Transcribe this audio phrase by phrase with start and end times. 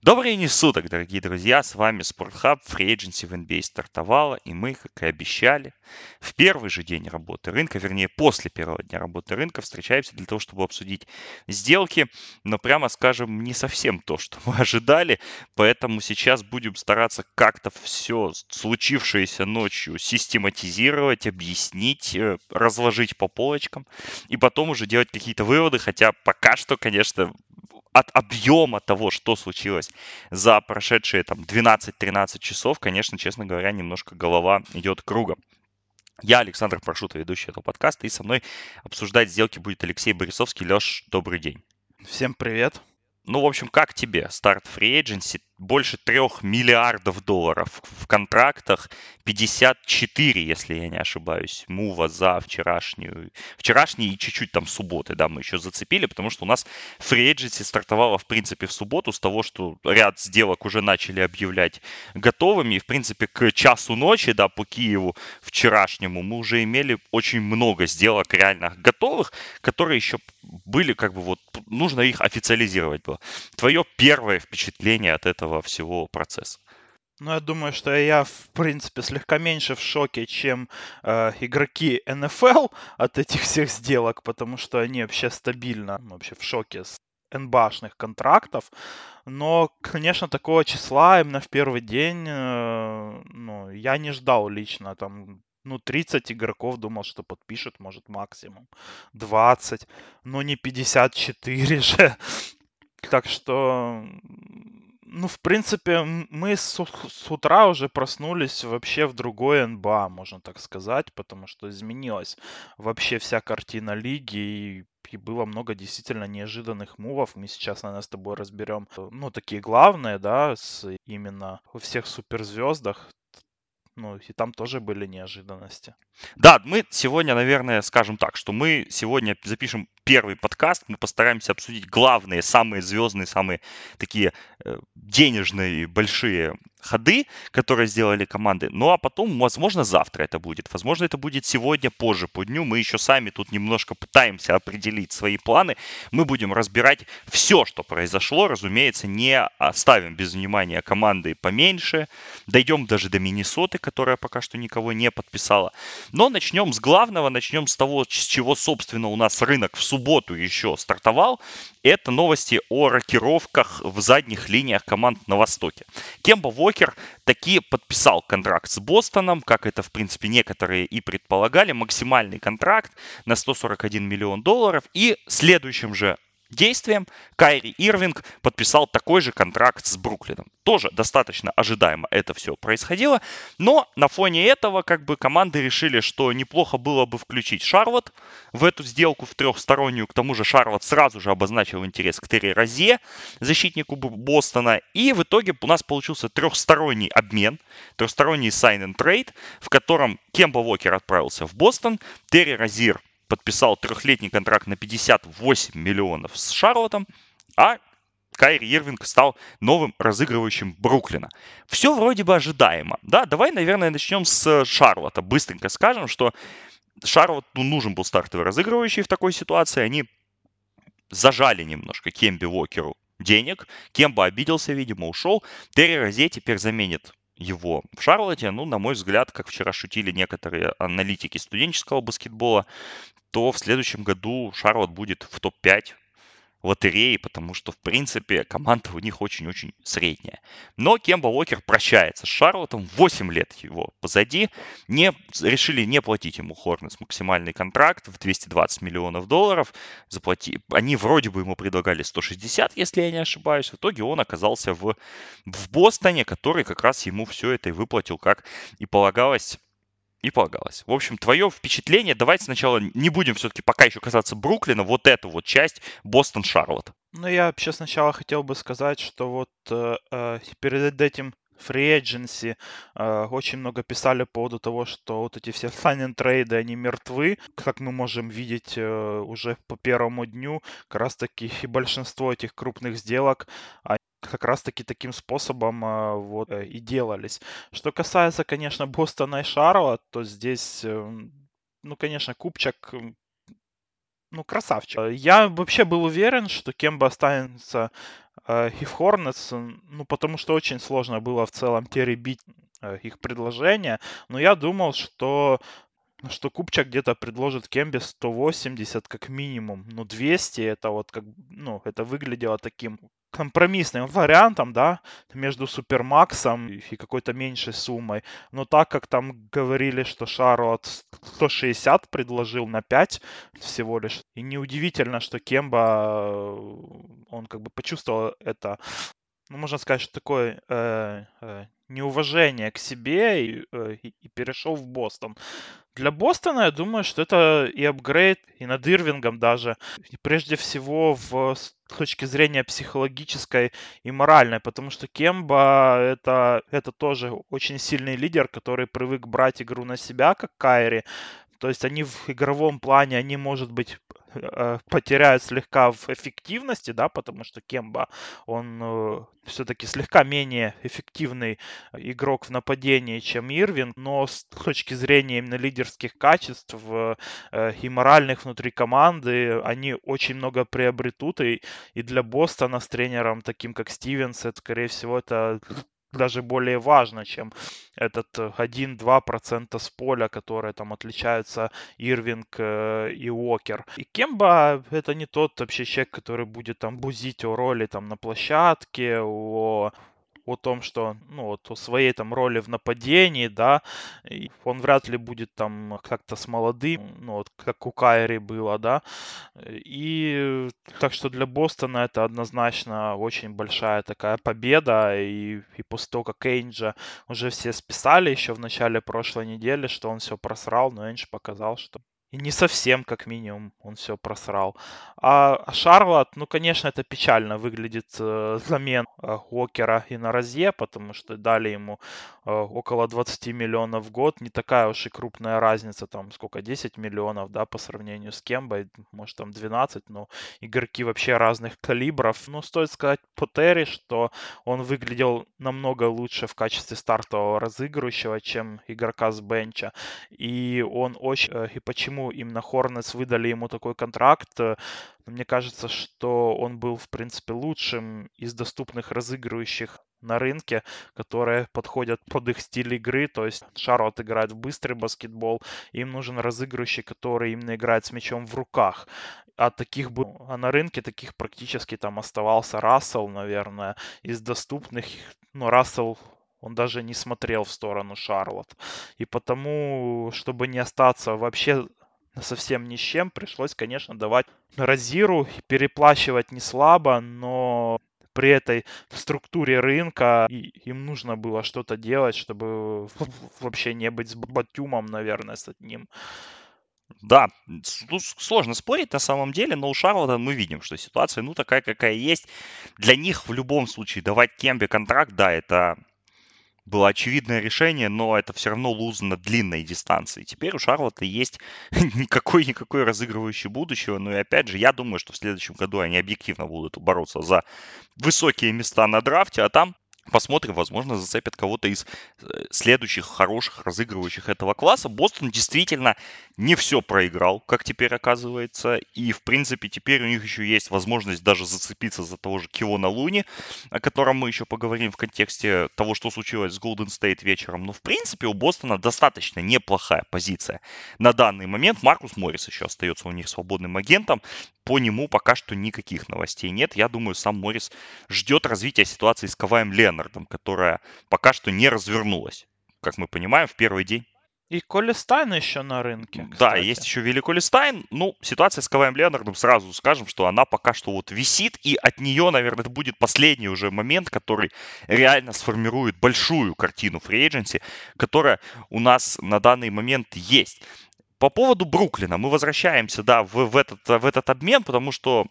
[0.00, 4.74] Добрый день суток, дорогие друзья, с вами Спортхаб, Free Agency в NBA стартовала, и мы,
[4.74, 5.74] как и обещали,
[6.20, 10.38] в первый же день работы рынка, вернее, после первого дня работы рынка, встречаемся для того,
[10.38, 11.08] чтобы обсудить
[11.48, 12.06] сделки,
[12.44, 15.18] но прямо скажем, не совсем то, что мы ожидали,
[15.56, 23.84] поэтому сейчас будем стараться как-то все случившееся ночью систематизировать, объяснить, э, разложить по полочкам,
[24.28, 27.32] и потом уже делать какие-то выводы, хотя пока что, конечно,
[27.92, 29.87] от объема того, что случилось
[30.30, 35.38] за прошедшие там 12-13 часов, конечно, честно говоря, немножко голова идет кругом.
[36.22, 38.42] Я Александр Паршута, ведущий этого подкаста, и со мной
[38.82, 40.66] обсуждать сделки будет Алексей Борисовский.
[40.66, 41.62] Леш, добрый день.
[42.04, 42.80] Всем привет.
[43.24, 45.40] Ну, в общем, как тебе старт Free Agency?
[45.58, 48.90] Больше трех миллиардов долларов в контрактах,
[49.24, 55.42] 54, если я не ошибаюсь, мува за вчерашнюю, вчерашний и чуть-чуть там субботы, да, мы
[55.42, 56.66] еще зацепили, потому что у нас
[57.00, 61.82] Agency стартовала, в принципе, в субботу с того, что ряд сделок уже начали объявлять
[62.14, 67.40] готовыми, и, в принципе, к часу ночи, да, по Киеву вчерашнему мы уже имели очень
[67.40, 70.18] много сделок реально готовых, которые еще
[70.64, 73.18] были, как бы, вот, нужно их официализировать было.
[73.56, 76.58] Твое первое впечатление от этого этого всего процесса.
[77.20, 80.68] Ну, я думаю, что я, в принципе, слегка меньше в шоке, чем
[81.02, 86.84] э, игроки НФЛ от этих всех сделок, потому что они вообще стабильно, вообще в шоке
[86.84, 87.00] с
[87.32, 88.70] НБАшных контрактов.
[89.26, 94.94] Но, конечно, такого числа именно в первый день, э, ну, я не ждал лично.
[94.94, 98.68] Там, ну, 30 игроков думал, что подпишут, может, максимум
[99.14, 99.88] 20,
[100.24, 102.16] но не 54 же.
[103.10, 104.04] Так что
[105.10, 110.58] ну, в принципе, мы с, с утра уже проснулись вообще в другой НБА, можно так
[110.58, 112.36] сказать, потому что изменилась
[112.76, 117.36] вообще вся картина лиги, и, и было много действительно неожиданных мувов.
[117.36, 123.10] Мы сейчас, наверное, с тобой разберем, ну, такие главные, да, с именно во всех суперзвездах.
[123.98, 125.92] Ну, и там тоже были неожиданности.
[126.36, 131.88] Да, мы сегодня, наверное, скажем так, что мы сегодня запишем первый подкаст, мы постараемся обсудить
[131.88, 133.60] главные, самые звездные, самые
[133.96, 134.32] такие
[134.64, 138.68] э, денежные большие ходы, которые сделали команды.
[138.70, 140.72] Ну а потом, возможно, завтра это будет.
[140.72, 142.64] Возможно, это будет сегодня, позже по дню.
[142.64, 145.76] Мы еще сами тут немножко пытаемся определить свои планы.
[146.10, 148.48] Мы будем разбирать все, что произошло.
[148.48, 152.08] Разумеется, не оставим без внимания команды поменьше.
[152.46, 155.72] Дойдем даже до Миннесоты, которая пока что никого не подписала.
[156.12, 160.34] Но начнем с главного, начнем с того, с чего, собственно, у нас рынок в субботу
[160.34, 161.40] еще стартовал.
[161.82, 165.84] Это новости о рокировках в задних линиях команд на Востоке.
[166.22, 171.72] Кемба Уокер таки подписал контракт с Бостоном, как это, в принципе, некоторые и предполагали.
[171.72, 172.92] Максимальный контракт
[173.24, 174.84] на 141 миллион долларов.
[174.92, 176.18] И следующим же
[176.50, 180.46] действием Кайри Ирвинг подписал такой же контракт с Бруклином.
[180.62, 183.20] Тоже достаточно ожидаемо это все происходило,
[183.58, 188.12] но на фоне этого как бы команды решили, что неплохо было бы включить Шарлот
[188.52, 190.06] в эту сделку в трехстороннюю.
[190.06, 192.98] К тому же Шарлот сразу же обозначил интерес к Терри Розе,
[193.40, 197.58] защитнику Бостона, и в итоге у нас получился трехсторонний обмен,
[197.96, 199.30] трехсторонний sign and trade,
[199.60, 201.98] в котором Кемба Уокер отправился в Бостон,
[202.30, 207.06] Терри Розир подписал трехлетний контракт на 58 миллионов с Шарлотом,
[207.56, 207.78] а
[208.32, 211.28] Кайри Ирвинг стал новым разыгрывающим Бруклина.
[211.66, 212.98] Все вроде бы ожидаемо.
[213.02, 215.22] Да, давай, наверное, начнем с Шарлота.
[215.22, 216.32] Быстренько скажем, что
[217.04, 219.82] Шарлоту ну, нужен был стартовый разыгрывающий в такой ситуации.
[219.82, 220.04] Они
[221.10, 223.66] зажали немножко Кемби Уокеру денег.
[223.92, 225.42] Кемба обиделся, видимо, ушел.
[225.74, 230.74] Терри Розе теперь заменит его в Шарлоте, ну, на мой взгляд, как вчера шутили некоторые
[230.78, 232.66] аналитики студенческого баскетбола,
[233.30, 235.94] то в следующем году Шарлот будет в топ-5
[236.62, 240.40] лотереи, потому что, в принципе, команда у них очень-очень средняя.
[240.76, 244.48] Но Кемба Уокер прощается с Шарлотом, 8 лет его позади,
[244.88, 249.72] не, решили не платить ему Хорнес максимальный контракт в 220 миллионов долларов,
[250.08, 254.74] заплати, они вроде бы ему предлагали 160, если я не ошибаюсь, в итоге он оказался
[254.74, 254.96] в,
[255.46, 258.44] в Бостоне, который как раз ему все это и выплатил, как
[258.78, 259.58] и полагалось
[260.22, 260.84] и полагалось.
[260.86, 265.28] В общем, твое впечатление, давайте сначала не будем все-таки пока еще касаться Бруклина, вот эту
[265.28, 266.92] вот часть Бостон-Шарлотт.
[267.12, 272.56] Ну, я вообще сначала хотел бы сказать, что вот э, э перед этим Free Agency
[272.94, 277.38] э, очень много писали по поводу того, что вот эти все sign трейды, они мертвы.
[277.54, 282.54] Как мы можем видеть э, уже по первому дню, как раз таки и большинство этих
[282.54, 283.48] крупных сделок,
[284.20, 287.40] как раз-таки таким способом э, вот э, и делались.
[287.72, 291.32] Что касается, конечно, Бостона и Шарла, то здесь, эм,
[291.82, 292.94] ну, конечно, Купчак
[294.30, 295.00] ну, красавчик.
[295.12, 297.90] Я вообще был уверен, что Кемба останется
[298.46, 302.40] э, и в Хорнетс, ну, потому что очень сложно было в целом перебить
[302.82, 304.00] э, их предложение.
[304.28, 305.60] Но я думал, что
[306.28, 309.84] что Купчак где-то предложит Кембе 180 как минимум.
[309.88, 312.98] Ну, 200 это вот как, ну, это выглядело таким
[313.30, 315.00] компромиссным вариантом, да,
[315.34, 318.22] между Супермаксом и какой-то меньшей суммой.
[318.52, 323.20] Но так как там говорили, что Шарлот 160 предложил на 5
[323.60, 324.22] всего лишь.
[324.34, 326.56] И неудивительно, что Кемба, э,
[327.30, 328.78] он как бы почувствовал это,
[329.50, 334.86] ну, можно сказать, что такое э, э, неуважение к себе и, э, и, перешел в
[334.86, 335.36] Бостон.
[335.94, 339.76] Для Бостона, я думаю, что это и апгрейд, и над Ирвингом даже.
[340.10, 343.72] И прежде всего в с точки зрения психологической
[344.02, 349.84] и моральной, потому что Кемба это, это тоже очень сильный лидер, который привык брать игру
[349.84, 351.02] на себя, как Кайри.
[351.58, 353.98] То есть они в игровом плане, они, может быть,
[354.42, 358.08] Э, потеряют слегка в эффективности, да, потому что Кемба,
[358.46, 361.58] он э, все-таки слегка менее эффективный
[361.92, 367.16] игрок в нападении, чем Ирвин, но с точки зрения именно лидерских качеств э,
[367.82, 371.62] и моральных внутри команды, они очень много приобретут, и,
[371.94, 375.60] и для Бостона с тренером таким, как Стивенс, это, скорее всего, это
[376.12, 377.52] даже более важно, чем
[377.96, 383.84] этот 1-2% э, с поля, которые там отличаются Ирвинг э, и Уокер.
[383.96, 388.16] И Кемба это не тот вообще человек, который будет там бузить о роли там на
[388.16, 389.92] площадке, о
[390.48, 393.82] о том, что, ну, вот о своей там роли в нападении, да,
[394.64, 399.02] он вряд ли будет там как-то с молодым, ну, вот как у Кайри было, да,
[399.66, 400.68] и
[401.00, 406.46] так что для Бостона это однозначно очень большая такая победа, и, и после того, как
[406.46, 406.94] Эйнджа
[407.28, 411.76] уже все списали еще в начале прошлой недели, что он все просрал, но Эйндж показал,
[411.76, 412.00] что
[412.32, 414.76] не совсем, как минимум, он все просрал.
[415.16, 421.14] А, а Шарлот, ну, конечно, это печально выглядит э, замен э, Уокера и Наразье, потому
[421.14, 421.98] что дали ему
[422.44, 424.42] э, около 20 миллионов в год.
[424.42, 428.88] Не такая уж и крупная разница, там, сколько, 10 миллионов, да, по сравнению с Кембой,
[429.10, 430.28] может, там 12, но
[430.60, 432.46] игроки вообще разных калибров.
[432.46, 434.30] Ну, стоит сказать по Терри, что
[434.66, 439.92] он выглядел намного лучше в качестве стартового разыгрывающего, чем игрока с бенча.
[440.30, 441.54] И он очень...
[441.54, 444.58] Э, и почему почему именно Хорнетс выдали ему такой контракт.
[445.26, 450.82] Мне кажется, что он был, в принципе, лучшим из доступных разыгрывающих на рынке,
[451.14, 453.28] которые подходят под их стиль игры.
[453.28, 455.60] То есть Шарлот играет в быстрый баскетбол,
[455.92, 459.06] им нужен разыгрывающий, который именно играет с мячом в руках.
[459.56, 465.06] А таких бы, а на рынке таких практически там оставался Рассел, наверное, из доступных.
[465.52, 466.18] Но Рассел
[466.60, 468.76] он даже не смотрел в сторону Шарлот.
[469.16, 471.86] И потому, чтобы не остаться вообще
[472.42, 473.30] совсем ни с чем.
[473.30, 474.46] Пришлось, конечно, давать
[474.76, 478.00] Розиру, переплачивать не слабо, но
[478.32, 483.08] при этой структуре рынка им нужно было что-то делать, чтобы
[483.60, 486.08] вообще не быть с Батюмом, наверное, с одним.
[487.22, 487.48] Да,
[488.08, 491.80] тут сложно спорить на самом деле, но у Шарлота мы видим, что ситуация, ну, такая,
[491.80, 492.46] какая есть.
[492.96, 495.96] Для них в любом случае давать Кембе контракт, да, это
[496.88, 500.42] было очевидное решение, но это все равно луз на длинной дистанции.
[500.42, 504.18] Теперь у Шарлотта есть никакой-никакой разыгрывающий будущего.
[504.18, 507.64] Но и опять же, я думаю, что в следующем году они объективно будут бороться за
[508.16, 509.94] высокие места на драфте, а там
[510.30, 512.06] Посмотрим, возможно, зацепят кого-то из
[512.40, 515.08] э, следующих хороших разыгрывающих этого класса.
[515.08, 516.16] Бостон действительно
[516.56, 518.96] не все проиграл, как теперь оказывается.
[519.14, 523.08] И, в принципе, теперь у них еще есть возможность даже зацепиться за того же Киона
[523.08, 523.44] Луни,
[523.90, 527.84] о котором мы еще поговорим в контексте того, что случилось с Голден Стейт вечером.
[527.84, 530.80] Но, в принципе, у Бостона достаточно неплохая позиция.
[531.18, 534.42] На данный момент Маркус Моррис еще остается у них свободным агентом
[534.88, 536.96] по нему пока что никаких новостей нет.
[536.96, 537.92] Я думаю, сам Моррис
[538.30, 542.66] ждет развития ситуации с Каваем Ленардом, которая пока что не развернулась,
[543.00, 544.26] как мы понимаем, в первый день.
[544.68, 546.46] И Коли Стайн еще на рынке.
[546.52, 546.58] Кстати.
[546.58, 548.04] Да, есть еще Вилли Коли Стайн.
[548.10, 552.20] Ну, ситуация с Каваем Леонардом, сразу скажем, что она пока что вот висит, и от
[552.20, 554.70] нее, наверное, это будет последний уже момент, который
[555.06, 557.48] реально сформирует большую картину фри
[558.18, 558.60] которая
[558.90, 560.82] у нас на данный момент есть.
[561.38, 565.46] По поводу Бруклина мы возвращаемся, да, в, в, этот, в этот обмен, потому что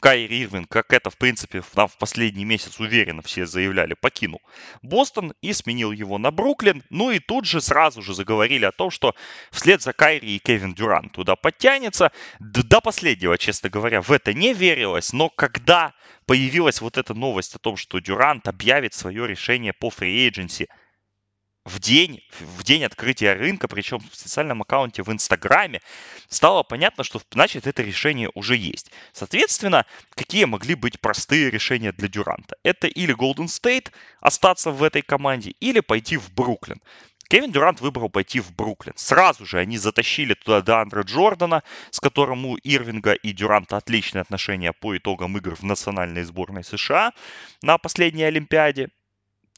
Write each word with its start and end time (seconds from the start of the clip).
Кайри 0.00 0.42
Ирвин, 0.42 0.66
как 0.66 0.92
это, 0.92 1.08
в 1.10 1.16
принципе, 1.16 1.62
нам 1.74 1.88
в 1.88 1.96
последний 1.96 2.44
месяц 2.44 2.78
уверенно 2.80 3.22
все 3.22 3.46
заявляли, 3.46 3.94
покинул 3.94 4.42
Бостон 4.82 5.32
и 5.40 5.52
сменил 5.52 5.90
его 5.90 6.18
на 6.18 6.30
Бруклин. 6.30 6.82
Ну 6.90 7.10
и 7.10 7.18
тут 7.18 7.46
же 7.46 7.60
сразу 7.60 8.02
же 8.02 8.14
заговорили 8.14 8.66
о 8.66 8.72
том, 8.72 8.90
что 8.90 9.14
вслед 9.50 9.80
за 9.80 9.92
Кайри 9.92 10.36
и 10.36 10.38
Кевин 10.38 10.74
Дюран 10.74 11.08
туда 11.08 11.34
подтянется. 11.34 12.12
До 12.40 12.80
последнего, 12.80 13.38
честно 13.38 13.70
говоря, 13.70 14.02
в 14.02 14.12
это 14.12 14.34
не 14.34 14.52
верилось, 14.52 15.12
но 15.12 15.30
когда 15.30 15.94
появилась 16.26 16.80
вот 16.80 16.98
эта 16.98 17.14
новость 17.14 17.54
о 17.54 17.58
том, 17.58 17.76
что 17.76 17.98
Дюрант 17.98 18.48
объявит 18.48 18.92
свое 18.92 19.26
решение 19.26 19.72
по 19.72 19.88
фри-эйдженси 19.88 20.68
в 21.66 21.80
день, 21.80 22.22
в 22.40 22.62
день 22.62 22.84
открытия 22.84 23.34
рынка, 23.34 23.66
причем 23.66 23.98
в 23.98 24.16
специальном 24.16 24.62
аккаунте 24.62 25.02
в 25.02 25.12
Инстаграме, 25.12 25.82
стало 26.28 26.62
понятно, 26.62 27.02
что 27.02 27.20
значит 27.30 27.66
это 27.66 27.82
решение 27.82 28.30
уже 28.34 28.56
есть. 28.56 28.92
Соответственно, 29.12 29.84
какие 30.14 30.44
могли 30.44 30.76
быть 30.76 31.00
простые 31.00 31.50
решения 31.50 31.92
для 31.92 32.08
Дюранта? 32.08 32.56
Это 32.62 32.86
или 32.86 33.14
Golden 33.14 33.46
State 33.46 33.90
остаться 34.20 34.70
в 34.70 34.82
этой 34.82 35.02
команде, 35.02 35.50
или 35.60 35.80
пойти 35.80 36.16
в 36.16 36.32
Бруклин. 36.32 36.80
Кевин 37.28 37.50
Дюрант 37.50 37.80
выбрал 37.80 38.08
пойти 38.08 38.38
в 38.38 38.54
Бруклин. 38.54 38.94
Сразу 38.96 39.44
же 39.44 39.58
они 39.58 39.78
затащили 39.78 40.34
туда 40.34 40.60
Деандра 40.60 41.02
Джордана, 41.02 41.64
с 41.90 41.98
которым 41.98 42.46
у 42.46 42.56
Ирвинга 42.62 43.14
и 43.14 43.32
Дюранта 43.32 43.76
отличные 43.76 44.22
отношения 44.22 44.72
по 44.72 44.96
итогам 44.96 45.36
игр 45.36 45.56
в 45.56 45.64
национальной 45.64 46.22
сборной 46.22 46.62
США 46.62 47.12
на 47.62 47.78
последней 47.78 48.22
Олимпиаде. 48.22 48.90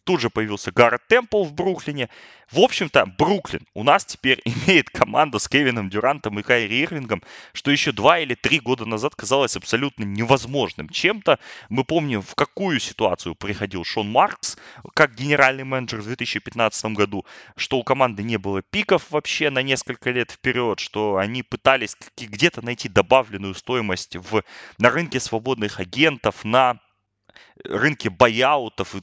Тут 0.08 0.22
же 0.22 0.30
появился 0.30 0.72
Гаррет 0.72 1.06
Темпл 1.06 1.44
в 1.44 1.52
Бруклине. 1.52 2.08
В 2.50 2.60
общем-то, 2.60 3.04
Бруклин 3.18 3.66
у 3.74 3.82
нас 3.82 4.06
теперь 4.06 4.40
имеет 4.46 4.88
команду 4.88 5.38
с 5.38 5.46
Кевином 5.48 5.90
Дюрантом 5.90 6.38
и 6.38 6.42
Кайри 6.42 6.80
Ирвингом, 6.80 7.22
что 7.52 7.70
еще 7.70 7.92
два 7.92 8.18
или 8.18 8.34
три 8.34 8.58
года 8.58 8.86
назад 8.86 9.14
казалось 9.14 9.54
абсолютно 9.54 10.04
невозможным 10.04 10.88
чем-то. 10.88 11.38
Мы 11.68 11.84
помним, 11.84 12.22
в 12.22 12.34
какую 12.34 12.80
ситуацию 12.80 13.34
приходил 13.34 13.84
Шон 13.84 14.10
Маркс 14.10 14.56
как 14.94 15.14
генеральный 15.14 15.64
менеджер 15.64 16.00
в 16.00 16.06
2015 16.06 16.86
году, 16.94 17.26
что 17.54 17.76
у 17.76 17.82
команды 17.82 18.22
не 18.22 18.38
было 18.38 18.62
пиков 18.62 19.10
вообще 19.10 19.50
на 19.50 19.60
несколько 19.60 20.08
лет 20.10 20.30
вперед, 20.30 20.80
что 20.80 21.18
они 21.18 21.42
пытались 21.42 21.94
где-то 22.16 22.64
найти 22.64 22.88
добавленную 22.88 23.52
стоимость 23.52 24.16
в, 24.16 24.42
на 24.78 24.88
рынке 24.88 25.20
свободных 25.20 25.80
агентов, 25.80 26.46
на 26.46 26.80
рынке 27.62 28.08
бояутов 28.08 28.94
и 28.94 29.02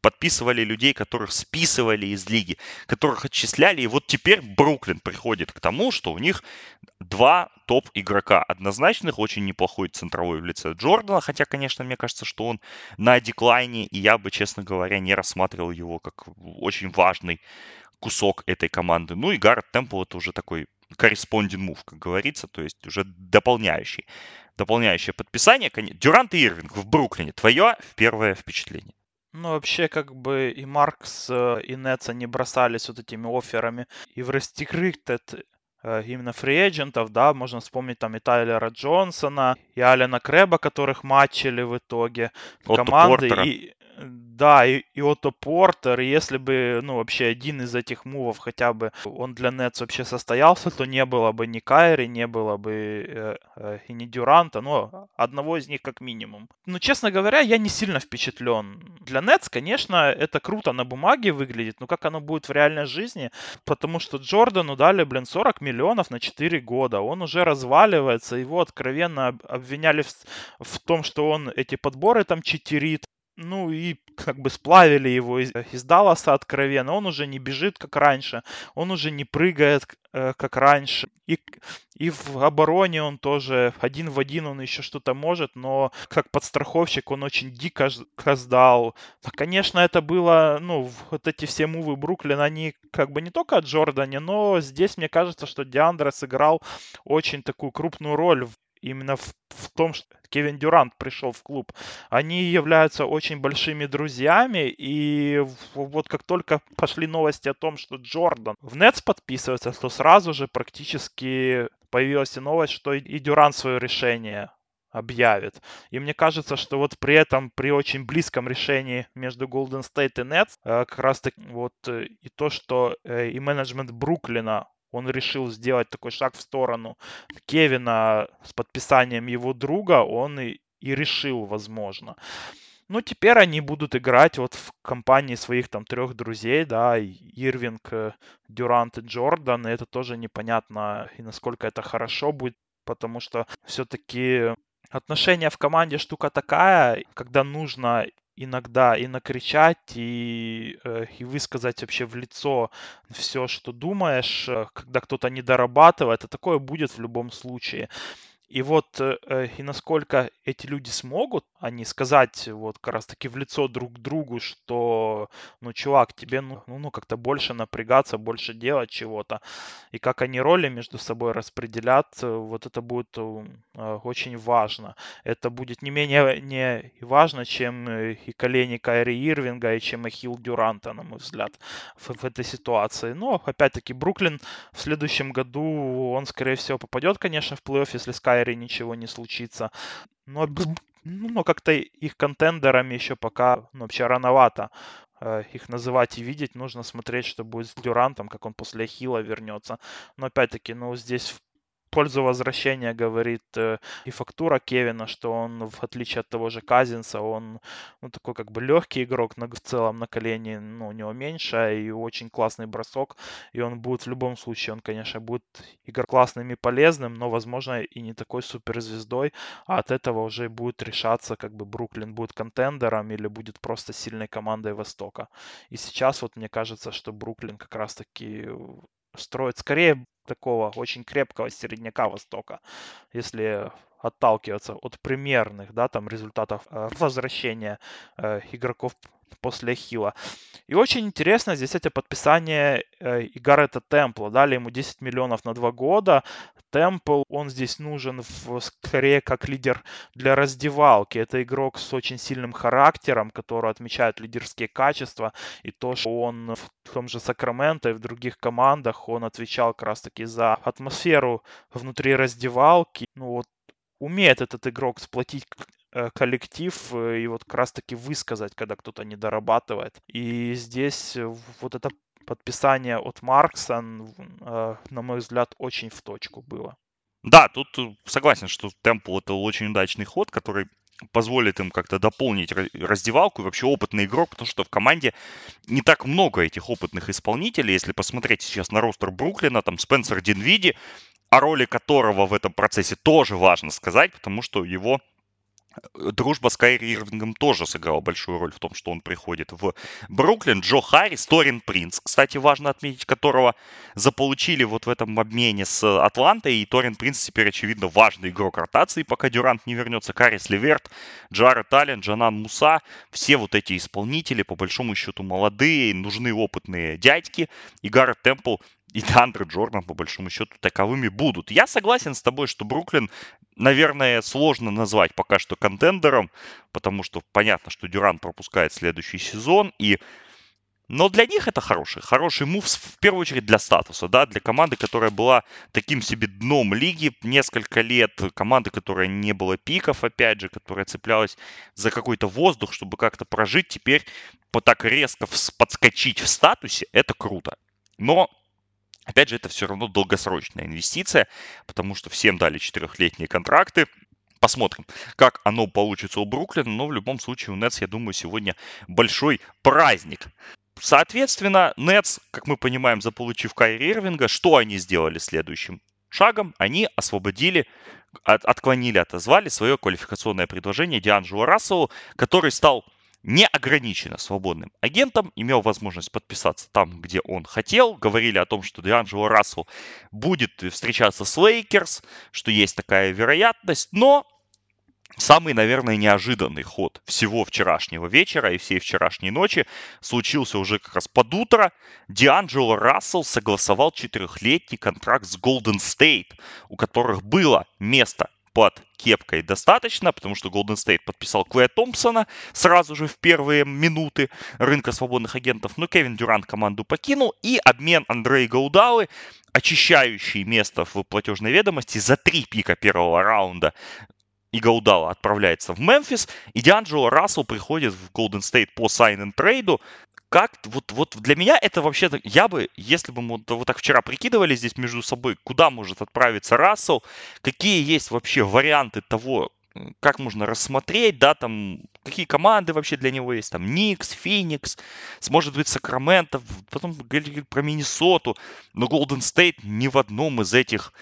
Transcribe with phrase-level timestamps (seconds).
[0.00, 3.82] подписывали людей, которых списывали из лиги, которых отчисляли.
[3.82, 6.42] И вот теперь Бруклин приходит к тому, что у них
[7.00, 12.60] два топ-игрока однозначных, очень неплохой центровой в лице Джордана, хотя, конечно, мне кажется, что он
[12.96, 17.40] на деклайне, и я бы, честно говоря, не рассматривал его как очень важный
[18.00, 19.14] кусок этой команды.
[19.14, 20.66] Ну и Гаррет Темпл это уже такой
[20.96, 24.06] corresponding move, как говорится, то есть уже дополняющий,
[24.56, 25.70] дополняющее подписание.
[25.74, 27.32] Дюрант и Ирвинг в Бруклине.
[27.32, 28.95] Твое первое впечатление?
[29.38, 34.22] Ну, вообще, как бы и Маркс, э, и Нетс, они бросались вот этими офферами и
[34.22, 35.44] в restricted
[35.82, 41.60] э, именно фри-эджентов, да, можно вспомнить там и Тайлера Джонсона, и Алина Крэба, которых матчили
[41.60, 42.32] в итоге
[42.64, 43.44] Отто команды, Портера.
[43.44, 48.72] и да, и, и Отто Портер, если бы, ну, вообще один из этих мувов хотя
[48.72, 52.72] бы, он для Нетс вообще состоялся, то не было бы ни Кайри, не было бы
[53.08, 56.48] э, э, и ни Дюранта, но одного из них как минимум.
[56.66, 58.98] Но, честно говоря, я не сильно впечатлен.
[59.00, 63.30] Для Нетс, конечно, это круто на бумаге выглядит, но как оно будет в реальной жизни,
[63.64, 69.28] потому что Джордану дали, блин, 40 миллионов на 4 года, он уже разваливается, его откровенно
[69.48, 70.12] обвиняли в,
[70.60, 75.52] в том, что он эти подборы там читерит, ну и как бы сплавили его из,
[75.72, 76.92] из Далласа откровенно.
[76.92, 78.42] Он уже не бежит, как раньше.
[78.74, 81.08] Он уже не прыгает, э, как раньше.
[81.26, 81.38] И,
[81.96, 87.10] и в обороне он тоже один в один он еще что-то может, но как подстраховщик
[87.10, 87.90] он очень дико
[88.34, 88.94] сдал.
[89.36, 93.64] Конечно, это было, ну, вот эти все мувы Бруклин, они как бы не только от
[93.64, 96.62] Джордане, но здесь мне кажется, что Диандра сыграл
[97.04, 98.46] очень такую крупную роль
[98.80, 101.72] именно в, в том, что Кевин Дюрант пришел в клуб,
[102.10, 108.56] они являются очень большими друзьями, и вот как только пошли новости о том, что Джордан
[108.60, 114.50] в Нетс подписывается, то сразу же практически появилась и новость, что и Дюрант свое решение
[114.96, 115.60] объявит.
[115.90, 120.24] И мне кажется, что вот при этом, при очень близком решении между Golden State и
[120.24, 125.08] Nets, э, как раз таки вот э, и то, что э, и менеджмент Бруклина он
[125.10, 126.96] решил сделать такой шаг в сторону
[127.46, 132.16] Кевина с подписанием его друга, он и, и решил, возможно.
[132.88, 138.12] Ну, теперь они будут играть вот в компании своих там трех друзей, да, Ирвинг, э,
[138.48, 144.54] Дюрант и Джордан, и это тоже непонятно, и насколько это хорошо будет, потому что все-таки
[144.90, 152.06] отношения в команде штука такая, когда нужно иногда и накричать, и, э, и высказать вообще
[152.06, 152.70] в лицо
[153.10, 157.88] все, что думаешь, э, когда кто-то не дорабатывает, а такое будет в любом случае.
[158.48, 163.26] И вот э, э, и насколько эти люди смогут, они сказать вот как раз таки
[163.26, 165.28] в лицо друг другу, что,
[165.60, 169.40] ну, чувак, тебе ну, ну, ну как-то больше напрягаться, больше делать чего-то.
[169.90, 173.18] И как они роли между собой распределят, э, вот это будет
[173.74, 174.94] очень важно.
[175.24, 180.92] Это будет не менее не важно, чем и колени Кайри Ирвинга, и чем и Дюранта,
[180.92, 181.52] на мой взгляд,
[181.96, 183.12] в, в этой ситуации.
[183.12, 184.40] Но, опять-таки, Бруклин
[184.72, 189.06] в следующем году, он, скорее всего, попадет, конечно, в плей-офф, если Скай Файре ничего не
[189.06, 189.70] случится.
[190.26, 190.46] Но,
[191.04, 194.70] ну, но как-то их контендерами еще пока ну, вообще рановато
[195.20, 196.54] э, их называть и видеть.
[196.54, 199.78] Нужно смотреть, что будет с Дюрантом, как он после Хила вернется.
[200.16, 201.34] Но опять-таки, ну, здесь
[201.90, 207.20] пользу возвращения говорит э, и фактура Кевина, что он, в отличие от того же Казинса,
[207.20, 207.60] он
[208.02, 211.80] ну, такой как бы легкий игрок, но в целом на колени ну, у него меньше,
[211.80, 213.16] и очень классный бросок,
[213.52, 215.44] и он будет в любом случае, он, конечно, будет
[215.84, 219.32] игрок классным и полезным, но, возможно, и не такой суперзвездой,
[219.66, 224.28] а от этого уже будет решаться, как бы Бруклин будет контендером или будет просто сильной
[224.28, 225.28] командой Востока.
[225.70, 228.48] И сейчас вот мне кажется, что Бруклин как раз-таки
[229.16, 232.60] строит скорее такого очень крепкого середняка Востока,
[233.14, 237.78] если отталкиваться от примерных, да, там результатов э, возвращения
[238.18, 238.94] э, игроков
[239.40, 240.14] после Хила.
[240.66, 244.30] И очень интересно здесь эти подписания э, Игарета Темпла.
[244.30, 246.24] Дали ему 10 миллионов на два года.
[246.70, 251.18] Темпл, он здесь нужен в, скорее как лидер для раздевалки.
[251.18, 255.32] Это игрок с очень сильным характером, который отмечает лидерские качества.
[255.62, 259.86] И то, что он в том же Сакраменто и в других командах, он отвечал как
[259.86, 263.06] раз таки за атмосферу внутри раздевалки.
[263.14, 263.46] Ну вот
[264.00, 265.46] умеет этот игрок сплотить
[266.14, 269.96] коллектив э, и вот как раз-таки высказать, когда кто-то не дорабатывает.
[270.06, 271.26] И здесь э,
[271.60, 271.90] вот это
[272.26, 276.76] подписание от Маркса, на мой взгляд, очень в точку было.
[277.22, 277.68] Да, тут
[278.04, 280.66] согласен, что Темпл это очень удачный ход, который
[281.12, 285.14] позволит им как-то дополнить раздевалку и вообще опытный игрок, потому что в команде
[285.66, 287.74] не так много этих опытных исполнителей.
[287.74, 290.74] Если посмотреть сейчас на ростер Бруклина, там Спенсер Динвиди,
[291.30, 295.00] о роли которого в этом процессе тоже важно сказать, потому что его
[295.94, 299.74] дружба с Кайри Ирвингом тоже сыграла большую роль в том, что он приходит в
[300.08, 300.60] Бруклин.
[300.60, 303.54] Джо Харрис, Торин Принц, кстати, важно отметить, которого
[303.94, 306.56] заполучили вот в этом обмене с Атлантой.
[306.56, 310.12] И Торин Принц теперь, очевидно, важный игрок ротации, пока Дюрант не вернется.
[310.12, 310.90] Карис Леверт,
[311.32, 312.80] Джаред Аллен, Джанан Муса.
[313.10, 317.48] Все вот эти исполнители, по большому счету, молодые, нужны опытные дядьки.
[317.82, 318.56] И Гаррет Темпл
[318.96, 321.50] и Андре Джордан, по большому счету, таковыми будут.
[321.50, 323.10] Я согласен с тобой, что Бруклин,
[323.54, 326.30] наверное, сложно назвать пока что контендером,
[326.72, 329.98] потому что понятно, что Дюран пропускает следующий сезон, и
[330.88, 334.76] но для них это хороший, хороший мув, в первую очередь для статуса, да, для команды,
[334.76, 340.48] которая была таким себе дном лиги несколько лет, команды, которая не было пиков, опять же,
[340.48, 341.36] которая цеплялась
[341.74, 344.06] за какой-то воздух, чтобы как-то прожить, теперь
[344.52, 345.26] по так резко
[345.58, 347.58] подскочить в статусе, это круто.
[347.98, 348.30] Но
[349.06, 351.28] Опять же, это все равно долгосрочная инвестиция,
[351.66, 353.86] потому что всем дали четырехлетние контракты.
[354.40, 354.84] Посмотрим,
[355.14, 358.56] как оно получится у Бруклина, но в любом случае у Нетс, я думаю, сегодня
[358.88, 360.26] большой праздник.
[360.78, 366.54] Соответственно, Нетс, как мы понимаем, заполучив Кайри Ирвинга, что они сделали следующим шагом?
[366.58, 367.66] Они освободили,
[368.24, 372.84] от, отклонили, отозвали свое квалификационное предложение Дианджело Расселу, который стал
[373.26, 377.94] неограниченно свободным агентом, имел возможность подписаться там, где он хотел.
[377.94, 379.66] Говорили о том, что Дианджело Рассел
[380.12, 384.24] будет встречаться с Лейкерс, что есть такая вероятность, но
[385.18, 389.64] Самый, наверное, неожиданный ход всего вчерашнего вечера и всей вчерашней ночи
[390.00, 391.72] случился уже как раз под утро.
[392.08, 396.32] Дианджело Рассел согласовал четырехлетний контракт с Golden State,
[396.68, 402.96] у которых было место под кепкой достаточно, потому что Golden State подписал Клея Томпсона сразу
[402.96, 408.48] же в первые минуты рынка свободных агентов, но Кевин Дюрант команду покинул, и обмен Андрея
[408.48, 409.10] Гаудалы,
[409.52, 413.74] очищающий место в платежной ведомости за три пика первого раунда
[414.52, 419.82] и Гаудала отправляется в Мемфис, и Дианджело Рассел приходит в Golden State по сайн трейду
[420.28, 424.02] как вот, вот для меня это вообще, я бы, если бы мы вот так вчера
[424.02, 427.02] прикидывали здесь между собой, куда может отправиться Рассел,
[427.42, 429.50] какие есть вообще варианты того,
[430.00, 434.78] как можно рассмотреть, да, там, какие команды вообще для него есть, там, Никс, Феникс,
[435.30, 438.36] может быть, Сакраменто, потом говорили про Миннесоту,
[438.72, 440.92] но Голден Стейт ни в одном из этих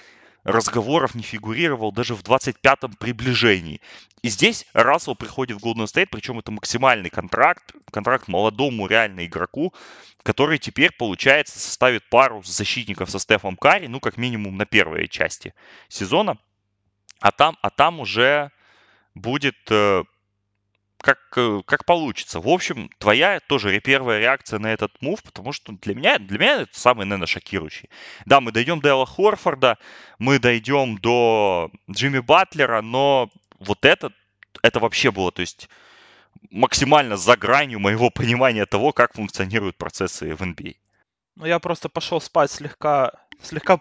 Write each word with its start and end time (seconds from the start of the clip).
разговоров 0.45 1.15
не 1.15 1.23
фигурировал 1.23 1.91
даже 1.91 2.15
в 2.15 2.23
25-м 2.23 2.95
приближении. 2.95 3.81
И 4.23 4.29
здесь 4.29 4.67
Рассел 4.73 5.15
приходит 5.15 5.61
в 5.61 5.65
Golden 5.65 5.87
State, 5.87 6.09
причем 6.11 6.39
это 6.39 6.51
максимальный 6.51 7.11
контракт, 7.11 7.73
контракт 7.91 8.29
молодому 8.29 8.87
реально 8.87 9.27
игроку, 9.27 9.75
который 10.23 10.59
теперь, 10.59 10.93
получается, 10.93 11.59
составит 11.59 12.09
пару 12.09 12.43
защитников 12.43 13.11
со 13.11 13.19
Стефом 13.19 13.57
Карри, 13.57 13.87
ну, 13.87 14.01
как 14.01 14.17
минимум 14.17 14.57
на 14.57 14.67
первой 14.67 15.09
части 15.09 15.55
сезона. 15.89 16.39
А 17.21 17.33
там, 17.33 17.59
а 17.63 17.71
там 17.71 18.01
уже 18.01 18.51
будет 19.15 19.57
э, 19.71 20.05
как, 21.05 21.19
э, 21.37 21.61
как 21.67 21.85
получится. 21.85 22.41
В 22.41 22.49
общем, 22.49 22.89
твоя 22.99 23.39
тоже 23.41 23.79
первая 23.81 24.21
реакция 24.21 24.59
на 24.59 24.73
этот 24.73 24.91
мув, 25.03 25.23
потому 25.23 25.53
что 25.53 25.73
для 25.73 25.95
меня, 25.95 26.19
для 26.19 26.39
меня 26.39 26.63
это 26.63 26.79
самый, 26.79 27.05
наверное, 27.05 27.27
шокирующий. 27.27 27.91
Да, 28.25 28.41
мы 28.41 28.53
дойдем 28.53 28.81
до 28.81 28.89
Элла 28.89 29.05
Хорфорда, 29.05 29.77
мы 30.19 30.39
дойдем 30.39 30.97
до 30.97 31.71
Джимми 31.91 32.21
Батлера, 32.21 32.81
но 32.81 33.31
вот 33.59 33.85
это, 33.85 34.13
это 34.63 34.81
вообще 34.81 35.11
было, 35.11 35.31
то 35.31 35.43
есть 35.43 35.69
максимально 36.51 37.19
за 37.19 37.37
гранью 37.37 37.81
моего 37.81 38.09
понимания 38.15 38.65
того, 38.65 38.93
как 38.93 39.13
функционируют 39.13 39.77
процессы 39.77 40.35
в 40.35 40.41
NBA. 40.41 40.77
Ну, 41.37 41.45
я 41.45 41.59
просто 41.59 41.91
пошел 41.91 42.19
спать 42.19 42.51
слегка, 42.51 43.13
слегка 43.43 43.81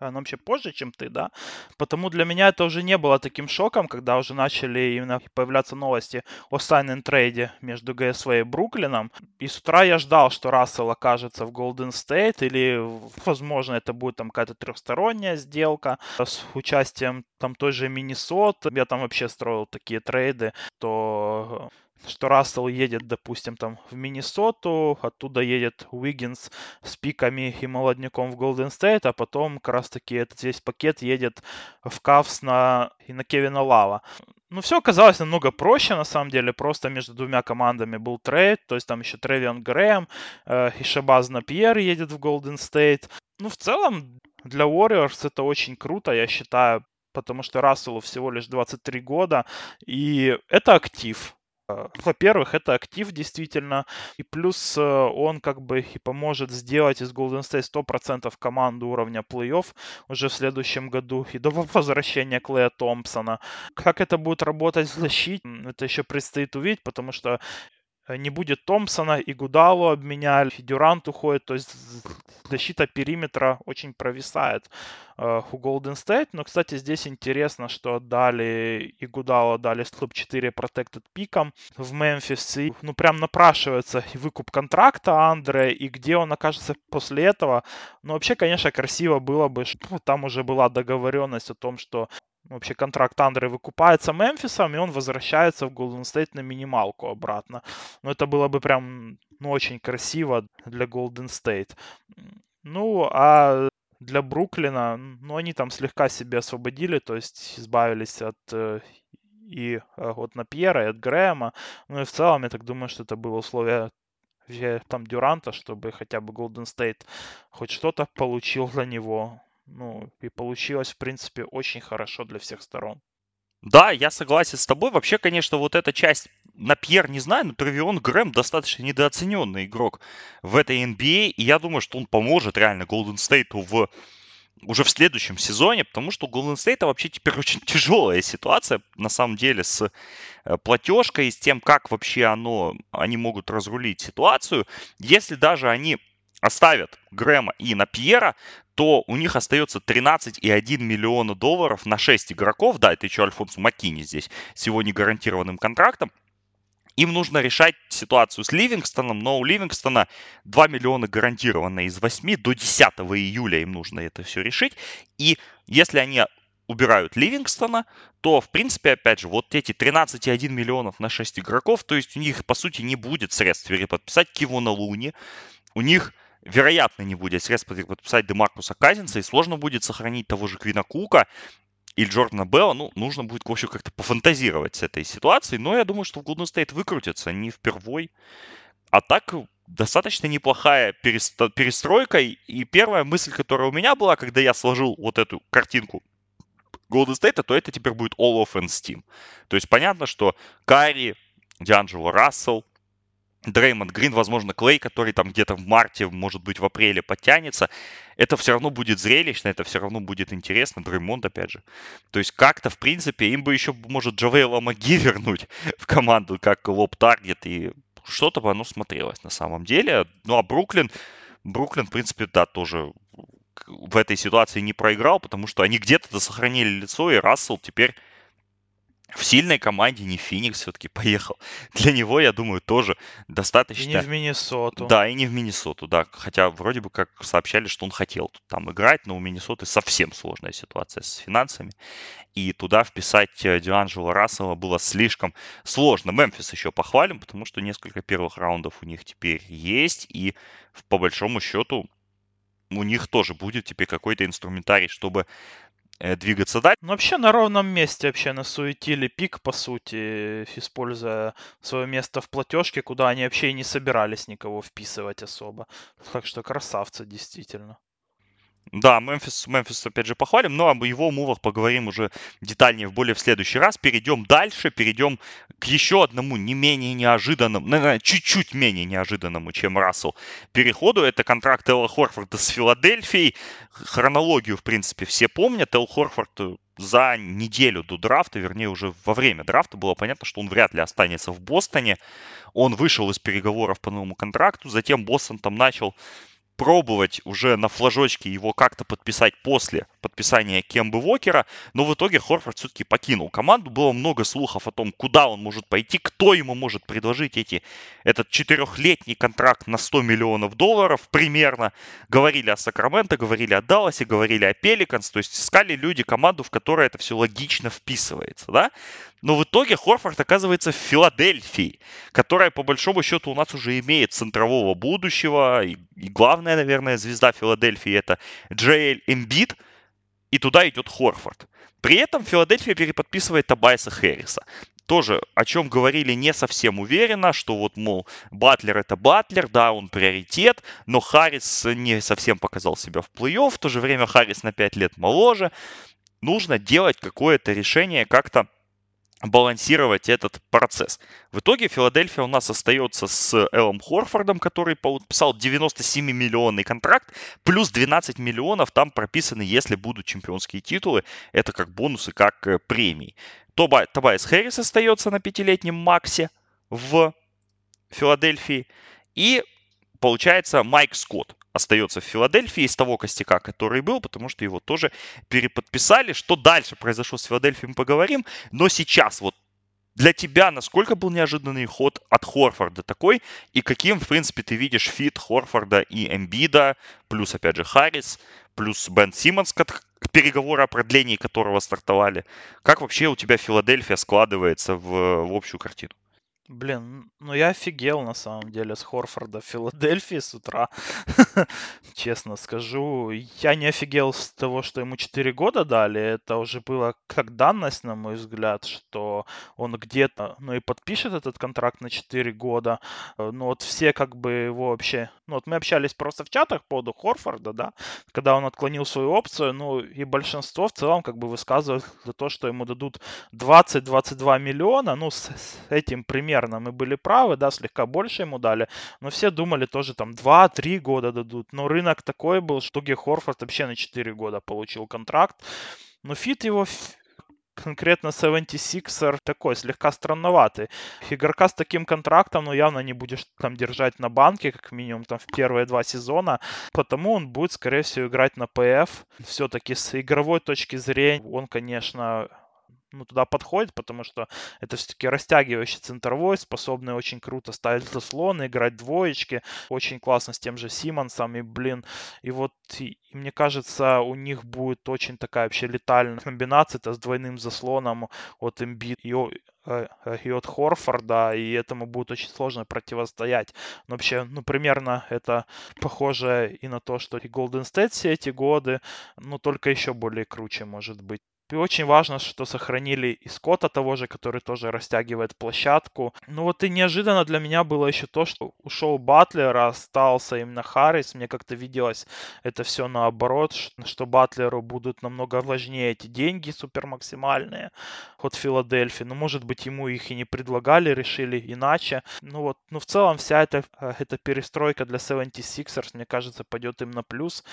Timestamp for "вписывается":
317.70-318.52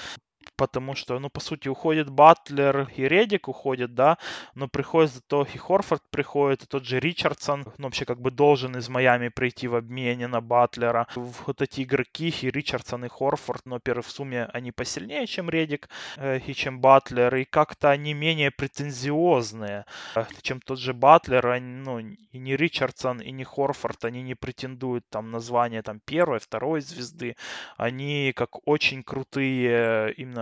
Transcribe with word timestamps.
потому 0.55 0.95
что, 0.95 1.19
ну, 1.19 1.29
по 1.29 1.39
сути, 1.39 1.67
уходит 1.67 2.09
Батлер 2.09 2.89
и 2.95 3.07
Редик 3.07 3.47
уходит, 3.47 3.93
да, 3.95 4.17
но 4.55 4.67
приходит 4.67 5.11
зато 5.11 5.47
и 5.53 5.57
Хорфорд 5.57 6.03
приходит, 6.09 6.63
и 6.63 6.67
тот 6.67 6.85
же 6.85 6.99
Ричардсон, 6.99 7.65
ну, 7.77 7.85
вообще 7.85 8.05
как 8.05 8.21
бы 8.21 8.31
должен 8.31 8.75
из 8.77 8.89
Майами 8.89 9.29
прийти 9.29 9.67
в 9.67 9.75
обмене 9.75 10.27
на 10.27 10.41
Батлера. 10.41 11.07
Вот 11.15 11.61
эти 11.61 11.81
игроки, 11.81 12.33
и 12.41 12.49
Ричардсон, 12.49 13.05
и 13.05 13.09
Хорфорд, 13.09 13.65
но, 13.65 13.79
во 13.85 14.01
в 14.01 14.11
сумме 14.11 14.45
они 14.53 14.71
посильнее, 14.71 15.27
чем 15.27 15.49
Редик 15.49 15.89
э, 16.17 16.39
и 16.39 16.53
чем 16.53 16.79
Батлер, 16.79 17.35
и 17.35 17.45
как-то 17.45 17.89
они 17.89 18.13
менее 18.13 18.51
претензиозные, 18.51 19.85
э, 20.15 20.25
чем 20.41 20.61
тот 20.61 20.79
же 20.79 20.93
Батлер, 20.93 21.47
они, 21.47 21.65
ну, 21.65 21.99
и 21.99 22.37
не 22.37 22.55
Ричардсон, 22.55 23.21
и 23.21 23.31
не 23.31 23.43
Хорфорд, 23.43 24.05
они 24.05 24.21
не 24.21 24.35
претендуют 24.35 25.05
там 25.09 25.31
на 25.31 25.39
звание 25.39 25.81
там 25.81 25.99
первой, 25.99 26.39
второй 26.39 26.81
звезды, 26.81 27.35
они 27.77 28.33
как 28.35 28.67
очень 28.67 29.03
крутые 29.03 30.13
именно 30.13 30.36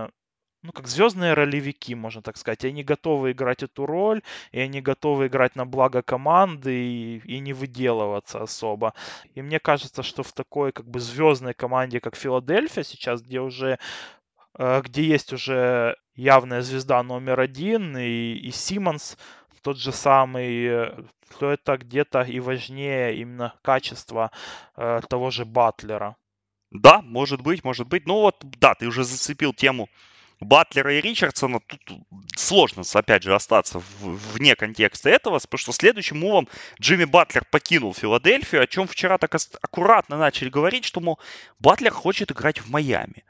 ну, 0.63 0.71
как 0.71 0.87
звездные 0.87 1.33
ролевики, 1.33 1.95
можно 1.95 2.21
так 2.21 2.37
сказать. 2.37 2.65
Они 2.65 2.83
готовы 2.83 3.31
играть 3.31 3.63
эту 3.63 3.85
роль, 3.85 4.21
и 4.51 4.59
они 4.59 4.81
готовы 4.81 5.27
играть 5.27 5.55
на 5.55 5.65
благо 5.65 6.01
команды 6.01 6.73
и, 6.73 7.17
и 7.19 7.39
не 7.39 7.53
выделываться 7.53 8.41
особо. 8.41 8.93
И 9.35 9.41
мне 9.41 9.59
кажется, 9.59 10.01
что 10.03 10.23
в 10.23 10.33
такой 10.33 10.71
как 10.71 10.87
бы 10.87 10.99
звездной 10.99 11.53
команде, 11.53 11.99
как 11.99 12.15
Филадельфия 12.15 12.83
сейчас, 12.83 13.21
где 13.21 13.41
уже 13.41 13.77
э, 14.57 14.81
где 14.81 15.03
есть 15.03 15.33
уже 15.33 15.97
явная 16.15 16.61
звезда 16.61 17.03
номер 17.03 17.39
один 17.39 17.97
и, 17.97 18.33
и 18.33 18.51
Симмонс 18.51 19.17
тот 19.65 19.79
же 19.79 19.91
самый, 19.91 20.65
э, 20.67 21.03
то 21.39 21.51
это 21.51 21.77
где-то 21.77 22.21
и 22.21 22.39
важнее 22.39 23.15
именно 23.17 23.55
качество 23.63 24.29
э, 24.77 25.01
того 25.09 25.31
же 25.31 25.43
Батлера. 25.43 26.15
Да, 26.81 27.01
может 27.01 27.41
быть, 27.41 27.63
может 27.63 27.87
быть. 27.87 28.05
Ну 28.05 28.21
вот, 28.21 28.37
да, 28.59 28.73
ты 28.75 28.87
уже 28.87 29.03
зацепил 29.03 29.53
тему 29.53 29.89
Батлера 30.39 30.93
и 30.93 31.01
Ричардсона 31.01 31.61
тут 31.61 31.81
сложно, 32.35 32.83
опять 32.93 33.23
же, 33.23 33.33
остаться 33.33 33.81
вне 34.01 34.55
контекста 34.55 35.09
этого, 35.09 35.39
потому 35.39 35.57
что 35.57 35.71
следующим 35.71 36.19
мувом 36.19 36.47
Джимми 36.79 37.05
Батлер 37.05 37.45
покинул 37.49 37.93
Филадельфию, 37.93 38.63
о 38.63 38.67
чем 38.67 38.87
вчера 38.87 39.17
так 39.17 39.35
аккуратно 39.61 40.17
начали 40.17 40.49
говорить, 40.49 40.85
что, 40.85 40.99
мол, 40.99 41.19
Батлер 41.59 41.91
хочет 41.91 42.31
играть 42.31 42.59
в 42.59 42.69
Майами. 42.69 43.23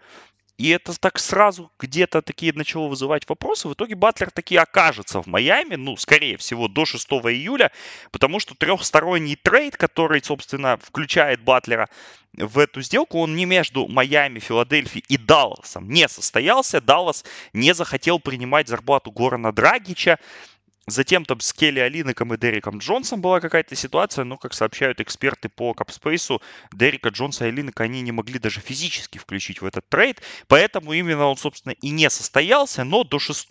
И 0.57 0.69
это 0.69 0.97
так 0.97 1.19
сразу 1.19 1.71
где-то 1.79 2.21
такие 2.21 2.53
начало 2.53 2.87
вызывать 2.87 3.27
вопросы. 3.27 3.67
В 3.67 3.73
итоге 3.73 3.95
Батлер 3.95 4.31
таки 4.31 4.55
окажется 4.55 5.21
в 5.21 5.27
Майами, 5.27 5.75
ну, 5.75 5.97
скорее 5.97 6.37
всего, 6.37 6.69
до 6.69 6.85
6 6.85 7.07
июля, 7.07 7.71
потому 8.11 8.39
что 8.39 8.55
трехсторонний 8.55 9.35
трейд, 9.35 9.75
который, 9.75 10.23
собственно, 10.23 10.77
включает 10.77 11.41
Батлера 11.41 11.89
в 12.33 12.57
эту 12.57 12.81
сделку, 12.81 13.19
он 13.19 13.35
не 13.35 13.45
между 13.45 13.87
Майами, 13.87 14.39
Филадельфией 14.39 15.03
и 15.09 15.17
Далласом 15.17 15.89
не 15.89 16.07
состоялся. 16.07 16.79
Даллас 16.79 17.25
не 17.53 17.73
захотел 17.73 18.19
принимать 18.19 18.67
зарплату 18.69 19.11
Горана 19.11 19.51
Драгича. 19.51 20.19
Затем 20.87 21.25
там 21.25 21.39
с 21.39 21.51
Келли 21.51 21.79
Алинеком 21.79 22.31
и 22.33 22.37
Дериком 22.37 22.77
Джонсом 22.77 23.19
была 23.19 23.39
какая-то 23.39 23.75
ситуация, 23.75 24.23
но, 24.23 24.37
как 24.37 24.53
сообщают 24.53 25.01
эксперты 25.01 25.49
по 25.49 25.73
cap 25.73 25.94
space 25.94 26.29
у, 26.29 26.43
Дерика 26.71 27.09
Джонса 27.09 27.45
и 27.45 27.47
Алинека 27.47 27.83
они 27.83 28.01
не 28.01 28.11
могли 28.11 28.37
даже 28.37 28.59
физически 28.61 29.17
включить 29.17 29.61
в 29.61 29.65
этот 29.65 29.89
трейд, 29.89 30.21
поэтому 30.47 30.93
именно 30.93 31.25
он, 31.25 31.37
собственно, 31.37 31.71
и 31.71 31.89
не 31.89 32.07
состоялся, 32.11 32.83
но 32.83 33.03
до 33.03 33.17
6 33.17 33.47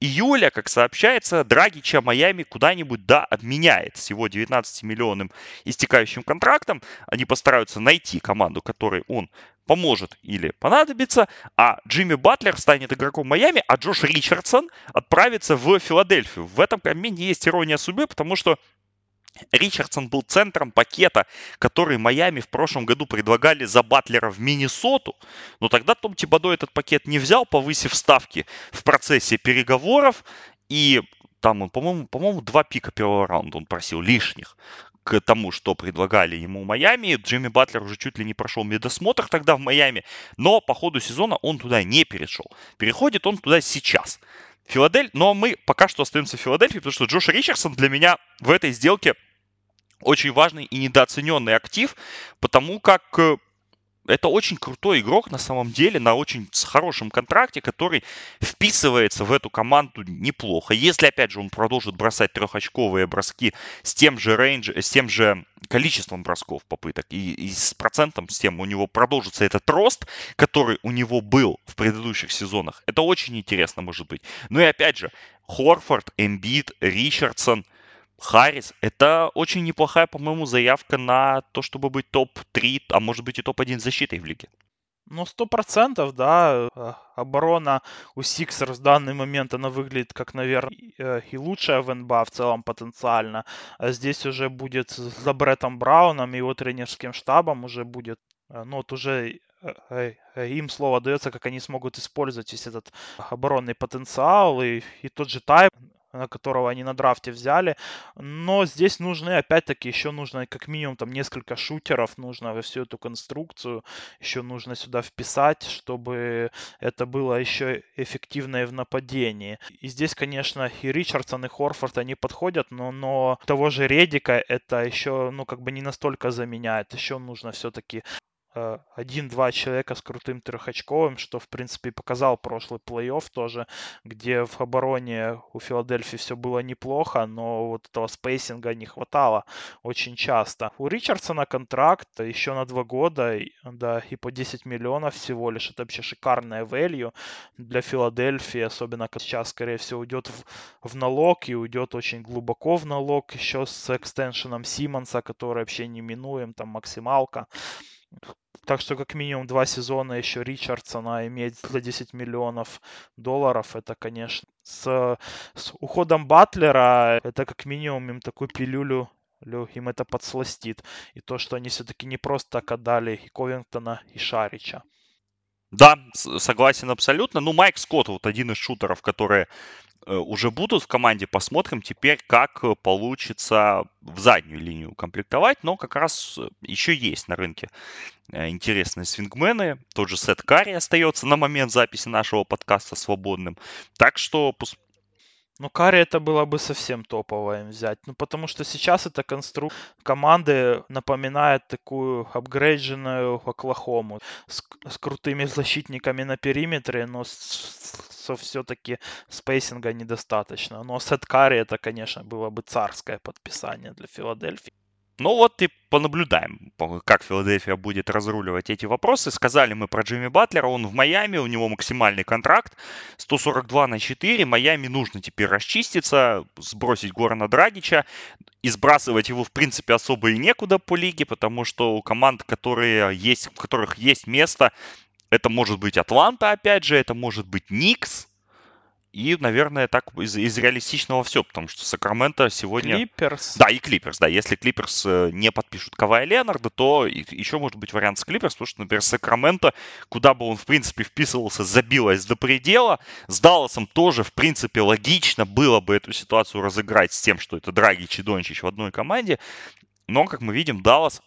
июля, 0.00 0.50
как 0.50 0.68
сообщается, 0.68 1.44
Драгича 1.44 2.02
Майами 2.02 2.42
куда-нибудь, 2.42 3.06
да, 3.06 3.24
обменяет 3.24 3.96
с 3.96 4.10
его 4.10 4.28
19-миллионным 4.28 5.30
истекающим 5.64 6.22
контрактом. 6.22 6.82
Они 7.06 7.24
постараются 7.24 7.80
найти 7.80 8.20
команду, 8.20 8.60
которой 8.60 9.02
он 9.08 9.30
поможет 9.70 10.18
или 10.22 10.50
понадобится, 10.58 11.28
а 11.56 11.78
Джимми 11.86 12.14
Батлер 12.14 12.58
станет 12.58 12.92
игроком 12.92 13.28
Майами, 13.28 13.62
а 13.68 13.76
Джош 13.76 14.02
Ричардсон 14.02 14.68
отправится 14.92 15.54
в 15.54 15.78
Филадельфию. 15.78 16.44
В 16.44 16.58
этом 16.58 16.80
камне 16.80 17.24
есть 17.24 17.46
ирония 17.46 17.76
судьбы, 17.76 18.08
потому 18.08 18.34
что 18.34 18.58
Ричардсон 19.52 20.08
был 20.08 20.22
центром 20.22 20.72
пакета, 20.72 21.24
который 21.60 21.98
Майами 21.98 22.40
в 22.40 22.48
прошлом 22.48 22.84
году 22.84 23.06
предлагали 23.06 23.64
за 23.64 23.84
Батлера 23.84 24.28
в 24.28 24.40
Миннесоту, 24.40 25.14
но 25.60 25.68
тогда 25.68 25.94
Том 25.94 26.14
Тибадо 26.14 26.50
этот 26.50 26.72
пакет 26.72 27.06
не 27.06 27.20
взял, 27.20 27.46
повысив 27.46 27.94
ставки 27.94 28.46
в 28.72 28.82
процессе 28.82 29.38
переговоров, 29.38 30.24
и 30.68 31.00
там 31.38 31.62
он, 31.62 31.70
по-моему, 31.70 32.08
по-моему, 32.08 32.40
два 32.40 32.64
пика 32.64 32.90
первого 32.90 33.28
раунда 33.28 33.58
он 33.58 33.66
просил 33.66 34.00
лишних 34.00 34.56
к 35.04 35.20
тому, 35.20 35.50
что 35.50 35.74
предлагали 35.74 36.36
ему 36.36 36.64
Майами. 36.64 37.16
Джимми 37.16 37.48
Батлер 37.48 37.82
уже 37.82 37.96
чуть 37.96 38.18
ли 38.18 38.24
не 38.24 38.34
прошел 38.34 38.64
медосмотр 38.64 39.26
тогда 39.28 39.56
в 39.56 39.60
Майами, 39.60 40.04
но 40.36 40.60
по 40.60 40.74
ходу 40.74 41.00
сезона 41.00 41.36
он 41.36 41.58
туда 41.58 41.82
не 41.82 42.04
перешел. 42.04 42.46
Переходит 42.76 43.26
он 43.26 43.38
туда 43.38 43.60
сейчас. 43.60 44.20
Филадель, 44.66 45.10
но 45.12 45.34
мы 45.34 45.56
пока 45.66 45.88
что 45.88 46.02
остаемся 46.02 46.36
в 46.36 46.40
Филадельфии, 46.40 46.78
потому 46.78 46.92
что 46.92 47.04
Джош 47.06 47.28
Ричардсон 47.28 47.72
для 47.74 47.88
меня 47.88 48.18
в 48.40 48.50
этой 48.50 48.72
сделке 48.72 49.14
очень 50.00 50.32
важный 50.32 50.64
и 50.64 50.78
недооцененный 50.78 51.54
актив, 51.54 51.94
потому 52.38 52.80
как 52.80 53.02
э, 53.18 53.36
это 54.06 54.28
очень 54.28 54.56
крутой 54.56 55.00
игрок 55.00 55.30
на 55.30 55.38
самом 55.38 55.70
деле, 55.70 56.00
на 56.00 56.14
очень 56.14 56.48
хорошем 56.66 57.10
контракте, 57.10 57.60
который 57.60 58.02
вписывается 58.42 59.24
в 59.24 59.32
эту 59.32 59.50
команду 59.50 60.02
неплохо. 60.02 60.74
Если, 60.74 61.06
опять 61.06 61.30
же, 61.30 61.40
он 61.40 61.50
продолжит 61.50 61.96
бросать 61.96 62.32
трехочковые 62.32 63.06
броски 63.06 63.52
с 63.82 63.94
тем 63.94 64.18
же 64.18 64.36
рейндж, 64.36 64.70
с 64.70 64.90
тем 64.90 65.08
же 65.08 65.44
количеством 65.68 66.22
бросков 66.22 66.64
попыток 66.64 67.06
и, 67.10 67.34
и 67.34 67.50
с 67.50 67.74
процентом, 67.74 68.28
с 68.28 68.38
тем 68.38 68.60
у 68.60 68.64
него 68.64 68.86
продолжится 68.86 69.44
этот 69.44 69.68
рост, 69.68 70.06
который 70.36 70.78
у 70.82 70.90
него 70.90 71.20
был 71.20 71.60
в 71.66 71.76
предыдущих 71.76 72.32
сезонах. 72.32 72.82
Это 72.86 73.02
очень 73.02 73.36
интересно 73.38 73.82
может 73.82 74.08
быть. 74.08 74.22
Ну 74.48 74.60
и 74.60 74.64
опять 74.64 74.96
же, 74.96 75.12
Хорфорд, 75.46 76.12
Эмбит, 76.16 76.72
Ричардсон– 76.80 77.64
Харрис, 78.20 78.74
это 78.82 79.30
очень 79.34 79.64
неплохая, 79.64 80.06
по-моему, 80.06 80.46
заявка 80.46 80.98
на 80.98 81.40
то, 81.52 81.62
чтобы 81.62 81.90
быть 81.90 82.10
топ-3, 82.10 82.82
а 82.90 83.00
может 83.00 83.24
быть 83.24 83.38
и 83.38 83.42
топ-1 83.42 83.78
защитой 83.78 84.18
в 84.18 84.26
лиге. 84.26 84.48
Ну, 85.10 85.26
сто 85.26 85.46
процентов, 85.46 86.14
да. 86.14 86.68
Э, 86.76 86.92
оборона 87.16 87.82
у 88.14 88.22
Сиксерс 88.22 88.78
в 88.78 88.82
данный 88.82 89.14
момент, 89.14 89.54
она 89.54 89.68
выглядит 89.68 90.12
как, 90.12 90.34
наверное, 90.34 90.76
э, 90.98 91.22
и 91.32 91.36
лучшая 91.36 91.80
в 91.82 91.92
НБА 91.92 92.24
в 92.24 92.30
целом 92.30 92.62
потенциально. 92.62 93.44
А 93.78 93.90
здесь 93.90 94.24
уже 94.26 94.48
будет 94.48 94.90
за 94.90 95.32
Бреттом 95.32 95.78
Брауном 95.78 96.34
и 96.34 96.36
его 96.36 96.54
тренерским 96.54 97.12
штабом 97.12 97.64
уже 97.64 97.84
будет, 97.84 98.20
э, 98.50 98.62
ну, 98.64 98.76
вот 98.76 98.92
уже 98.92 99.40
им 100.36 100.70
слово 100.70 101.00
дается, 101.02 101.30
как 101.30 101.44
они 101.44 101.60
смогут 101.60 101.98
использовать 101.98 102.52
весь 102.52 102.66
этот 102.66 102.92
оборонный 103.18 103.74
потенциал 103.74 104.62
и, 104.62 104.80
и 105.02 105.08
тот 105.10 105.28
же 105.28 105.40
тайп 105.40 105.70
которого 106.30 106.70
они 106.70 106.84
на 106.84 106.94
драфте 106.94 107.30
взяли. 107.30 107.76
Но 108.16 108.66
здесь 108.66 109.00
нужны, 109.00 109.36
опять-таки, 109.36 109.88
еще 109.88 110.10
нужно 110.10 110.46
как 110.46 110.68
минимум 110.68 110.96
там 110.96 111.12
несколько 111.12 111.56
шутеров, 111.56 112.18
нужно 112.18 112.54
во 112.54 112.62
всю 112.62 112.82
эту 112.82 112.98
конструкцию, 112.98 113.84
еще 114.20 114.42
нужно 114.42 114.74
сюда 114.74 115.02
вписать, 115.02 115.62
чтобы 115.62 116.50
это 116.80 117.06
было 117.06 117.34
еще 117.34 117.82
эффективно 117.96 118.62
и 118.62 118.66
в 118.66 118.72
нападении. 118.72 119.58
И 119.80 119.88
здесь, 119.88 120.14
конечно, 120.14 120.70
и 120.82 120.92
Ричардсон, 120.92 121.44
и 121.44 121.48
Хорфорд, 121.48 121.98
они 121.98 122.14
подходят, 122.14 122.70
но, 122.70 122.92
но 122.92 123.38
того 123.46 123.70
же 123.70 123.86
Редика 123.86 124.42
это 124.48 124.84
еще, 124.84 125.30
ну, 125.30 125.44
как 125.44 125.62
бы 125.62 125.72
не 125.72 125.82
настолько 125.82 126.30
заменяет. 126.30 126.92
Еще 126.94 127.18
нужно 127.18 127.52
все-таки 127.52 128.02
один-два 128.52 129.52
человека 129.52 129.94
с 129.94 130.02
крутым 130.02 130.40
трехочковым, 130.40 131.18
что, 131.18 131.38
в 131.38 131.48
принципе, 131.48 131.92
показал 131.92 132.36
прошлый 132.36 132.80
плей-офф 132.80 133.24
тоже, 133.32 133.66
где 134.04 134.44
в 134.44 134.60
обороне 134.60 135.40
у 135.52 135.60
Филадельфии 135.60 136.16
все 136.16 136.36
было 136.36 136.58
неплохо, 136.60 137.26
но 137.26 137.68
вот 137.68 137.88
этого 137.88 138.06
спейсинга 138.08 138.74
не 138.74 138.86
хватало 138.86 139.44
очень 139.82 140.16
часто. 140.16 140.72
У 140.78 140.88
Ричардсона 140.88 141.46
контракт 141.46 142.20
еще 142.20 142.54
на 142.54 142.64
два 142.66 142.84
года, 142.84 143.38
да, 143.62 144.02
и 144.10 144.16
по 144.16 144.32
10 144.32 144.66
миллионов 144.66 145.14
всего 145.14 145.50
лишь. 145.50 145.70
Это 145.70 145.82
вообще 145.82 146.02
шикарная 146.02 146.64
value 146.64 147.12
для 147.56 147.80
Филадельфии, 147.80 148.60
особенно 148.60 149.08
сейчас, 149.18 149.50
скорее 149.50 149.76
всего, 149.76 150.00
уйдет 150.00 150.28
в, 150.28 150.44
в 150.88 150.96
налог 150.96 151.48
и 151.48 151.54
уйдет 151.54 151.94
очень 151.94 152.22
глубоко 152.22 152.76
в 152.76 152.86
налог 152.86 153.32
еще 153.34 153.66
с 153.66 153.90
экстеншеном 153.94 154.64
Симмонса, 154.64 155.22
который 155.22 155.60
вообще 155.60 155.86
неминуем, 155.86 156.52
там 156.54 156.68
максималка. 156.68 157.46
Так 158.66 158.80
что 158.80 158.96
как 158.96 159.14
минимум 159.14 159.46
два 159.46 159.66
сезона 159.66 160.14
еще 160.14 160.44
Ричардсона 160.44 161.26
иметь 161.26 161.58
за 161.58 161.80
10 161.80 162.12
миллионов 162.12 162.80
долларов, 163.16 163.74
это, 163.74 163.94
конечно, 163.94 164.48
с, 164.62 165.18
с 165.54 165.72
уходом 165.80 166.26
Батлера, 166.26 167.20
это 167.24 167.46
как 167.46 167.64
минимум 167.64 168.10
им 168.10 168.20
такую 168.20 168.48
пилюлю 168.48 169.10
им 169.74 169.88
это 169.88 170.04
подсластит. 170.04 170.84
И 171.14 171.20
то, 171.20 171.38
что 171.38 171.56
они 171.56 171.68
все-таки 171.68 172.06
не 172.06 172.16
просто 172.16 172.60
так 172.60 172.72
отдали 172.72 173.16
и 173.16 173.28
Ковингтона, 173.28 174.02
и 174.12 174.18
Шарича. 174.18 174.82
Да, 175.70 175.96
согласен 176.14 176.90
абсолютно. 176.90 177.40
Ну, 177.40 177.52
Майк 177.52 177.78
Скотт, 177.78 178.08
вот 178.08 178.26
один 178.26 178.50
из 178.50 178.56
шутеров, 178.56 179.02
которые 179.02 179.46
уже 180.06 180.50
будут 180.50 180.82
в 180.82 180.86
команде. 180.86 181.26
Посмотрим 181.26 181.82
теперь, 181.82 182.18
как 182.26 182.60
э, 182.62 182.74
получится 182.74 183.84
в 184.00 184.18
заднюю 184.18 184.60
линию 184.60 184.94
комплектовать. 184.94 185.58
Но 185.62 185.76
как 185.76 185.96
раз 185.96 186.38
э, 186.38 186.48
еще 186.62 186.94
есть 186.94 187.28
на 187.28 187.36
рынке 187.36 187.68
интересные 188.32 189.06
свингмены. 189.06 189.78
Тот 189.92 190.08
же 190.08 190.16
Сет 190.16 190.42
Карри 190.42 190.70
остается 190.70 191.26
на 191.26 191.36
момент 191.36 191.72
записи 191.72 192.08
нашего 192.08 192.44
подкаста 192.44 192.94
свободным. 192.94 193.56
Так 193.98 194.18
что 194.18 194.54
ну, 195.60 195.68
Карри 195.68 195.98
это 196.00 196.20
было 196.20 196.46
бы 196.46 196.58
совсем 196.58 197.04
топово 197.04 197.60
им 197.60 197.68
взять. 197.68 197.98
Ну, 198.06 198.14
потому 198.14 198.46
что 198.46 198.64
сейчас 198.64 199.06
эта 199.06 199.22
конструкция 199.22 199.78
команды 200.02 200.82
напоминает 200.88 201.68
такую 201.68 202.26
апгрейдженную 202.32 203.42
Оклахому 203.44 204.20
с, 204.46 204.62
с 204.88 204.98
крутыми 204.98 205.44
защитниками 205.44 206.24
на 206.24 206.36
периметре, 206.38 207.06
но 207.06 207.24
с, 207.24 207.30
с, 207.30 208.36
все-таки 208.36 208.98
спейсинга 209.28 209.92
недостаточно. 209.92 210.82
Но 210.82 210.98
Сет 210.98 211.26
Карри 211.26 211.58
это, 211.58 211.76
конечно, 211.76 212.24
было 212.24 212.48
бы 212.48 212.62
царское 212.62 213.18
подписание 213.18 213.92
для 213.92 214.06
Филадельфии. 214.06 214.79
Ну 215.20 215.34
вот 215.36 215.60
и 215.60 215.68
понаблюдаем, 215.90 216.72
как 217.04 217.22
Филадельфия 217.22 217.76
будет 217.76 218.08
разруливать 218.08 218.70
эти 218.70 218.86
вопросы. 218.86 219.30
Сказали 219.30 219.74
мы 219.74 219.86
про 219.86 220.00
Джимми 220.00 220.28
Батлера, 220.28 220.66
он 220.66 220.86
в 220.86 220.94
Майами, 220.94 221.36
у 221.36 221.46
него 221.46 221.68
максимальный 221.68 222.24
контракт, 222.24 222.74
142 223.18 223.86
на 223.86 223.98
4. 223.98 224.46
Майами 224.46 224.86
нужно 224.86 225.20
теперь 225.20 225.48
расчиститься, 225.48 226.46
сбросить 226.56 227.12
Горана 227.12 227.48
Драгича, 227.48 228.06
и 228.62 228.70
сбрасывать 228.70 229.28
его, 229.28 229.44
в 229.44 229.52
принципе, 229.52 229.92
особо 229.92 230.30
и 230.30 230.38
некуда 230.38 230.78
по 230.78 230.96
лиге, 230.96 231.26
потому 231.26 231.66
что 231.66 231.96
у 231.96 232.02
команд, 232.02 232.42
которые 232.42 233.14
есть, 233.14 233.48
в 233.48 233.60
которых 233.60 233.98
есть 233.98 234.26
место, 234.26 234.72
это 235.28 235.50
может 235.50 235.78
быть 235.78 235.98
Атланта, 235.98 236.52
опять 236.52 236.84
же, 236.84 236.96
это 236.96 237.12
может 237.12 237.46
быть 237.46 237.70
Никс, 237.70 238.26
и, 239.12 239.36
наверное, 239.40 239.88
так 239.88 240.12
из, 240.16 240.36
из 240.36 240.56
реалистичного 240.56 241.24
все, 241.24 241.42
потому 241.42 241.66
что 241.66 241.84
Сакраменто 241.84 242.48
сегодня... 242.48 242.96
Клиперс. 242.96 243.56
Да, 243.56 243.66
и 243.66 243.78
Клиперс, 243.78 244.18
да. 244.18 244.28
Если 244.28 244.54
Клиперс 244.54 245.04
э, 245.04 245.30
не 245.32 245.50
подпишут 245.50 245.96
Кавая 245.96 246.24
Леонарда, 246.24 246.70
то 246.70 247.06
еще 247.06 247.58
может 247.58 247.76
быть 247.76 247.92
вариант 247.92 248.18
с 248.18 248.24
Клиперс, 248.24 248.54
потому 248.54 248.66
что, 248.66 248.80
например, 248.80 249.02
Сакраменто, 249.02 249.74
куда 250.08 250.32
бы 250.32 250.46
он, 250.46 250.56
в 250.56 250.64
принципе, 250.64 251.02
вписывался, 251.02 251.64
забилось 251.64 252.24
до 252.24 252.36
предела. 252.36 253.00
С 253.26 253.40
Далласом 253.40 253.88
тоже, 253.88 254.22
в 254.22 254.32
принципе, 254.32 254.80
логично 254.80 255.44
было 255.44 255.80
бы 255.80 255.96
эту 255.96 256.12
ситуацию 256.12 256.62
разыграть 256.62 257.12
с 257.12 257.20
тем, 257.20 257.40
что 257.40 257.56
это 257.56 257.72
Драгич 257.72 258.20
и 258.20 258.22
Дончич 258.22 258.62
в 258.62 258.66
одной 258.68 258.92
команде. 258.92 259.40
Но, 260.06 260.26
как 260.26 260.40
мы 260.40 260.54
видим, 260.54 260.82
Даллас 260.82 261.20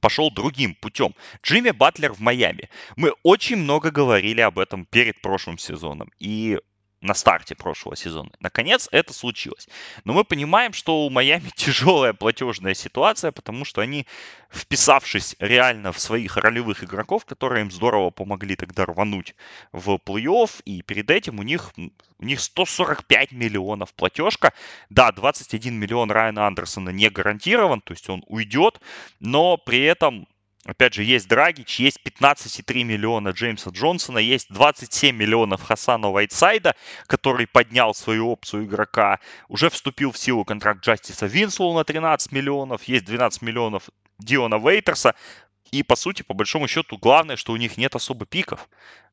пошел 0.00 0.30
другим 0.32 0.74
путем. 0.74 1.14
Джимми 1.42 1.70
Батлер 1.70 2.12
в 2.12 2.20
Майами. 2.20 2.68
Мы 2.96 3.12
очень 3.22 3.56
много 3.56 3.92
говорили 3.92 4.40
об 4.40 4.58
этом 4.58 4.84
перед 4.86 5.20
прошлым 5.20 5.58
сезоном. 5.58 6.10
И 6.18 6.58
на 7.06 7.14
старте 7.14 7.54
прошлого 7.54 7.96
сезона. 7.96 8.30
Наконец 8.40 8.88
это 8.92 9.12
случилось. 9.12 9.68
Но 10.04 10.12
мы 10.12 10.24
понимаем, 10.24 10.72
что 10.72 11.06
у 11.06 11.10
Майами 11.10 11.50
тяжелая 11.56 12.12
платежная 12.12 12.74
ситуация, 12.74 13.32
потому 13.32 13.64
что 13.64 13.80
они, 13.80 14.06
вписавшись 14.50 15.36
реально 15.38 15.92
в 15.92 15.98
своих 15.98 16.36
ролевых 16.36 16.84
игроков, 16.84 17.24
которые 17.24 17.62
им 17.62 17.70
здорово 17.70 18.10
помогли 18.10 18.56
тогда 18.56 18.84
рвануть 18.84 19.34
в 19.72 19.94
плей-офф, 20.04 20.62
и 20.64 20.82
перед 20.82 21.10
этим 21.10 21.38
у 21.38 21.42
них, 21.42 21.72
у 22.18 22.24
них 22.24 22.40
145 22.40 23.32
миллионов 23.32 23.94
платежка. 23.94 24.52
Да, 24.90 25.12
21 25.12 25.74
миллион 25.74 26.10
Райана 26.10 26.46
Андерсона 26.46 26.90
не 26.90 27.08
гарантирован, 27.08 27.80
то 27.80 27.92
есть 27.92 28.08
он 28.10 28.22
уйдет, 28.26 28.80
но 29.20 29.56
при 29.56 29.82
этом 29.82 30.28
Опять 30.66 30.94
же, 30.94 31.04
есть 31.04 31.28
Драгич, 31.28 31.78
есть 31.78 32.00
15,3 32.04 32.82
миллиона 32.82 33.28
Джеймса 33.28 33.70
Джонсона, 33.70 34.18
есть 34.18 34.48
27 34.50 35.16
миллионов 35.16 35.62
Хасана 35.62 36.10
Уайтсайда, 36.10 36.74
который 37.06 37.46
поднял 37.46 37.94
свою 37.94 38.30
опцию 38.30 38.64
игрока. 38.64 39.20
Уже 39.48 39.70
вступил 39.70 40.10
в 40.10 40.18
силу 40.18 40.44
контракт 40.44 40.84
Джастиса 40.84 41.26
Винслоу 41.26 41.72
на 41.72 41.84
13 41.84 42.32
миллионов, 42.32 42.82
есть 42.84 43.04
12 43.04 43.42
миллионов 43.42 43.90
Диона 44.18 44.58
Вейтерса. 44.58 45.14
И, 45.70 45.84
по 45.84 45.94
сути, 45.94 46.22
по 46.22 46.34
большому 46.34 46.66
счету, 46.66 46.98
главное, 46.98 47.36
что 47.36 47.52
у 47.52 47.56
них 47.56 47.76
нет 47.76 47.94
особо 47.94 48.26
пиков, 48.26 48.68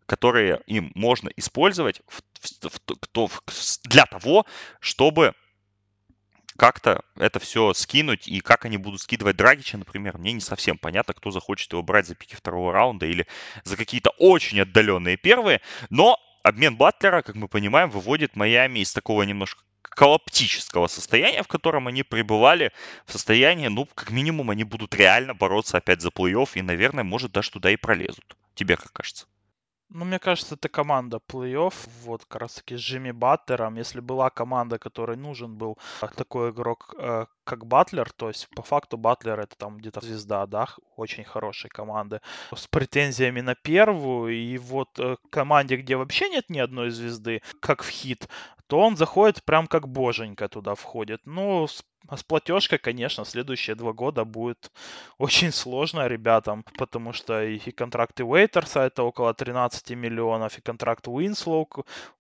которые 0.07 0.61
им 0.65 0.91
можно 0.95 1.29
использовать 1.35 2.01
в, 2.07 2.21
в, 2.67 3.27
в, 3.27 3.79
для 3.83 4.07
того, 4.07 4.47
чтобы 4.79 5.35
как-то 6.57 7.03
это 7.15 7.39
все 7.39 7.73
скинуть, 7.73 8.27
и 8.27 8.39
как 8.39 8.65
они 8.65 8.77
будут 8.77 9.01
скидывать 9.01 9.35
Драгича, 9.35 9.77
например, 9.77 10.17
мне 10.17 10.33
не 10.33 10.41
совсем 10.41 10.77
понятно, 10.77 11.13
кто 11.13 11.31
захочет 11.31 11.71
его 11.71 11.83
брать 11.83 12.07
за 12.07 12.15
пики 12.15 12.35
второго 12.35 12.71
раунда 12.71 13.05
или 13.05 13.27
за 13.63 13.77
какие-то 13.77 14.11
очень 14.17 14.59
отдаленные 14.61 15.17
первые, 15.17 15.61
но 15.89 16.19
обмен 16.43 16.75
Батлера, 16.75 17.21
как 17.21 17.35
мы 17.35 17.47
понимаем, 17.47 17.89
выводит 17.89 18.35
Майами 18.35 18.79
из 18.79 18.93
такого 18.93 19.23
немножко 19.23 19.61
колоптического 19.81 20.87
состояния, 20.87 21.43
в 21.43 21.47
котором 21.47 21.87
они 21.87 22.03
пребывали, 22.03 22.71
в 23.05 23.11
состоянии, 23.11 23.67
ну, 23.67 23.85
как 23.93 24.11
минимум, 24.11 24.49
они 24.49 24.63
будут 24.63 24.95
реально 24.95 25.33
бороться 25.35 25.77
опять 25.77 26.01
за 26.01 26.09
плей-офф 26.09 26.49
и, 26.55 26.61
наверное, 26.61 27.03
может, 27.03 27.31
даже 27.31 27.51
туда 27.51 27.69
и 27.69 27.75
пролезут. 27.75 28.35
Тебе 28.55 28.75
как 28.75 28.91
кажется? 28.91 29.27
Ну, 29.95 30.05
мне 30.05 30.17
кажется, 30.17 30.55
это 30.55 30.69
команда 30.69 31.17
плей-офф. 31.17 31.73
Вот 32.03 32.25
как 32.25 32.41
раз 32.41 32.55
таки 32.55 32.75
с 32.75 32.79
Джимми 32.79 33.11
Баттером. 33.11 33.75
Если 33.75 33.99
была 33.99 34.31
команда, 34.31 34.79
которой 34.79 35.17
нужен 35.17 35.55
был 35.55 35.77
такой 36.15 36.49
игрок, 36.49 36.95
э, 36.97 37.27
как 37.43 37.67
Батлер, 37.67 38.11
то 38.11 38.29
есть 38.29 38.49
по 38.55 38.63
факту 38.63 38.97
Батлер 38.97 39.39
это 39.39 39.55
там 39.55 39.77
где-то 39.77 40.01
звезда, 40.01 40.47
да, 40.47 40.67
очень 40.95 41.23
хорошей 41.23 41.69
команды, 41.69 42.21
с 42.55 42.67
претензиями 42.67 43.41
на 43.41 43.53
первую, 43.53 44.35
и 44.35 44.57
вот 44.57 44.97
э, 44.97 45.15
команде, 45.29 45.75
где 45.75 45.95
вообще 45.95 46.27
нет 46.29 46.49
ни 46.49 46.57
одной 46.57 46.89
звезды, 46.89 47.43
как 47.59 47.83
в 47.83 47.89
хит, 47.89 48.27
то 48.65 48.79
он 48.79 48.97
заходит 48.97 49.43
прям 49.43 49.67
как 49.67 49.87
боженька 49.87 50.49
туда 50.49 50.73
входит. 50.73 51.21
Ну, 51.25 51.67
а 52.07 52.17
с 52.17 52.23
платежкой, 52.23 52.79
конечно, 52.79 53.23
следующие 53.23 53.75
два 53.75 53.93
года 53.93 54.25
будет 54.25 54.71
очень 55.17 55.51
сложно 55.51 56.07
ребятам, 56.07 56.65
потому 56.77 57.13
что 57.13 57.43
и, 57.43 57.57
и 57.57 57.71
контракты 57.71 58.25
Уэйтерса 58.25 58.81
это 58.81 59.03
около 59.03 59.33
13 59.33 59.91
миллионов, 59.91 60.57
и 60.57 60.61
контракт 60.61 61.07
Уинслоу, 61.07 61.67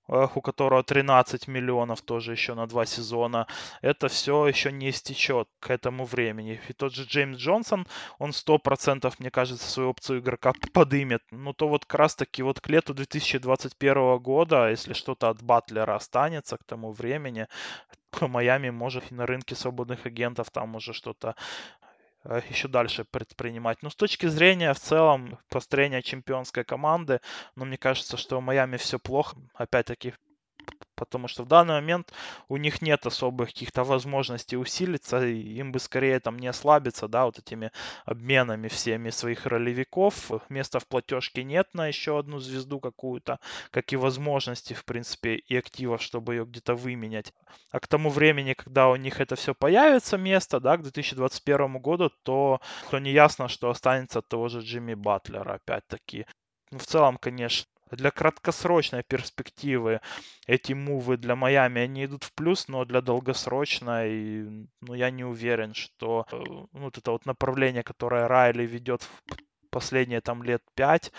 э, 0.07 0.27
у 0.35 0.41
которого 0.41 0.83
13 0.83 1.47
миллионов 1.49 2.01
тоже 2.01 2.31
еще 2.31 2.53
на 2.53 2.65
два 2.65 2.85
сезона, 2.85 3.47
это 3.81 4.07
все 4.07 4.47
еще 4.47 4.71
не 4.71 4.89
истечет 4.89 5.49
к 5.59 5.69
этому 5.69 6.05
времени. 6.05 6.61
И 6.69 6.73
тот 6.73 6.93
же 6.93 7.03
Джеймс 7.03 7.37
Джонсон, 7.37 7.85
он 8.19 8.29
100%, 8.29 9.13
мне 9.19 9.31
кажется, 9.31 9.69
свою 9.69 9.89
опцию 9.89 10.19
игрока 10.19 10.53
подымет. 10.73 11.23
Ну 11.31 11.53
то 11.53 11.67
вот 11.67 11.85
как 11.85 11.99
раз 11.99 12.15
таки 12.15 12.41
вот 12.41 12.61
к 12.61 12.69
лету 12.69 12.93
2021 12.93 14.17
года, 14.19 14.69
если 14.69 14.93
что-то 14.93 15.29
от 15.29 15.43
Батлера 15.43 15.95
останется 15.95 16.57
к 16.57 16.63
тому 16.63 16.93
времени, 16.93 17.47
Майами 18.27 18.69
может 18.69 19.11
на 19.11 19.25
рынке 19.25 19.55
свободных 19.55 20.05
агентов 20.05 20.49
там 20.51 20.75
уже 20.75 20.93
что-то 20.93 21.35
э, 22.23 22.41
еще 22.49 22.67
дальше 22.67 23.03
предпринимать. 23.03 23.81
Но 23.83 23.89
с 23.89 23.95
точки 23.95 24.27
зрения 24.27 24.73
в 24.73 24.79
целом 24.79 25.37
построения 25.49 26.01
чемпионской 26.01 26.63
команды, 26.63 27.19
ну, 27.55 27.65
мне 27.65 27.77
кажется, 27.77 28.17
что 28.17 28.39
в 28.39 28.43
Майами 28.43 28.77
все 28.77 28.99
плохо. 28.99 29.37
Опять-таки, 29.53 30.13
потому 30.95 31.27
что 31.27 31.43
в 31.43 31.47
данный 31.47 31.75
момент 31.75 32.13
у 32.47 32.57
них 32.57 32.81
нет 32.81 33.05
особых 33.05 33.49
каких-то 33.49 33.83
возможностей 33.83 34.57
усилиться, 34.57 35.25
им 35.25 35.71
бы 35.71 35.79
скорее 35.79 36.19
там 36.19 36.37
не 36.37 36.47
ослабиться, 36.47 37.07
да, 37.07 37.25
вот 37.25 37.39
этими 37.39 37.71
обменами 38.05 38.67
всеми 38.67 39.09
своих 39.09 39.45
ролевиков. 39.45 40.31
Места 40.49 40.79
в 40.79 40.87
платежке 40.87 41.43
нет 41.43 41.67
на 41.73 41.87
еще 41.87 42.19
одну 42.19 42.39
звезду 42.39 42.79
какую-то, 42.79 43.39
как 43.71 43.91
и 43.93 43.97
возможности, 43.97 44.73
в 44.73 44.85
принципе, 44.85 45.35
и 45.35 45.57
активов, 45.57 46.01
чтобы 46.01 46.35
ее 46.35 46.45
где-то 46.45 46.75
выменять. 46.75 47.33
А 47.71 47.79
к 47.79 47.87
тому 47.87 48.09
времени, 48.09 48.53
когда 48.53 48.89
у 48.89 48.95
них 48.95 49.19
это 49.19 49.35
все 49.35 49.53
появится, 49.53 50.17
место, 50.17 50.59
да, 50.59 50.77
к 50.77 50.83
2021 50.83 51.79
году, 51.79 52.11
то, 52.23 52.61
то 52.89 52.99
не 52.99 53.11
ясно, 53.11 53.47
что 53.47 53.69
останется 53.69 54.19
от 54.19 54.27
того 54.27 54.47
же 54.47 54.61
Джимми 54.61 54.93
Батлера, 54.93 55.55
опять-таки. 55.55 56.25
Ну, 56.71 56.79
в 56.79 56.85
целом, 56.85 57.17
конечно, 57.17 57.67
для 57.95 58.11
краткосрочной 58.11 59.03
перспективы 59.03 60.01
эти 60.47 60.73
мувы 60.73 61.17
для 61.17 61.35
Майами, 61.35 61.81
они 61.81 62.05
идут 62.05 62.23
в 62.23 62.33
плюс, 62.33 62.67
но 62.67 62.85
для 62.85 63.01
долгосрочной, 63.01 64.67
ну, 64.81 64.93
я 64.93 65.11
не 65.11 65.23
уверен, 65.23 65.73
что 65.73 66.25
э, 66.31 66.37
ну, 66.37 66.69
вот 66.71 66.97
это 66.97 67.11
вот 67.11 67.25
направление, 67.25 67.83
которое 67.83 68.27
Райли 68.27 68.65
ведет 68.65 69.03
в 69.03 69.69
последние 69.69 70.21
там 70.21 70.43
лет 70.43 70.61
пять, 70.75 71.11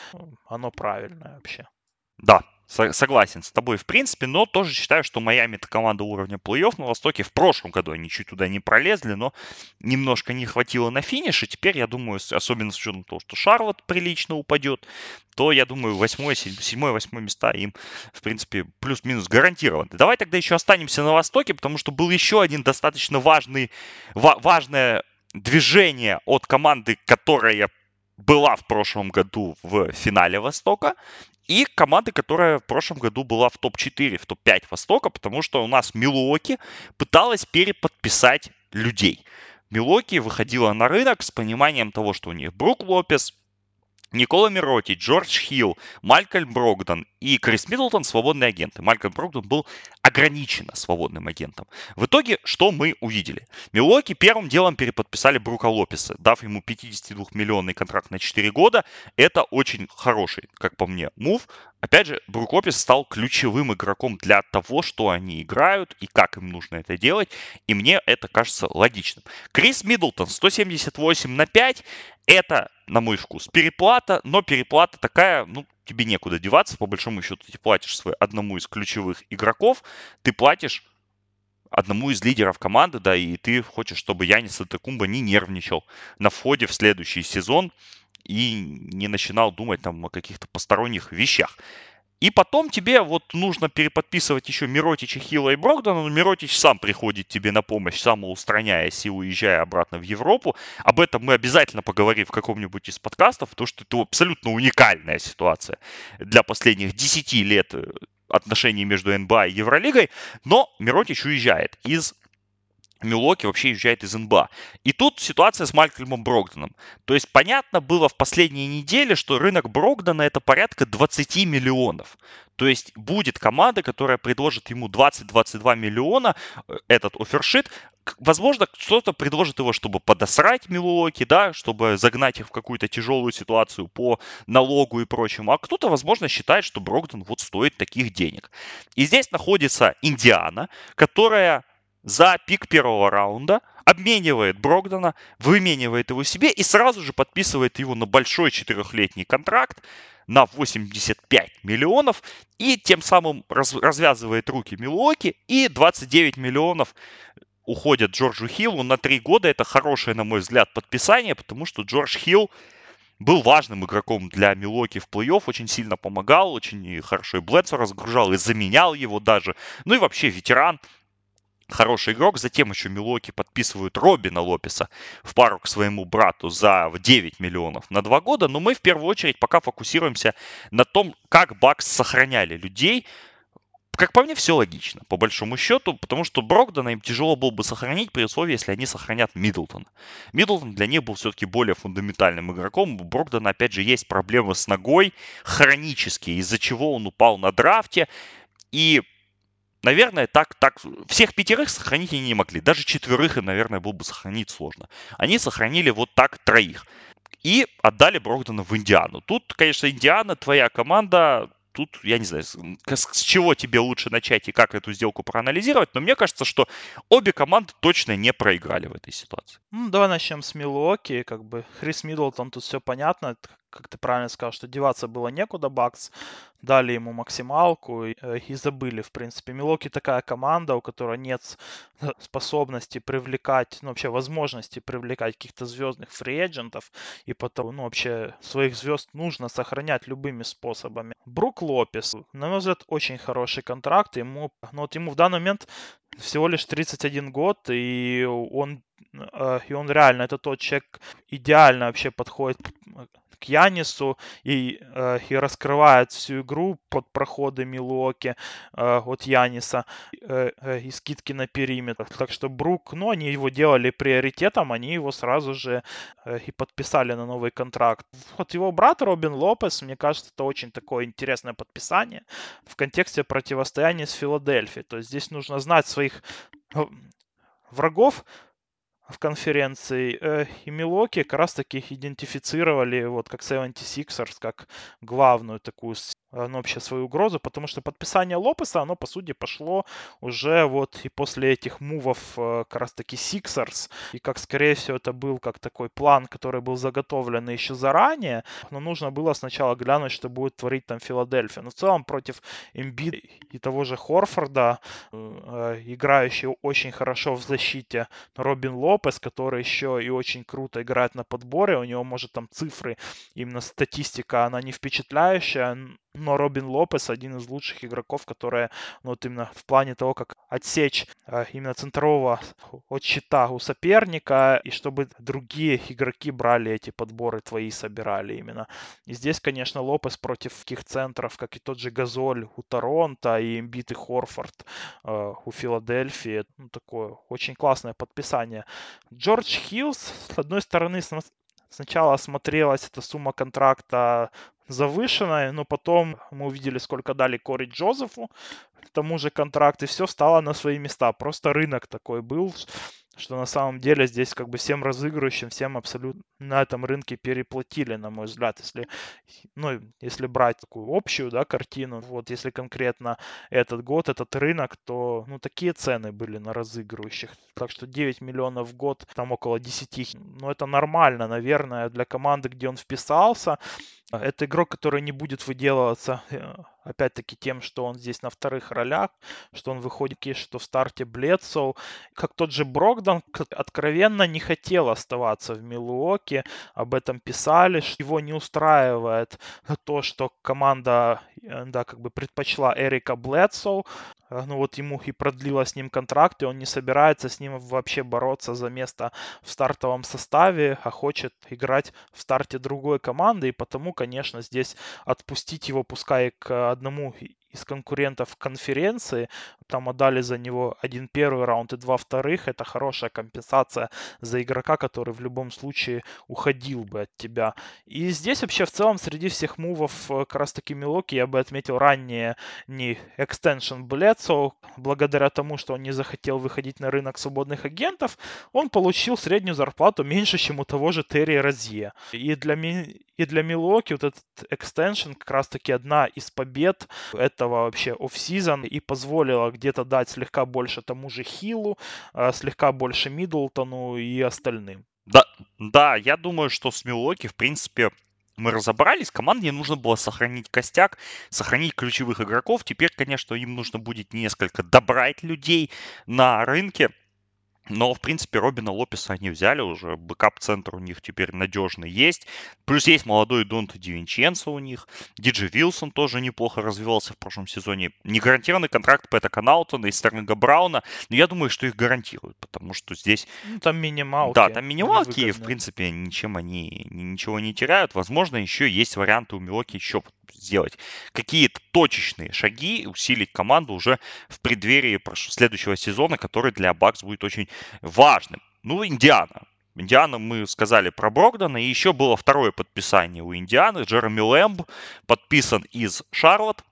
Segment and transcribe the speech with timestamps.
[0.46, 1.66] оно правильное вообще.
[2.18, 6.74] Да, согласен с тобой в принципе, но тоже считаю, что Майами это команда уровня плей-офф
[6.78, 7.22] на Востоке.
[7.22, 9.32] В прошлом году они чуть туда не пролезли, но
[9.80, 11.42] немножко не хватило на финиш.
[11.42, 14.86] И теперь, я думаю, особенно с учетом того, что Шарлот прилично упадет,
[15.36, 17.74] то, я думаю, 8, 7, 8 места им,
[18.12, 19.90] в принципе, плюс-минус гарантированы.
[19.92, 23.70] Давай тогда еще останемся на Востоке, потому что был еще один достаточно важный,
[24.14, 25.02] ва- важное
[25.34, 27.68] движение от команды, которая
[28.16, 30.94] была в прошлом году в финале Востока,
[31.46, 35.66] и команды, которая в прошлом году была в топ-4, в топ-5 Востока, потому что у
[35.66, 36.58] нас Милуоки
[36.96, 39.24] пыталась переподписать людей.
[39.70, 43.34] Милуоки выходила на рынок с пониманием того, что у них Брук Лопес,
[44.12, 48.82] Никола Мироти, Джордж Хилл, Малькольм Брогдон и Крис Миддлтон свободные агенты.
[48.82, 49.66] Малькольм Брогдон был
[50.02, 51.66] ограниченно свободным агентом.
[51.96, 53.46] В итоге, что мы увидели?
[53.72, 58.84] Милоки первым делом переподписали Брука Лопеса, дав ему 52-миллионный контракт на 4 года.
[59.16, 61.48] Это очень хороший, как по мне, мув.
[61.80, 66.50] Опять же, Брук Лопес стал ключевым игроком для того, что они играют и как им
[66.50, 67.30] нужно это делать.
[67.66, 69.24] И мне это кажется логичным.
[69.50, 71.84] Крис Миддлтон 178 на 5.
[72.26, 77.44] Это, на мой вкус, переплата, но переплата такая, ну, тебе некуда деваться, по большому счету
[77.50, 79.82] ты платишь свой, одному из ключевых игроков,
[80.22, 80.84] ты платишь
[81.70, 85.84] одному из лидеров команды, да, и ты хочешь, чтобы Янис Атакумба не нервничал
[86.18, 87.72] на входе в следующий сезон
[88.22, 91.58] и не начинал думать там о каких-то посторонних вещах.
[92.24, 97.28] И потом тебе вот нужно переподписывать еще Миротича, Хилла и Брогдана, но Миротич сам приходит
[97.28, 100.56] тебе на помощь, самоустраняясь и уезжая обратно в Европу.
[100.78, 105.76] Об этом мы обязательно поговорим в каком-нибудь из подкастов, потому что это абсолютно уникальная ситуация
[106.18, 107.92] для последних 10 лет э,
[108.30, 110.08] отношений между НБА и Евролигой.
[110.46, 112.14] Но Миротич уезжает из
[113.04, 114.48] Милоки вообще уезжает из НБА.
[114.84, 116.74] И тут ситуация с Малькольмом Брогденом.
[117.04, 122.16] То есть понятно было в последние недели, что рынок Брогдена это порядка 20 миллионов.
[122.56, 126.36] То есть будет команда, которая предложит ему 20-22 миллиона,
[126.68, 127.70] э, этот офершит.
[128.18, 133.88] Возможно, кто-то предложит его, чтобы подосрать Милуоки, да, чтобы загнать их в какую-то тяжелую ситуацию
[133.88, 135.52] по налогу и прочему.
[135.52, 138.50] А кто-то, возможно, считает, что Брогден вот стоит таких денег.
[138.94, 141.64] И здесь находится Индиана, которая
[142.04, 148.06] за пик первого раунда, обменивает Брогдана, выменивает его себе и сразу же подписывает его на
[148.06, 149.82] большой четырехлетний контракт
[150.26, 152.22] на 85 миллионов
[152.58, 156.94] и тем самым раз, развязывает руки Милуоки и 29 миллионов
[157.64, 159.48] уходят Джорджу Хиллу на три года.
[159.48, 162.50] Это хорошее, на мой взгляд, подписание, потому что Джордж Хилл
[163.18, 168.32] был важным игроком для Милоки в плей-офф, очень сильно помогал, очень хорошо и Блэдсо разгружал,
[168.32, 169.54] и заменял его даже.
[169.84, 170.80] Ну и вообще ветеран,
[171.74, 172.38] хороший игрок.
[172.38, 174.88] Затем еще Милоки подписывают Робина Лопеса
[175.22, 178.48] в пару к своему брату за 9 миллионов на 2 года.
[178.48, 180.34] Но мы в первую очередь пока фокусируемся
[180.70, 183.06] на том, как Бакс сохраняли людей
[183.96, 187.62] как по мне, все логично, по большому счету, потому что Брогдона им тяжело было бы
[187.62, 189.84] сохранить при условии, если они сохранят Миддлтона.
[190.32, 193.00] Миддлтон для них был все-таки более фундаментальным игроком.
[193.00, 195.14] У Брогдона, опять же, есть проблемы с ногой
[195.44, 198.08] хронические, из-за чего он упал на драфте.
[198.72, 199.00] И
[199.84, 202.62] Наверное, так, так всех пятерых сохранить они не могли.
[202.62, 204.88] Даже четверых наверное, было бы сохранить сложно.
[205.18, 206.86] Они сохранили вот так троих.
[207.42, 209.20] И отдали Брогдона в Индиану.
[209.20, 214.52] Тут, конечно, Индиана, твоя команда, тут, я не знаю, с чего тебе лучше начать и
[214.52, 216.66] как эту сделку проанализировать, но мне кажется, что
[217.10, 219.58] обе команды точно не проиграли в этой ситуации.
[219.70, 221.24] Ну, давай начнем с Милуоки.
[221.24, 223.36] Как бы Хрис Миддлтон, тут все понятно.
[223.74, 226.12] Как ты правильно сказал, что деваться было некуда, Бакс
[226.62, 229.52] дали ему максималку и, э, и забыли, в принципе.
[229.52, 231.58] Милоки такая команда, у которой нет
[232.20, 236.92] способности привлекать, ну, вообще возможности привлекать каких-то звездных фриэджентов,
[237.26, 241.14] и потом, ну, вообще своих звезд нужно сохранять любыми способами.
[241.26, 245.66] Брук Лопес, на мой взгляд, очень хороший контракт, ему, ну, вот ему в данный момент
[246.18, 252.10] всего лишь 31 год, и он, э, и он реально, это тот человек, идеально вообще
[252.10, 252.58] подходит
[253.34, 258.36] к Янису и, э, и раскрывает всю игру под проходы Милуоки
[258.76, 259.84] э, от Яниса
[260.20, 262.06] э, э, и скидки на периметр.
[262.18, 265.82] Так что Брук, ну, они его делали приоритетом, они его сразу же
[266.46, 268.06] и подписали на новый контракт.
[268.38, 272.22] Вот его брат Робин Лопес, мне кажется, это очень такое интересное подписание
[272.64, 274.84] в контексте противостояния с Филадельфией.
[274.84, 276.22] То есть здесь нужно знать своих
[277.70, 278.24] врагов,
[279.08, 280.18] в конференции.
[280.20, 284.68] Э, и Милоки как раз таки идентифицировали вот как 76ers, как
[285.00, 285.94] главную такую
[286.34, 289.84] ну, вообще свою угрозу, потому что подписание Лопеса, оно, по сути, пошло
[290.20, 295.12] уже вот и после этих мувов э, как раз-таки Sixers, и как, скорее всего, это
[295.12, 300.28] был как такой план, который был заготовлен еще заранее, но нужно было сначала глянуть, что
[300.28, 301.62] будет творить там Филадельфия.
[301.62, 303.16] Но в целом против Эмбида
[303.52, 304.80] и того же Хорфорда,
[305.12, 311.24] э, играющий очень хорошо в защите Робин Лопес, который еще и очень круто играет на
[311.24, 312.96] подборе, у него, может, там цифры,
[313.34, 315.76] именно статистика, она не впечатляющая,
[316.14, 318.70] но Робин Лопес один из лучших игроков, которые
[319.02, 322.40] ну, вот именно в плане того, как отсечь э, именно центрового
[322.88, 328.68] от щита у соперника, и чтобы другие игроки брали эти подборы твои, собирали именно.
[329.06, 333.60] И здесь, конечно, Лопес против таких центров, как и тот же Газоль у Торонто, и
[333.60, 334.64] Эмбит и Хорфорд
[335.04, 336.44] э, у Филадельфии.
[336.58, 338.64] Ну, такое очень классное подписание.
[339.12, 341.00] Джордж Хиллс, с одной стороны,
[341.68, 344.30] сначала смотрелась эта сумма контракта
[344.68, 348.30] завышенная, но потом мы увидели, сколько дали Кори Джозефу,
[348.94, 351.12] тому же контракт, и все стало на свои места.
[351.12, 352.54] Просто рынок такой был,
[353.16, 357.96] что на самом деле здесь как бы всем разыгрывающим, всем абсолютно на этом рынке переплатили,
[357.96, 358.88] на мой взгляд, если,
[359.56, 363.18] ну, если брать такую общую, да, картину, вот если конкретно
[363.50, 368.68] этот год, этот рынок, то, ну, такие цены были на разыгрывающих, так что 9 миллионов
[368.68, 373.58] в год, там около 10, ну, это нормально, наверное, для команды, где он вписался,
[374.12, 379.10] это игрок, который не будет выделываться э, опять-таки тем, что он здесь на вторых ролях,
[379.52, 381.76] что он выходит, что в старте Бледсоу.
[382.14, 386.44] Как тот же Брогдан откровенно не хотел оставаться в Милуоке,
[386.74, 389.38] об этом писали, что его не устраивает
[389.84, 393.86] то, что команда э, да, как бы предпочла Эрика Бледсоу,
[394.28, 397.58] э, ну вот ему и продлила с ним контракт, и он не собирается с ним
[397.58, 403.52] вообще бороться за место в стартовом составе, а хочет играть в старте другой команды, и
[403.52, 407.14] потому, конечно, здесь отпустить его, пускай к одному
[407.54, 409.28] из конкурентов конференции.
[409.66, 412.48] Там отдали за него один первый раунд и два вторых.
[412.48, 413.90] Это хорошая компенсация
[414.20, 417.54] за игрока, который в любом случае уходил бы от тебя.
[417.86, 421.38] И здесь вообще в целом среди всех мувов э, как раз таки Милоки я бы
[421.38, 422.36] отметил ранее
[422.66, 428.18] не экстеншн Блецо, благодаря тому, что он не захотел выходить на рынок свободных агентов,
[428.52, 431.92] он получил среднюю зарплату меньше, чем у того же Терри Розье.
[432.12, 437.43] И для, и для Милоки вот этот экстеншн как раз таки одна из побед это
[437.44, 441.78] этого вообще офсизон и позволила где-то дать слегка больше тому же Хилу,
[442.12, 444.84] а, слегка больше Миддлтону и остальным.
[445.06, 445.24] Да,
[445.58, 447.90] да, я думаю, что с Милоки, в принципе,
[448.36, 450.98] мы разобрались, команде нужно было сохранить костяк,
[451.30, 452.64] сохранить ключевых игроков.
[452.64, 455.70] Теперь, конечно, им нужно будет несколько добрать людей
[456.06, 456.90] на рынке.
[457.68, 459.96] Но, в принципе, Робина Лопеса они взяли уже.
[459.96, 462.26] Бэкап-центр у них теперь надежный есть.
[462.66, 464.86] Плюс есть молодой Донта Дивинченцо у них.
[465.16, 467.92] Диджи Вилсон тоже неплохо развивался в прошлом сезоне.
[468.04, 470.82] Не гарантированный контракт Пэта Канаутона и Стерлинга Брауна.
[471.08, 473.26] Но я думаю, что их гарантируют, потому что здесь...
[473.44, 474.34] Ну, там минималки.
[474.34, 477.94] Да, там минималки, и, в принципе, ничем они ничего не теряют.
[477.94, 480.02] Возможно, еще есть варианты у Милоки еще
[480.32, 480.78] сделать
[481.12, 483.98] какие-то точечные шаги усилить команду уже
[484.28, 487.48] в преддверии следующего сезона, который для Бакс будет очень
[487.82, 488.42] важным.
[488.62, 489.42] Ну, Индиана.
[489.76, 493.82] Индиана мы сказали про Брогдана, и еще было второе подписание у Индианы.
[493.82, 494.62] Джереми Лэмб
[495.06, 496.62] подписан из Шарлотт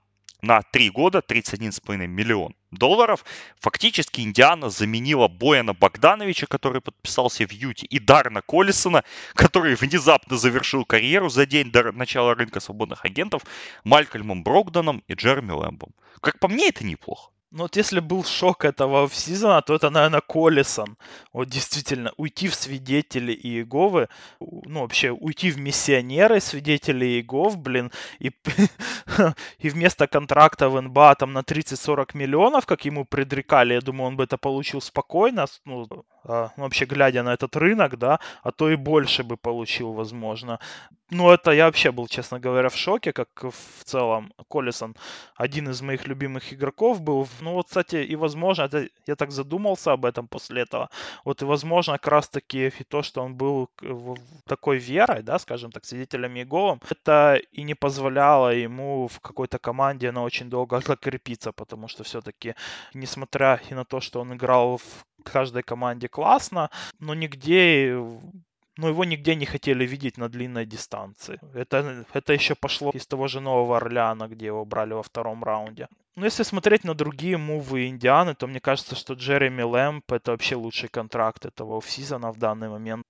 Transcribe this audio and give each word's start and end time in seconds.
на 0.41 0.63
3 0.63 0.91
года 0.91 1.19
31,5 1.27 2.07
миллион 2.07 2.55
долларов. 2.71 3.25
Фактически 3.61 4.21
Индиана 4.21 4.71
заменила 4.71 5.29
Бояна 5.29 5.73
Богдановича, 5.73 6.47
который 6.47 6.81
подписался 6.81 7.47
в 7.47 7.53
Юте, 7.53 7.87
и 7.87 7.99
Дарна 7.99 8.41
Коллисона, 8.41 9.03
который 9.35 9.75
внезапно 9.75 10.37
завершил 10.37 10.85
карьеру 10.85 11.29
за 11.29 11.47
день 11.47 11.71
до 11.71 11.91
начала 11.93 12.35
рынка 12.35 12.61
свободных 12.61 13.05
агентов, 13.05 13.43
Малькольмом 13.85 14.45
Брогданом 14.45 15.03
и 15.09 15.15
Джереми 15.15 15.53
Лэмбом. 15.53 15.91
Как 16.21 16.39
по 16.39 16.49
мне, 16.49 16.69
это 16.69 16.85
неплохо. 16.85 17.32
Ну 17.53 17.65
вот 17.65 17.77
если 17.77 18.01
был 18.01 18.25
шок 18.25 18.65
этого 18.65 19.11
сезона, 19.11 19.61
то 19.61 19.75
это, 19.75 19.91
наверное, 19.91 20.23
Колесон. 20.23 20.97
Вот 21.35 21.49
действительно, 21.51 22.11
уйти 22.17 22.49
в 22.49 22.55
свидетели 22.55 23.33
Иеговы, 23.35 24.09
ну 24.41 24.81
вообще 24.81 25.11
уйти 25.11 25.51
в 25.51 25.59
миссионеры 25.59 26.41
свидетели 26.41 27.05
Иегов, 27.05 27.59
блин, 27.59 27.93
и, 28.21 28.31
и 29.59 29.69
вместо 29.69 30.07
контракта 30.07 30.71
в 30.71 30.81
НБА 30.81 31.15
там 31.17 31.35
на 31.35 31.43
30-40 31.43 32.17
миллионов, 32.17 32.65
как 32.65 32.87
ему 32.87 33.05
предрекали, 33.05 33.75
я 33.75 33.81
думаю, 33.83 34.09
он 34.09 34.17
бы 34.17 34.25
это 34.25 34.39
получил 34.39 34.81
спокойно, 34.81 35.45
ну, 35.67 35.87
а, 36.25 36.53
ну, 36.57 36.63
вообще 36.63 36.87
глядя 36.87 37.23
на 37.23 37.35
этот 37.35 37.55
рынок, 37.57 37.99
да, 37.99 38.19
а 38.43 38.51
то 38.53 38.71
и 38.71 38.77
больше 38.77 39.25
бы 39.25 39.37
получил, 39.37 39.93
возможно. 39.93 40.59
Ну, 41.15 41.31
это 41.31 41.51
я 41.51 41.67
вообще 41.67 41.93
был, 41.93 42.09
честно 42.09 42.41
говоря, 42.41 42.69
в 42.69 42.75
шоке, 42.77 43.13
как 43.13 43.29
в 43.43 43.85
целом 43.85 44.33
Коллисон 44.49 44.97
один 45.37 45.69
из 45.69 45.83
моих 45.83 46.07
любимых 46.07 46.55
игроков 46.55 47.03
был. 47.03 47.29
Ну, 47.43 47.53
вот, 47.53 47.67
кстати, 47.67 47.97
и 47.97 48.17
возможно, 48.17 48.63
это, 48.63 48.89
я 49.07 49.15
так 49.15 49.31
задумался 49.31 49.93
об 49.93 50.07
этом 50.07 50.27
после 50.27 50.63
этого, 50.63 50.89
вот 51.25 51.43
и 51.43 51.45
возможно 51.45 51.99
как 51.99 52.09
раз-таки 52.09 52.69
и 52.69 52.85
то, 52.85 53.03
что 53.03 53.23
он 53.23 53.35
был 53.35 53.69
такой 54.47 54.79
верой, 54.79 55.23
да, 55.23 55.39
скажем 55.39 55.71
так, 55.71 55.85
свидетелем 55.85 56.35
Иеговым, 56.35 56.81
это 56.91 57.39
и 57.53 57.63
не 57.63 57.75
позволяло 57.75 58.55
ему 58.55 59.07
в 59.09 59.21
какой-то 59.21 59.59
команде 59.59 60.13
на 60.13 60.23
очень 60.23 60.49
долго 60.49 60.81
закрепиться, 60.87 61.53
потому 61.53 61.89
что 61.89 62.05
все-таки, 62.05 62.55
несмотря 62.95 63.61
и 63.71 63.75
на 63.75 63.85
то, 63.85 64.01
что 64.01 64.21
он 64.21 64.33
играл 64.33 64.79
в 64.79 65.05
каждой 65.25 65.63
команде 65.63 66.09
классно, 66.09 66.71
но 67.01 67.15
нигде 67.15 67.99
но 68.77 68.89
его 68.89 69.05
нигде 69.05 69.35
не 69.35 69.47
хотели 69.47 69.85
видеть 69.85 70.19
на 70.19 70.29
длинной 70.29 70.67
дистанции. 70.67 71.39
Это, 71.55 72.05
это 72.13 72.33
еще 72.33 72.55
пошло 72.55 72.91
из 72.95 73.07
того 73.07 73.29
же 73.29 73.41
Нового 73.41 73.77
Орлеана, 73.77 74.29
где 74.29 74.47
его 74.47 74.65
брали 74.65 74.95
во 74.95 75.03
втором 75.03 75.45
раунде. 75.45 75.89
Но 76.17 76.27
если 76.27 76.43
смотреть 76.43 76.85
на 76.85 76.95
другие 76.95 77.39
мувы 77.39 77.89
Индианы, 77.89 78.35
то 78.35 78.47
мне 78.47 78.61
кажется, 78.61 78.95
что 78.95 79.15
Джереми 79.15 79.63
Лэмп 79.63 80.13
это 80.13 80.33
вообще 80.33 80.57
лучший 80.57 80.89
контракт 80.89 81.47
этого 81.47 81.79
офсизона 81.79 82.33
в 82.33 82.39
данный 82.39 82.69
момент 82.69 83.05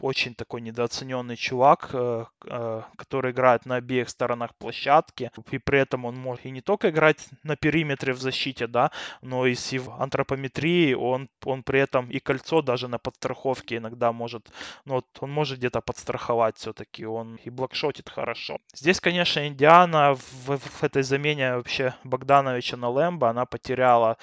очень 0.00 0.34
такой 0.34 0.60
недооцененный 0.60 1.36
чувак, 1.36 1.90
э, 1.92 2.24
э, 2.46 2.82
который 2.96 3.32
играет 3.32 3.66
на 3.66 3.76
обеих 3.76 4.08
сторонах 4.08 4.54
площадки, 4.54 5.30
и 5.50 5.58
при 5.58 5.80
этом 5.80 6.04
он 6.04 6.16
может 6.16 6.46
и 6.46 6.50
не 6.50 6.60
только 6.60 6.90
играть 6.90 7.28
на 7.42 7.56
периметре 7.56 8.12
в 8.12 8.20
защите, 8.20 8.66
да, 8.66 8.90
но 9.22 9.46
и 9.46 9.54
с 9.54 9.72
его 9.72 9.94
антропометрией 10.00 10.94
он, 10.94 11.28
он 11.44 11.62
при 11.62 11.80
этом 11.80 12.10
и 12.10 12.18
кольцо 12.18 12.62
даже 12.62 12.88
на 12.88 12.98
подстраховке 12.98 13.76
иногда 13.76 14.12
может, 14.12 14.50
ну 14.84 14.94
вот 14.94 15.06
он 15.20 15.30
может 15.30 15.58
где-то 15.58 15.80
подстраховать 15.80 16.56
все-таки, 16.56 17.06
он 17.06 17.36
и 17.36 17.50
блокшотит 17.50 18.08
хорошо. 18.08 18.58
Здесь, 18.74 19.00
конечно, 19.00 19.46
Индиана 19.46 20.14
в, 20.14 20.58
в 20.58 20.82
этой 20.82 21.02
замене 21.02 21.56
вообще 21.56 21.94
Богдановича 22.04 22.76
на 22.76 22.88
Лэмбо, 22.88 23.30
она 23.30 23.46
потеряла 23.46 24.16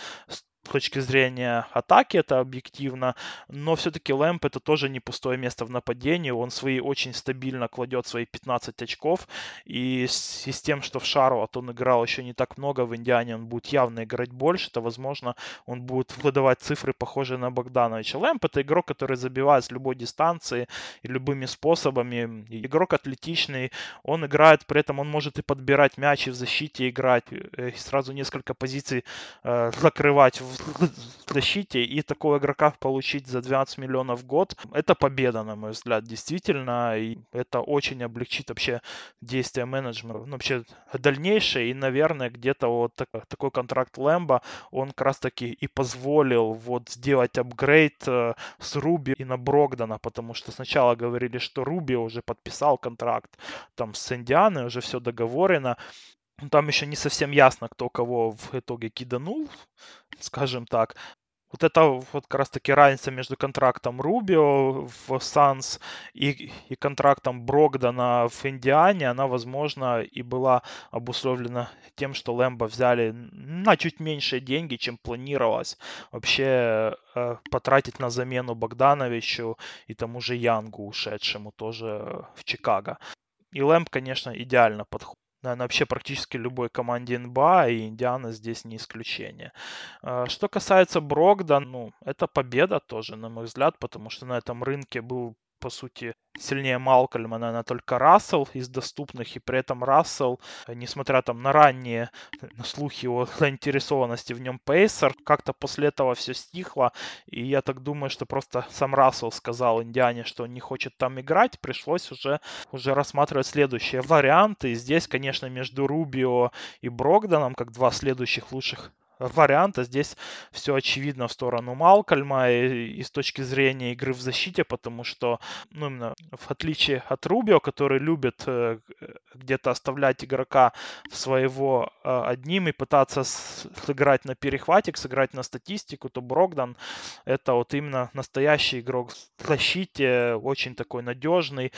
точки 0.69 0.99
зрения 0.99 1.67
атаки 1.71 2.17
это 2.17 2.39
объективно, 2.39 3.15
но 3.47 3.75
все-таки 3.75 4.13
Лэмп 4.13 4.45
это 4.45 4.59
тоже 4.59 4.89
не 4.89 4.99
пустое 4.99 5.37
место 5.37 5.65
в 5.65 5.69
нападении, 5.69 6.31
он 6.31 6.51
свои 6.51 6.79
очень 6.79 7.13
стабильно 7.13 7.67
кладет 7.67 8.07
свои 8.07 8.25
15 8.25 8.81
очков, 8.81 9.27
и 9.65 10.05
с, 10.07 10.47
и 10.47 10.51
с 10.51 10.61
тем, 10.61 10.81
что 10.81 10.99
в 10.99 11.05
Шарлот 11.05 11.57
он 11.57 11.71
играл 11.71 12.03
еще 12.03 12.23
не 12.23 12.33
так 12.33 12.57
много, 12.57 12.85
в 12.85 12.95
Индиане 12.95 13.35
он 13.35 13.45
будет 13.45 13.67
явно 13.67 14.03
играть 14.03 14.31
больше, 14.31 14.71
то, 14.71 14.81
возможно, 14.81 15.35
он 15.65 15.81
будет 15.81 16.15
выдавать 16.17 16.59
цифры, 16.59 16.93
похожие 16.93 17.37
на 17.37 17.51
Богдановича. 17.51 18.17
Лэмп 18.17 18.45
это 18.45 18.61
игрок, 18.61 18.85
который 18.85 19.17
забивает 19.17 19.65
с 19.65 19.71
любой 19.71 19.95
дистанции 19.95 20.67
и 21.03 21.07
любыми 21.07 21.45
способами, 21.45 22.45
игрок 22.49 22.93
атлетичный, 22.93 23.71
он 24.03 24.25
играет, 24.25 24.65
при 24.65 24.79
этом 24.79 24.99
он 24.99 25.09
может 25.09 25.39
и 25.39 25.41
подбирать 25.41 25.97
мяч 25.97 26.27
и 26.27 26.31
в 26.31 26.35
защите 26.35 26.89
играть, 26.89 27.25
и 27.31 27.73
сразу 27.77 28.13
несколько 28.13 28.53
позиций 28.53 29.03
э, 29.43 29.71
закрывать 29.79 30.41
в 30.41 30.54
в 30.59 31.33
защите 31.33 31.83
и 31.83 32.01
такого 32.01 32.37
игрока 32.37 32.73
получить 32.79 33.27
за 33.27 33.41
12 33.41 33.77
миллионов 33.77 34.21
в 34.21 34.25
год, 34.25 34.55
это 34.71 34.95
победа, 34.95 35.43
на 35.43 35.55
мой 35.55 35.71
взгляд, 35.71 36.03
действительно, 36.03 36.97
и 36.97 37.17
это 37.31 37.61
очень 37.61 38.03
облегчит 38.03 38.49
вообще 38.49 38.81
действия 39.21 39.65
менеджмента, 39.65 40.25
ну, 40.25 40.31
вообще 40.31 40.63
дальнейшее, 40.93 41.71
и, 41.71 41.73
наверное, 41.73 42.29
где-то 42.29 42.67
вот 42.67 42.95
так, 42.95 43.09
такой 43.27 43.51
контракт 43.51 43.97
Лэмбо, 43.97 44.41
он 44.71 44.89
как 44.89 45.01
раз 45.01 45.19
таки 45.19 45.51
и 45.51 45.67
позволил 45.67 46.53
вот 46.53 46.89
сделать 46.89 47.37
апгрейд 47.37 48.07
э, 48.07 48.33
с 48.59 48.75
Руби 48.75 49.13
и 49.17 49.25
на 49.25 49.37
Брогдана, 49.37 49.97
потому 49.99 50.33
что 50.33 50.51
сначала 50.51 50.95
говорили, 50.95 51.37
что 51.37 51.63
Руби 51.63 51.95
уже 51.95 52.21
подписал 52.21 52.77
контракт 52.77 53.37
там 53.75 53.93
с 53.93 54.11
Индианой, 54.11 54.65
уже 54.65 54.81
все 54.81 54.99
договорено, 54.99 55.77
там 56.51 56.67
еще 56.67 56.85
не 56.85 56.95
совсем 56.95 57.31
ясно, 57.31 57.67
кто 57.69 57.89
кого 57.89 58.31
в 58.31 58.53
итоге 58.53 58.89
киданул, 58.89 59.49
скажем 60.19 60.65
так. 60.65 60.95
Вот 61.51 61.63
это 61.63 61.83
вот 62.11 62.27
как 62.27 62.39
раз 62.39 62.49
таки 62.49 62.73
разница 62.73 63.11
между 63.11 63.37
контрактом 63.37 64.01
Рубио 64.01 64.87
в 64.87 65.19
Санс 65.19 65.79
и, 66.13 66.51
и 66.67 66.75
контрактом 66.75 67.45
Брогдана 67.45 68.27
в 68.27 68.45
Индиане, 68.45 69.09
она, 69.09 69.27
возможно, 69.27 70.01
и 70.01 70.21
была 70.21 70.63
обусловлена 70.91 71.69
тем, 71.95 72.13
что 72.13 72.33
Лэмбо 72.33 72.65
взяли 72.65 73.11
на 73.13 73.77
чуть 73.77 74.01
меньшие 74.01 74.41
деньги, 74.41 74.75
чем 74.75 74.97
планировалось 74.97 75.77
вообще 76.11 76.95
э, 77.15 77.37
потратить 77.49 77.99
на 77.99 78.09
замену 78.09 78.53
Богдановичу 78.55 79.57
и 79.87 79.93
тому 79.93 80.19
же 80.19 80.35
Янгу, 80.35 80.85
ушедшему 80.85 81.53
тоже 81.53 82.25
в 82.35 82.43
Чикаго. 82.43 82.97
И 83.53 83.61
Лэмб, 83.61 83.89
конечно, 83.89 84.31
идеально 84.31 84.83
подходит 84.83 85.24
наверное, 85.45 85.63
вообще 85.65 85.85
практически 85.85 86.37
любой 86.37 86.69
команде 86.69 87.17
НБА, 87.17 87.69
и 87.69 87.87
Индиана 87.87 88.31
здесь 88.31 88.65
не 88.65 88.75
исключение. 88.77 89.51
А, 90.01 90.25
что 90.27 90.47
касается 90.47 91.01
Брогда, 91.01 91.59
ну, 91.59 91.91
это 92.01 92.27
победа 92.27 92.79
тоже, 92.79 93.15
на 93.15 93.29
мой 93.29 93.45
взгляд, 93.45 93.79
потому 93.79 94.09
что 94.09 94.25
на 94.25 94.37
этом 94.37 94.63
рынке 94.63 95.01
был 95.01 95.35
по 95.65 95.71
сути, 95.71 96.13
сильнее 96.37 96.77
Малкольма, 96.77 97.39
наверное, 97.39 97.63
только 97.63 97.97
Рассел 97.97 98.47
из 98.53 98.69
доступных, 98.69 99.35
и 99.35 99.39
при 99.39 99.57
этом 99.57 99.83
Рассел, 99.83 100.39
несмотря 100.67 101.23
там 101.23 101.41
на 101.41 101.51
ранние 101.51 102.11
слухи 102.63 103.07
о 103.07 103.25
заинтересованности 103.39 104.33
в 104.33 104.41
нем 104.41 104.59
Пейсер, 104.63 105.15
как-то 105.25 105.53
после 105.53 105.87
этого 105.87 106.13
все 106.13 106.35
стихло, 106.35 106.91
и 107.25 107.43
я 107.43 107.63
так 107.63 107.81
думаю, 107.81 108.11
что 108.11 108.27
просто 108.27 108.67
сам 108.69 108.93
Рассел 108.93 109.31
сказал 109.31 109.81
Индиане, 109.81 110.23
что 110.23 110.43
он 110.43 110.53
не 110.53 110.59
хочет 110.59 110.95
там 110.97 111.19
играть, 111.19 111.59
пришлось 111.59 112.11
уже, 112.11 112.39
уже 112.71 112.93
рассматривать 112.93 113.47
следующие 113.47 114.01
варианты, 114.01 114.73
и 114.73 114.75
здесь, 114.75 115.07
конечно, 115.07 115.47
между 115.47 115.87
Рубио 115.87 116.51
и 116.81 116.89
Брогданом, 116.89 117.55
как 117.55 117.71
два 117.71 117.89
следующих 117.89 118.51
лучших 118.51 118.91
варианта. 119.19 119.83
Здесь 119.83 120.17
все 120.51 120.75
очевидно 120.75 121.27
в 121.27 121.31
сторону 121.31 121.75
Малкольма 121.75 122.49
и, 122.49 122.87
и 122.93 123.03
с 123.03 123.11
точки 123.11 123.41
зрения 123.41 123.93
игры 123.93 124.13
в 124.13 124.21
защите, 124.21 124.63
потому 124.63 125.03
что, 125.03 125.39
ну, 125.71 125.87
именно 125.87 126.13
в 126.31 126.51
отличие 126.51 127.03
от 127.07 127.25
Рубио, 127.25 127.59
который 127.59 127.99
любит 127.99 128.43
э, 128.47 128.79
где-то 129.33 129.71
оставлять 129.71 130.23
игрока 130.23 130.73
своего 131.11 131.91
э, 132.03 132.21
одним 132.25 132.67
и 132.67 132.71
пытаться 132.71 133.23
сыграть 133.23 134.25
на 134.25 134.35
перехватик, 134.35 134.97
сыграть 134.97 135.33
на 135.33 135.43
статистику, 135.43 136.09
то 136.09 136.21
Брогдан 136.21 136.77
это 137.25 137.53
вот 137.53 137.73
именно 137.73 138.09
настоящий 138.13 138.79
игрок 138.79 139.11
в 139.11 139.47
защите, 139.47 140.35
очень 140.35 140.75
такой 140.75 141.03
надежный. 141.03 141.71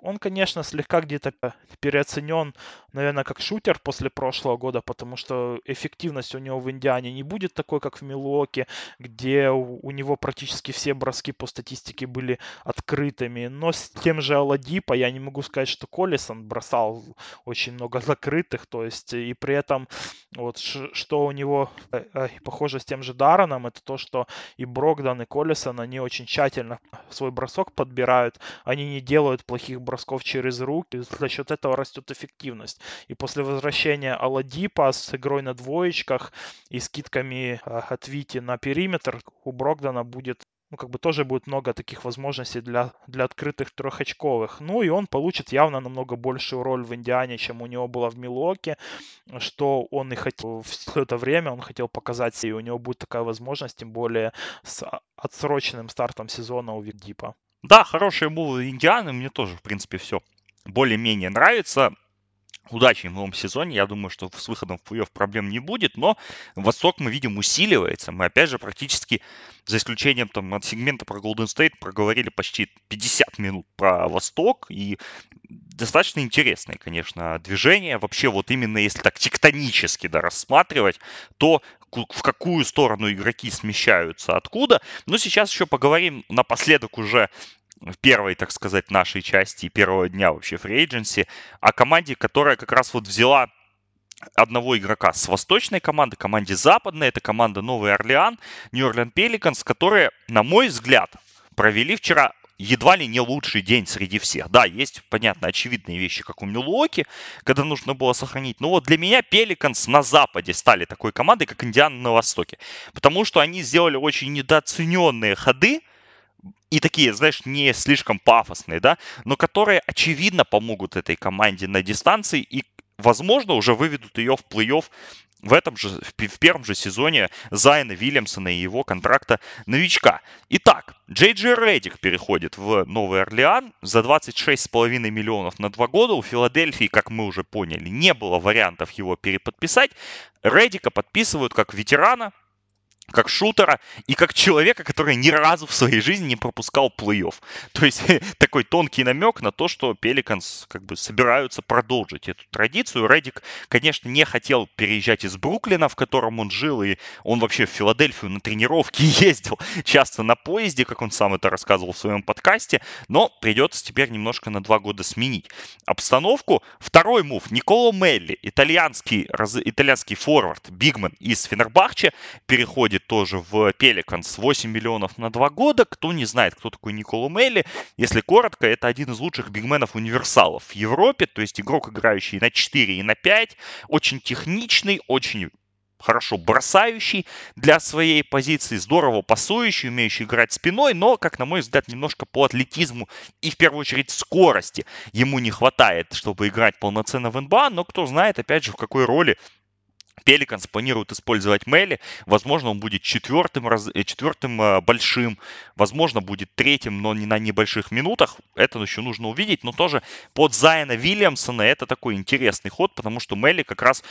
Он, 0.00 0.18
конечно, 0.18 0.62
слегка 0.62 1.00
где-то 1.00 1.32
переоценен, 1.80 2.54
наверное, 2.92 3.24
как 3.24 3.40
шутер 3.40 3.78
после 3.78 4.10
прошлого 4.10 4.56
года, 4.56 4.82
потому 4.82 5.16
что 5.16 5.60
эффективность 5.64 6.34
у 6.34 6.38
него 6.38 6.60
в 6.60 6.70
Индиане 6.84 7.12
не 7.12 7.22
будет 7.22 7.54
такой, 7.54 7.80
как 7.80 7.96
в 7.96 8.02
Милуоке, 8.02 8.66
где 8.98 9.48
у 9.48 9.90
него 9.90 10.16
практически 10.16 10.70
все 10.70 10.92
броски 10.92 11.32
по 11.32 11.46
статистике 11.46 12.06
были 12.06 12.38
открытыми. 12.62 13.46
Но 13.46 13.72
с 13.72 13.88
тем 13.88 14.20
же 14.20 14.36
Аладипа 14.36 14.92
я 14.92 15.10
не 15.10 15.18
могу 15.18 15.40
сказать, 15.40 15.68
что 15.68 15.86
Коллисон 15.86 16.46
бросал 16.46 17.02
очень 17.46 17.72
много 17.72 18.00
закрытых, 18.00 18.66
то 18.66 18.84
есть 18.84 19.14
и 19.14 19.32
при 19.32 19.54
этом 19.54 19.88
вот 20.36 20.58
что 20.58 21.24
у 21.24 21.30
него 21.30 21.70
э, 21.92 22.04
э, 22.12 22.28
похоже 22.44 22.80
с 22.80 22.84
тем 22.84 23.02
же 23.02 23.14
Дараном, 23.14 23.66
это 23.66 23.82
то, 23.82 23.96
что 23.96 24.26
и 24.58 24.66
Брогдан, 24.66 25.22
и 25.22 25.24
Коллисон, 25.24 25.80
они 25.80 26.00
очень 26.00 26.26
тщательно 26.26 26.80
свой 27.08 27.30
бросок 27.30 27.72
подбирают, 27.72 28.38
они 28.64 28.84
не 28.86 29.00
делают 29.00 29.46
плохих 29.46 29.80
бросков 29.80 30.22
через 30.22 30.60
руки, 30.60 30.98
за 30.98 31.28
счет 31.28 31.50
этого 31.50 31.76
растет 31.76 32.10
эффективность. 32.10 32.80
И 33.08 33.14
после 33.14 33.42
возвращения 33.42 34.14
Аладипа 34.14 34.92
с 34.92 35.14
игрой 35.14 35.42
на 35.42 35.54
двоечках 35.54 36.32
и 36.74 36.80
скидками 36.80 37.60
э, 37.64 37.78
от 37.94 38.08
Вити 38.08 38.38
на 38.38 38.58
периметр 38.58 39.20
у 39.44 39.52
Брогдана 39.52 40.04
будет 40.04 40.42
ну, 40.70 40.76
как 40.76 40.90
бы 40.90 40.98
тоже 40.98 41.24
будет 41.24 41.46
много 41.46 41.72
таких 41.72 42.04
возможностей 42.04 42.60
для, 42.60 42.92
для 43.06 43.24
открытых 43.24 43.70
трехочковых. 43.70 44.60
Ну, 44.60 44.82
и 44.82 44.88
он 44.88 45.06
получит 45.06 45.52
явно 45.52 45.80
намного 45.80 46.16
большую 46.16 46.64
роль 46.64 46.82
в 46.82 46.92
Индиане, 46.92 47.38
чем 47.38 47.62
у 47.62 47.66
него 47.66 47.86
было 47.86 48.10
в 48.10 48.18
Милуоке, 48.18 48.76
что 49.38 49.86
он 49.92 50.12
и 50.12 50.16
хотел 50.16 50.62
в 50.62 50.96
это 50.96 51.16
время, 51.16 51.52
он 51.52 51.60
хотел 51.60 51.86
показать, 51.88 52.44
и 52.44 52.52
у 52.52 52.60
него 52.60 52.78
будет 52.78 52.98
такая 52.98 53.22
возможность, 53.22 53.76
тем 53.76 53.92
более 53.92 54.32
с 54.64 54.84
отсроченным 55.16 55.88
стартом 55.88 56.28
сезона 56.28 56.74
у 56.74 56.82
Викдипа. 56.82 57.34
Да, 57.62 57.84
хорошие 57.84 58.30
мувы 58.30 58.68
Индианы, 58.68 59.12
мне 59.12 59.30
тоже, 59.30 59.56
в 59.56 59.62
принципе, 59.62 59.98
все 59.98 60.22
более-менее 60.64 61.30
нравится 61.30 61.94
удачи 62.70 63.06
в 63.06 63.12
новом 63.12 63.32
сезоне. 63.32 63.76
Я 63.76 63.86
думаю, 63.86 64.10
что 64.10 64.30
с 64.34 64.48
выходом 64.48 64.78
в 64.78 64.90
плей-офф 64.90 65.08
проблем 65.12 65.48
не 65.50 65.58
будет, 65.58 65.96
но 65.96 66.16
Восток 66.54 67.00
мы 67.00 67.10
видим 67.10 67.38
усиливается. 67.38 68.12
Мы 68.12 68.26
опять 68.26 68.50
же 68.50 68.58
практически, 68.58 69.20
за 69.66 69.76
исключением 69.76 70.28
там 70.28 70.52
от 70.54 70.64
сегмента 70.64 71.04
про 71.04 71.20
Golden 71.20 71.46
State, 71.46 71.72
проговорили 71.78 72.28
почти 72.28 72.70
50 72.88 73.38
минут 73.38 73.66
про 73.76 74.08
Восток 74.08 74.66
и 74.70 74.98
достаточно 75.48 76.20
интересное, 76.20 76.76
конечно, 76.76 77.38
движение. 77.38 77.98
Вообще 77.98 78.28
вот 78.28 78.50
именно 78.50 78.78
если 78.78 79.00
так 79.00 79.18
тектонически 79.18 80.06
да, 80.06 80.20
рассматривать, 80.20 80.98
то 81.38 81.62
в 81.90 82.22
какую 82.22 82.64
сторону 82.64 83.10
игроки 83.10 83.50
смещаются, 83.50 84.36
откуда. 84.36 84.80
Но 85.06 85.18
сейчас 85.18 85.52
еще 85.52 85.66
поговорим 85.66 86.24
напоследок 86.28 86.98
уже 86.98 87.28
в 87.84 87.98
первой, 87.98 88.34
так 88.34 88.50
сказать, 88.50 88.90
нашей 88.90 89.22
части 89.22 89.68
первого 89.68 90.08
дня 90.08 90.32
вообще 90.32 90.56
free 90.56 90.86
agency, 90.86 91.26
о 91.60 91.72
команде, 91.72 92.14
которая 92.14 92.56
как 92.56 92.72
раз 92.72 92.94
вот 92.94 93.06
взяла 93.06 93.48
одного 94.34 94.78
игрока 94.78 95.12
с 95.12 95.28
восточной 95.28 95.80
команды, 95.80 96.16
команде 96.16 96.56
западной, 96.56 97.08
это 97.08 97.20
команда 97.20 97.62
Новый 97.62 97.92
Орлеан, 97.92 98.38
Нью-Орлеан 98.72 99.10
Пеликанс, 99.10 99.62
которые, 99.64 100.10
на 100.28 100.42
мой 100.42 100.68
взгляд, 100.68 101.12
провели 101.56 101.96
вчера 101.96 102.32
едва 102.56 102.96
ли 102.96 103.06
не 103.06 103.20
лучший 103.20 103.62
день 103.62 103.86
среди 103.86 104.18
всех. 104.18 104.48
Да, 104.50 104.64
есть, 104.64 105.02
понятно, 105.10 105.48
очевидные 105.48 105.98
вещи, 105.98 106.22
как 106.22 106.40
у 106.40 106.46
Милуоки, 106.46 107.04
когда 107.42 107.64
нужно 107.64 107.94
было 107.94 108.12
сохранить. 108.12 108.60
Но 108.60 108.70
вот 108.70 108.84
для 108.84 108.96
меня 108.96 109.22
Пеликанс 109.22 109.88
на 109.88 110.02
Западе 110.02 110.54
стали 110.54 110.84
такой 110.84 111.12
командой, 111.12 111.46
как 111.46 111.64
Индиана 111.64 111.96
на 111.96 112.12
Востоке. 112.12 112.58
Потому 112.92 113.24
что 113.24 113.40
они 113.40 113.62
сделали 113.62 113.96
очень 113.96 114.32
недооцененные 114.32 115.34
ходы, 115.34 115.80
и 116.70 116.80
такие, 116.80 117.14
знаешь, 117.14 117.44
не 117.44 117.72
слишком 117.72 118.18
пафосные, 118.18 118.80
да, 118.80 118.98
но 119.24 119.36
которые, 119.36 119.80
очевидно, 119.86 120.44
помогут 120.44 120.96
этой 120.96 121.16
команде 121.16 121.66
на 121.68 121.82
дистанции 121.82 122.40
и, 122.40 122.64
возможно, 122.98 123.54
уже 123.54 123.74
выведут 123.74 124.18
ее 124.18 124.36
в 124.36 124.44
плей-офф 124.50 124.84
в 125.44 125.52
этом 125.52 125.76
же, 125.76 125.90
в 125.90 126.38
первом 126.38 126.64
же 126.64 126.74
сезоне 126.74 127.28
Зайна 127.50 127.92
Вильямсона 127.92 128.48
и 128.48 128.56
его 128.56 128.82
контракта 128.82 129.40
новичка. 129.66 130.22
Итак, 130.48 130.96
Джей 131.10 131.34
Джей 131.34 131.54
Реддик 131.54 132.00
переходит 132.00 132.56
в 132.56 132.84
Новый 132.86 133.20
Орлеан 133.20 133.74
за 133.82 134.00
26,5 134.00 134.88
миллионов 135.10 135.58
на 135.58 135.70
два 135.70 135.86
года. 135.86 136.14
У 136.14 136.22
Филадельфии, 136.22 136.86
как 136.86 137.10
мы 137.10 137.26
уже 137.26 137.44
поняли, 137.44 137.90
не 137.90 138.14
было 138.14 138.38
вариантов 138.38 138.90
его 138.92 139.16
переподписать. 139.16 139.90
Реддика 140.42 140.90
подписывают 140.90 141.52
как 141.52 141.74
ветерана, 141.74 142.32
как 143.10 143.28
шутера 143.28 143.80
и 144.06 144.14
как 144.14 144.34
человека, 144.34 144.84
который 144.84 145.16
ни 145.16 145.30
разу 145.30 145.66
в 145.66 145.74
своей 145.74 146.00
жизни 146.00 146.28
не 146.28 146.36
пропускал 146.36 146.92
плей-офф. 146.96 147.34
То 147.72 147.84
есть 147.84 148.02
такой 148.38 148.64
тонкий 148.64 149.04
намек 149.04 149.40
на 149.40 149.52
то, 149.52 149.68
что 149.68 149.94
Пеликанс 149.94 150.66
как 150.68 150.84
бы 150.84 150.96
собираются 150.96 151.62
продолжить 151.62 152.28
эту 152.28 152.44
традицию. 152.50 153.06
Реддик, 153.06 153.42
конечно, 153.68 154.08
не 154.08 154.24
хотел 154.24 154.68
переезжать 154.76 155.24
из 155.24 155.36
Бруклина, 155.36 155.88
в 155.88 155.96
котором 155.96 156.40
он 156.40 156.50
жил, 156.50 156.82
и 156.82 156.96
он 157.22 157.40
вообще 157.40 157.66
в 157.66 157.70
Филадельфию 157.70 158.30
на 158.30 158.40
тренировки 158.40 159.02
ездил 159.22 159.58
часто 159.84 160.22
на 160.22 160.34
поезде, 160.36 160.84
как 160.84 161.02
он 161.02 161.10
сам 161.10 161.34
это 161.34 161.50
рассказывал 161.50 161.92
в 161.92 161.98
своем 161.98 162.22
подкасте, 162.22 162.80
но 163.08 163.30
придется 163.40 163.84
теперь 163.84 164.10
немножко 164.10 164.50
на 164.50 164.62
два 164.62 164.78
года 164.78 165.02
сменить 165.02 165.48
обстановку. 165.86 166.62
Второй 166.78 167.22
мув. 167.22 167.50
Николо 167.50 167.92
Мелли, 167.92 168.38
итальянский, 168.42 169.26
раз, 169.30 169.56
итальянский 169.56 170.16
форвард, 170.16 170.70
бигмен 170.70 171.14
из 171.18 171.44
Фенербахче, 171.44 172.12
переходит 172.46 172.93
уходит 172.94 173.06
тоже 173.06 173.38
в 173.38 173.72
Пеликанс 173.72 174.38
8 174.38 174.70
миллионов 174.70 175.18
на 175.18 175.30
2 175.30 175.50
года. 175.50 175.84
Кто 175.84 176.12
не 176.12 176.24
знает, 176.24 176.54
кто 176.54 176.70
такой 176.70 176.92
Никола 176.92 177.28
Мелли, 177.28 177.64
если 177.96 178.20
коротко, 178.20 178.66
это 178.66 178.86
один 178.86 179.12
из 179.12 179.18
лучших 179.18 179.50
бигменов-универсалов 179.50 180.64
в 180.64 180.72
Европе, 180.72 181.26
то 181.26 181.42
есть 181.42 181.60
игрок, 181.60 181.88
играющий 181.88 182.38
на 182.40 182.50
4 182.50 182.98
и 182.98 183.02
на 183.02 183.14
5, 183.14 183.56
очень 183.88 184.20
техничный, 184.20 185.00
очень 185.08 185.50
хорошо 185.98 186.36
бросающий 186.36 187.26
для 187.56 187.80
своей 187.80 188.22
позиции, 188.22 188.76
здорово 188.76 189.22
пасующий, 189.22 189.88
умеющий 189.88 190.26
играть 190.26 190.52
спиной, 190.52 190.94
но, 190.94 191.16
как 191.16 191.38
на 191.38 191.46
мой 191.46 191.60
взгляд, 191.60 191.88
немножко 191.88 192.26
по 192.26 192.44
атлетизму 192.44 193.08
и 193.40 193.50
в 193.50 193.56
первую 193.56 193.80
очередь 193.80 194.10
скорости 194.10 194.84
ему 195.12 195.38
не 195.38 195.50
хватает, 195.50 196.12
чтобы 196.12 196.48
играть 196.48 196.78
полноценно 196.78 197.30
в 197.30 197.40
НБА, 197.40 197.70
но 197.70 197.84
кто 197.84 198.06
знает, 198.06 198.38
опять 198.38 198.64
же, 198.64 198.72
в 198.72 198.76
какой 198.76 199.04
роли 199.06 199.36
Пеликанс 200.22 200.66
планирует 200.66 201.12
использовать 201.12 201.66
Мели. 201.66 202.00
Возможно, 202.26 202.70
он 202.70 202.80
будет 202.80 203.02
четвертым, 203.02 203.68
раз... 203.68 203.88
Э, 203.92 204.04
четвертым 204.04 204.60
э, 204.60 204.80
большим. 204.80 205.38
Возможно, 205.76 206.20
будет 206.20 206.54
третьим, 206.54 207.02
но 207.02 207.14
не 207.14 207.26
на 207.26 207.38
небольших 207.38 207.90
минутах. 207.90 208.36
Это 208.54 208.78
еще 208.78 209.02
нужно 209.02 209.28
увидеть. 209.28 209.64
Но 209.64 209.72
тоже 209.72 210.02
под 210.32 210.54
Зайна 210.54 210.92
Вильямсона 210.92 211.62
это 211.62 211.86
такой 211.86 212.14
интересный 212.14 212.70
ход, 212.70 212.94
потому 212.94 213.20
что 213.20 213.36
Мели 213.36 213.62
как 213.62 213.82
раз 213.82 214.02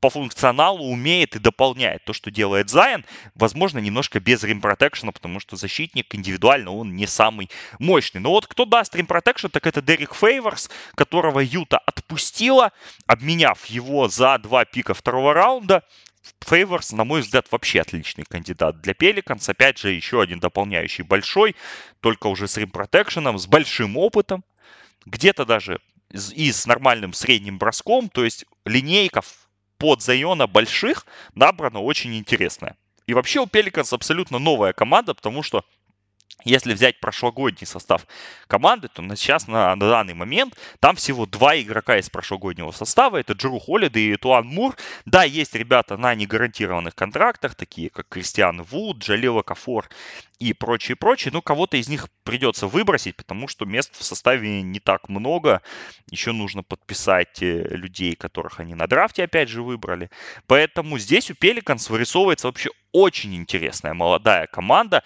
по 0.00 0.08
функционалу 0.08 0.84
умеет 0.84 1.36
и 1.36 1.38
дополняет 1.38 2.04
то, 2.04 2.12
что 2.12 2.30
делает 2.30 2.70
Зайон. 2.70 3.04
Возможно, 3.34 3.78
немножко 3.78 4.18
без 4.18 4.42
рим 4.42 4.60
протекшена, 4.60 5.12
потому 5.12 5.40
что 5.40 5.56
защитник 5.56 6.14
индивидуально 6.14 6.72
он 6.72 6.96
не 6.96 7.06
самый 7.06 7.50
мощный. 7.78 8.20
Но 8.20 8.30
вот 8.30 8.46
кто 8.46 8.64
даст 8.64 8.94
рим 8.94 9.06
протекшн, 9.06 9.48
так 9.48 9.66
это 9.66 9.82
Дерек 9.82 10.14
Фейворс, 10.14 10.70
которого 10.94 11.40
Юта 11.40 11.78
отпустила, 11.78 12.72
обменяв 13.06 13.66
его 13.66 14.08
за 14.08 14.38
два 14.38 14.64
пика 14.64 14.94
второго 14.94 15.34
раунда. 15.34 15.84
Фейворс, 16.40 16.92
на 16.92 17.04
мой 17.04 17.20
взгляд, 17.20 17.46
вообще 17.50 17.80
отличный 17.80 18.24
кандидат 18.24 18.80
для 18.80 18.94
Пеликанс. 18.94 19.48
Опять 19.48 19.78
же, 19.78 19.90
еще 19.90 20.22
один 20.22 20.40
дополняющий 20.40 21.04
большой, 21.04 21.56
только 22.00 22.26
уже 22.26 22.48
с 22.48 22.56
рим 22.56 22.70
протекшеном, 22.70 23.38
с 23.38 23.46
большим 23.46 23.96
опытом. 23.96 24.44
Где-то 25.06 25.44
даже 25.44 25.80
и 26.12 26.52
с 26.52 26.66
нормальным 26.66 27.12
средним 27.12 27.58
броском, 27.58 28.08
то 28.08 28.24
есть 28.24 28.44
линейка 28.64 29.22
под 29.80 30.02
Зайона 30.02 30.46
больших 30.46 31.06
набрана 31.34 31.80
очень 31.80 32.14
интересная. 32.14 32.76
И 33.06 33.14
вообще 33.14 33.40
у 33.40 33.46
Пеликанс 33.46 33.92
абсолютно 33.92 34.38
новая 34.38 34.74
команда, 34.74 35.14
потому 35.14 35.42
что 35.42 35.64
если 36.44 36.74
взять 36.74 37.00
прошлогодний 37.00 37.66
состав 37.66 38.06
команды, 38.46 38.88
то 38.88 39.02
сейчас, 39.16 39.46
на, 39.46 39.74
на 39.76 39.88
данный 39.88 40.14
момент, 40.14 40.56
там 40.80 40.96
всего 40.96 41.26
два 41.26 41.58
игрока 41.60 41.98
из 41.98 42.10
прошлогоднего 42.10 42.70
состава. 42.70 43.18
Это 43.18 43.32
Джеру 43.32 43.58
Холлиды 43.58 44.12
и 44.12 44.16
Туан 44.16 44.46
Мур. 44.46 44.76
Да, 45.04 45.24
есть 45.24 45.54
ребята 45.54 45.96
на 45.96 46.14
негарантированных 46.14 46.94
контрактах, 46.94 47.54
такие 47.54 47.90
как 47.90 48.08
Кристиан 48.08 48.62
Вуд, 48.62 48.98
Джалила 48.98 49.42
Кафор 49.42 49.88
и 50.38 50.54
прочее, 50.54 50.96
прочее. 50.96 51.32
Ну, 51.32 51.42
кого-то 51.42 51.76
из 51.76 51.88
них 51.88 52.08
придется 52.24 52.66
выбросить, 52.66 53.16
потому 53.16 53.46
что 53.46 53.66
мест 53.66 53.94
в 53.96 54.02
составе 54.02 54.62
не 54.62 54.80
так 54.80 55.08
много. 55.08 55.62
Еще 56.10 56.32
нужно 56.32 56.62
подписать 56.62 57.42
э, 57.42 57.68
людей, 57.68 58.16
которых 58.16 58.58
они 58.58 58.74
на 58.74 58.86
драфте 58.86 59.24
опять 59.24 59.48
же 59.48 59.62
выбрали. 59.62 60.10
Поэтому 60.46 60.98
здесь 60.98 61.30
у 61.30 61.34
Пеликанс 61.34 61.90
вырисовывается 61.90 62.46
вообще 62.46 62.70
очень 62.92 63.36
интересная 63.36 63.94
молодая 63.94 64.46
команда 64.46 65.04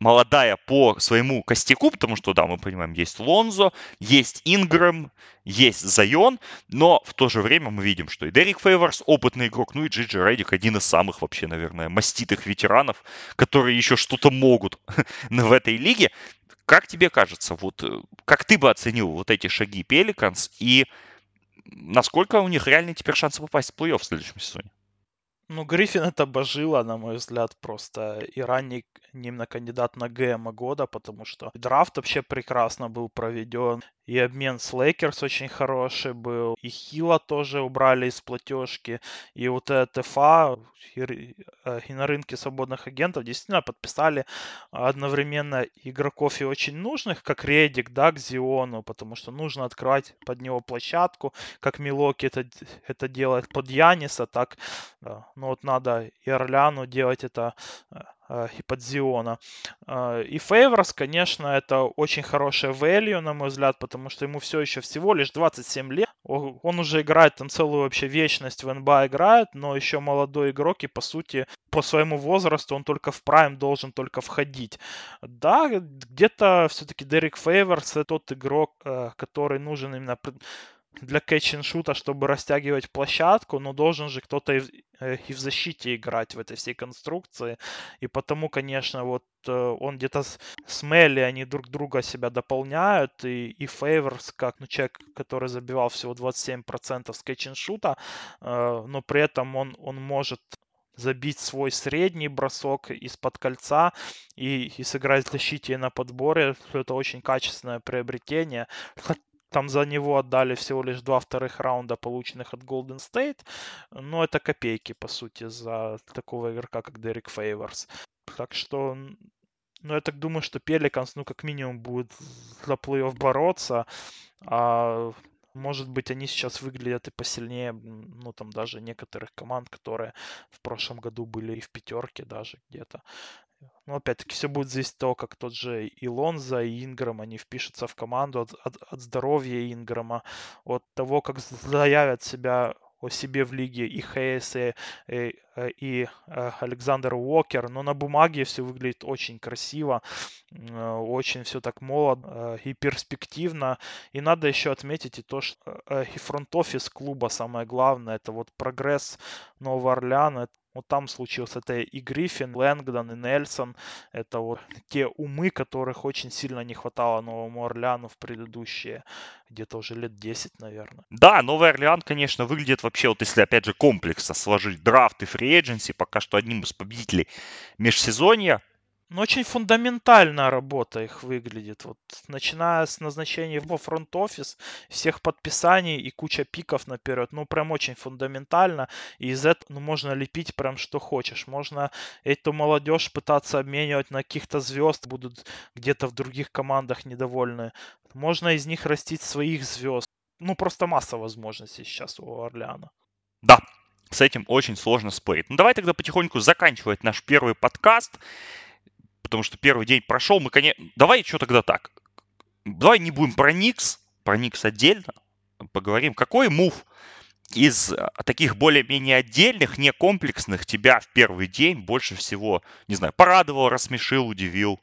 молодая 0.00 0.56
по 0.56 0.98
своему 0.98 1.42
костяку, 1.42 1.90
потому 1.90 2.16
что, 2.16 2.34
да, 2.34 2.46
мы 2.46 2.58
понимаем, 2.58 2.92
есть 2.92 3.18
Лонзо, 3.18 3.72
есть 3.98 4.42
Ингрэм, 4.44 5.10
есть 5.44 5.80
Зайон, 5.80 6.38
но 6.68 7.00
в 7.04 7.14
то 7.14 7.28
же 7.28 7.40
время 7.40 7.70
мы 7.70 7.82
видим, 7.82 8.08
что 8.08 8.26
и 8.26 8.30
Дерек 8.30 8.60
Фейворс 8.60 9.02
опытный 9.06 9.46
игрок, 9.46 9.74
ну 9.74 9.84
и 9.84 9.88
Джиджи 9.88 10.22
Райдик 10.22 10.52
один 10.52 10.76
из 10.76 10.84
самых 10.84 11.22
вообще, 11.22 11.46
наверное, 11.46 11.88
маститых 11.88 12.46
ветеранов, 12.46 13.04
которые 13.36 13.76
еще 13.76 13.96
что-то 13.96 14.30
могут 14.30 14.78
в 15.30 15.52
этой 15.52 15.76
лиге. 15.76 16.10
Как 16.66 16.88
тебе 16.88 17.10
кажется, 17.10 17.54
вот 17.54 17.82
э, 17.84 18.00
как 18.24 18.44
ты 18.44 18.58
бы 18.58 18.70
оценил 18.70 19.08
вот 19.12 19.30
эти 19.30 19.46
шаги 19.46 19.84
Пеликанс 19.84 20.50
и 20.58 20.84
насколько 21.64 22.40
у 22.40 22.48
них 22.48 22.66
реально 22.66 22.94
теперь 22.94 23.14
шансы 23.14 23.40
попасть 23.40 23.72
в 23.72 23.80
плей-офф 23.80 23.98
в 23.98 24.04
следующем 24.04 24.40
сезоне? 24.40 24.70
Ну, 25.48 25.64
Гриффин 25.64 26.02
это 26.02 26.26
божила, 26.26 26.82
на 26.82 26.96
мой 26.96 27.16
взгляд, 27.16 27.56
просто 27.60 28.18
и 28.18 28.40
ранний 28.40 28.84
именно 29.12 29.46
кандидат 29.46 29.96
на 29.96 30.08
GM 30.08 30.52
года, 30.52 30.86
потому 30.86 31.24
что 31.24 31.50
драфт 31.54 31.96
вообще 31.96 32.22
прекрасно 32.22 32.88
был 32.90 33.08
проведен, 33.08 33.82
И 34.06 34.18
обмен 34.18 34.58
с 34.58 34.72
Лейкерс 34.72 35.22
очень 35.22 35.48
хороший 35.48 36.14
был. 36.14 36.56
И 36.62 36.68
Хила 36.68 37.18
тоже 37.18 37.60
убрали 37.60 38.06
из 38.06 38.20
платежки. 38.20 39.00
И 39.34 39.48
вот 39.48 39.64
ТФА 39.64 40.58
э, 40.96 41.80
и 41.88 41.92
на 41.92 42.06
рынке 42.06 42.36
свободных 42.36 42.86
агентов 42.86 43.24
действительно 43.24 43.62
подписали 43.62 44.24
одновременно 44.70 45.66
игроков 45.82 46.40
и 46.40 46.44
очень 46.44 46.76
нужных, 46.76 47.22
как 47.22 47.44
Редик, 47.44 47.90
да, 47.90 48.12
к 48.12 48.18
Зиону, 48.18 48.82
потому 48.82 49.16
что 49.16 49.32
нужно 49.32 49.64
открывать 49.64 50.14
под 50.24 50.40
него 50.40 50.60
площадку, 50.60 51.34
как 51.60 51.78
Милоки 51.78 52.26
это, 52.26 52.48
это 52.86 53.08
делает 53.08 53.48
под 53.48 53.68
Яниса, 53.70 54.26
так, 54.26 54.56
да. 55.00 55.26
ну 55.34 55.48
вот 55.48 55.64
надо 55.64 56.10
и 56.24 56.30
Орляну 56.30 56.86
делать 56.86 57.24
это 57.24 57.54
Э, 58.28 58.48
и 58.56 58.62
и 60.22 60.38
Фейворс, 60.38 60.92
конечно, 60.92 61.48
это 61.48 61.82
очень 61.82 62.22
хорошая 62.22 62.72
value, 62.72 63.20
на 63.20 63.34
мой 63.34 63.48
взгляд, 63.48 63.78
потому 63.78 64.10
что 64.10 64.24
ему 64.24 64.38
все 64.38 64.60
еще 64.60 64.80
всего 64.80 65.14
лишь 65.14 65.30
27 65.30 65.92
лет. 65.92 66.08
Он 66.24 66.78
уже 66.80 67.02
играет 67.02 67.36
там 67.36 67.48
целую 67.48 67.82
вообще 67.82 68.08
вечность 68.08 68.64
в 68.64 68.72
НБА 68.72 69.06
играет, 69.06 69.48
но 69.54 69.76
еще 69.76 70.00
молодой 70.00 70.50
игрок, 70.50 70.82
и 70.82 70.88
по 70.88 71.00
сути 71.00 71.46
по 71.70 71.82
своему 71.82 72.16
возрасту 72.16 72.74
он 72.74 72.84
только 72.84 73.12
в 73.12 73.22
прайм 73.22 73.58
должен 73.58 73.92
только 73.92 74.20
входить. 74.20 74.78
Да, 75.22 75.68
где-то 75.68 76.66
все-таки 76.70 77.04
Дерек 77.04 77.36
Фейворс 77.36 77.92
это 77.92 78.04
тот 78.04 78.32
игрок, 78.32 78.72
э, 78.84 79.10
который 79.16 79.58
нужен 79.58 79.94
именно 79.94 80.18
для 81.00 81.20
кэтч-н-шута, 81.20 81.94
чтобы 81.94 82.26
растягивать 82.26 82.90
площадку, 82.90 83.58
но 83.58 83.72
должен 83.72 84.08
же 84.08 84.20
кто-то 84.20 84.54
и, 84.54 84.62
э, 85.00 85.16
и 85.28 85.32
в 85.32 85.38
защите 85.38 85.94
играть 85.94 86.34
в 86.34 86.38
этой 86.38 86.56
всей 86.56 86.74
конструкции. 86.74 87.58
И 88.00 88.06
потому, 88.06 88.48
конечно, 88.48 89.04
вот 89.04 89.24
э, 89.46 89.52
он 89.52 89.98
где-то 89.98 90.22
с, 90.22 90.38
с 90.66 90.82
Мелли, 90.82 91.20
они 91.20 91.44
друг 91.44 91.68
друга 91.68 92.02
себя 92.02 92.30
дополняют. 92.30 93.24
И, 93.24 93.50
и 93.50 93.66
Фейверс, 93.66 94.32
как 94.32 94.60
ну, 94.60 94.66
человек, 94.66 94.98
который 95.14 95.48
забивал 95.48 95.88
всего 95.88 96.14
27% 96.14 97.12
с 97.12 97.22
кэтч-н-шута, 97.22 97.96
э, 98.40 98.84
но 98.86 99.02
при 99.02 99.22
этом 99.22 99.56
он, 99.56 99.76
он 99.78 99.96
может 99.96 100.40
забить 100.96 101.38
свой 101.38 101.70
средний 101.70 102.28
бросок 102.28 102.90
из-под 102.90 103.36
кольца 103.38 103.92
и, 104.34 104.72
и 104.78 104.82
сыграть 104.82 105.28
в 105.28 105.32
защите 105.32 105.74
и 105.74 105.76
на 105.76 105.90
подборе. 105.90 106.56
Это 106.72 106.94
очень 106.94 107.20
качественное 107.20 107.80
приобретение. 107.80 108.66
Там 109.50 109.68
за 109.68 109.84
него 109.86 110.16
отдали 110.16 110.54
всего 110.54 110.82
лишь 110.82 111.02
два 111.02 111.20
вторых 111.20 111.60
раунда, 111.60 111.96
полученных 111.96 112.54
от 112.54 112.62
Golden 112.62 112.98
State. 112.98 113.40
Но 113.90 114.24
это 114.24 114.38
копейки, 114.38 114.92
по 114.92 115.08
сути, 115.08 115.48
за 115.48 115.98
такого 116.12 116.52
игрока, 116.52 116.82
как 116.82 117.00
Дерек 117.00 117.30
Фейверс. 117.30 117.88
Так 118.36 118.54
что 118.54 118.96
ну, 119.82 119.94
я 119.94 120.00
так 120.00 120.18
думаю, 120.18 120.42
что 120.42 120.58
Пеликанс, 120.58 121.16
ну, 121.16 121.24
как 121.24 121.44
минимум, 121.44 121.78
будет 121.78 122.12
за 122.66 122.74
плей-офф 122.74 123.16
бороться. 123.16 123.86
А 124.46 125.12
может 125.54 125.88
быть, 125.88 126.10
они 126.10 126.26
сейчас 126.26 126.60
выглядят 126.62 127.08
и 127.08 127.10
посильнее, 127.10 127.72
ну, 127.72 128.32
там, 128.32 128.50
даже 128.50 128.80
некоторых 128.80 129.32
команд, 129.34 129.70
которые 129.70 130.12
в 130.50 130.60
прошлом 130.60 130.98
году 130.98 131.24
были 131.24 131.56
и 131.56 131.60
в 131.60 131.70
пятерке 131.70 132.24
даже 132.24 132.58
где-то. 132.68 133.02
Но 133.86 133.96
опять-таки 133.96 134.34
все 134.34 134.48
будет 134.48 134.68
зависеть 134.68 134.94
от 134.94 134.98
того, 134.98 135.14
как 135.14 135.36
тот 135.36 135.54
же 135.54 135.88
Илонза 136.00 136.62
и 136.62 136.84
Инграм, 136.84 137.20
они 137.20 137.38
впишутся 137.38 137.86
в 137.86 137.94
команду 137.94 138.40
от, 138.40 138.54
от, 138.64 138.76
от 138.82 139.00
здоровья 139.00 139.72
Инграма, 139.72 140.22
от 140.64 140.82
того, 140.94 141.20
как 141.20 141.38
заявят 141.38 142.22
себя 142.22 142.74
о 143.00 143.10
себе 143.10 143.44
в 143.44 143.52
лиге 143.52 143.86
и 143.86 144.00
Хейс, 144.00 144.56
и, 144.56 144.74
и, 145.08 145.38
и 145.78 146.08
Александр 146.26 147.14
Уокер, 147.14 147.68
но 147.68 147.82
на 147.82 147.94
бумаге 147.94 148.44
все 148.44 148.62
выглядит 148.62 149.04
очень 149.04 149.38
красиво, 149.38 150.02
очень 150.50 151.44
все 151.44 151.60
так 151.60 151.82
молодо 151.82 152.58
и 152.64 152.72
перспективно. 152.72 153.78
И 154.12 154.20
надо 154.20 154.48
еще 154.48 154.72
отметить 154.72 155.18
и 155.18 155.22
то, 155.22 155.40
что 155.40 155.82
и 156.14 156.18
фронт-офис 156.18 156.88
клуба 156.88 157.28
самое 157.28 157.66
главное, 157.66 158.16
это 158.16 158.32
вот 158.32 158.50
прогресс 158.56 159.18
Нового 159.60 159.92
Орлеана, 159.92 160.48
вот 160.76 160.86
там 160.86 161.08
случился 161.08 161.58
это 161.58 161.80
и 161.80 162.00
Гриффин, 162.00 162.54
Лэнгдон, 162.54 163.12
и 163.12 163.16
Нельсон. 163.16 163.76
Это 164.12 164.40
вот 164.40 164.60
те 164.88 165.06
умы, 165.06 165.50
которых 165.50 166.04
очень 166.04 166.30
сильно 166.30 166.60
не 166.60 166.74
хватало 166.74 167.20
Новому 167.20 167.64
Орлеану 167.64 168.08
в 168.08 168.16
предыдущие 168.18 169.02
где-то 169.50 169.78
уже 169.78 169.94
лет 169.94 170.16
10, 170.16 170.60
наверное. 170.60 171.04
Да, 171.10 171.42
Новый 171.42 171.70
Орлеан, 171.70 172.02
конечно, 172.02 172.44
выглядит 172.44 172.82
вообще, 172.82 173.08
вот 173.08 173.20
если 173.20 173.40
опять 173.40 173.64
же 173.64 173.72
комплексно 173.72 174.34
сложить 174.34 174.82
драфт 174.82 175.22
и 175.22 175.26
фри 175.26 175.62
пока 175.96 176.20
что 176.20 176.36
одним 176.36 176.60
из 176.60 176.72
победителей 176.72 177.28
межсезонья. 177.78 178.60
Ну, 179.08 179.22
очень 179.22 179.44
фундаментальная 179.44 180.50
работа 180.50 181.04
их 181.04 181.22
выглядит. 181.22 181.84
Вот, 181.84 181.98
начиная 182.26 182.84
с 182.86 182.98
назначения 182.98 183.60
в 183.60 183.76
фронт-офис, 183.76 184.58
всех 184.88 185.22
подписаний 185.22 185.96
и 185.98 186.10
куча 186.10 186.44
пиков 186.44 186.88
наперед. 186.88 187.30
Ну, 187.30 187.46
прям 187.46 187.70
очень 187.70 187.94
фундаментально. 187.94 188.88
И 189.20 189.28
из 189.28 189.46
этого 189.46 189.74
ну, 189.74 189.80
можно 189.80 190.12
лепить 190.12 190.56
прям 190.56 190.76
что 190.76 190.98
хочешь. 190.98 191.46
Можно 191.46 191.92
эту 192.24 192.52
молодежь 192.52 193.12
пытаться 193.12 193.60
обменивать 193.60 194.10
на 194.10 194.24
каких-то 194.24 194.58
звезд, 194.58 195.06
будут 195.06 195.46
где-то 195.76 196.08
в 196.08 196.12
других 196.12 196.50
командах 196.50 197.04
недовольны. 197.04 197.72
Можно 198.12 198.56
из 198.56 198.66
них 198.66 198.86
растить 198.86 199.22
своих 199.22 199.64
звезд. 199.64 200.08
Ну, 200.40 200.56
просто 200.56 200.88
масса 200.88 201.16
возможностей 201.16 201.84
сейчас 201.84 202.18
у 202.18 202.40
Орлеана. 202.40 202.90
Да, 203.40 203.60
с 204.10 204.20
этим 204.20 204.44
очень 204.48 204.74
сложно 204.74 205.12
спорить. 205.12 205.48
Ну, 205.48 205.54
давай 205.54 205.74
тогда 205.74 205.94
потихоньку 205.94 206.40
заканчивать 206.40 207.04
наш 207.04 207.22
первый 207.22 207.54
подкаст 207.54 208.18
потому 209.26 209.42
что 209.42 209.58
первый 209.58 209.86
день 209.86 210.02
прошел, 210.06 210.38
мы, 210.38 210.50
конечно... 210.50 210.84
Давай 210.94 211.24
что 211.24 211.38
тогда 211.38 211.62
так? 211.62 211.90
Давай 212.64 213.00
не 213.00 213.10
будем 213.10 213.34
про 213.34 213.52
Никс, 213.52 213.98
про 214.22 214.36
Никс 214.36 214.64
отдельно 214.64 215.12
поговорим. 215.72 216.14
Какой 216.14 216.48
мув 216.48 216.86
из 217.52 217.92
а, 217.92 218.12
таких 218.24 218.56
более-менее 218.56 219.16
отдельных, 219.16 219.78
не 219.78 219.90
комплексных 219.90 220.64
тебя 220.64 221.00
в 221.00 221.08
первый 221.08 221.48
день 221.48 221.80
больше 221.80 222.14
всего, 222.14 222.62
не 222.86 222.94
знаю, 222.94 223.12
порадовал, 223.12 223.68
рассмешил, 223.68 224.28
удивил? 224.28 224.78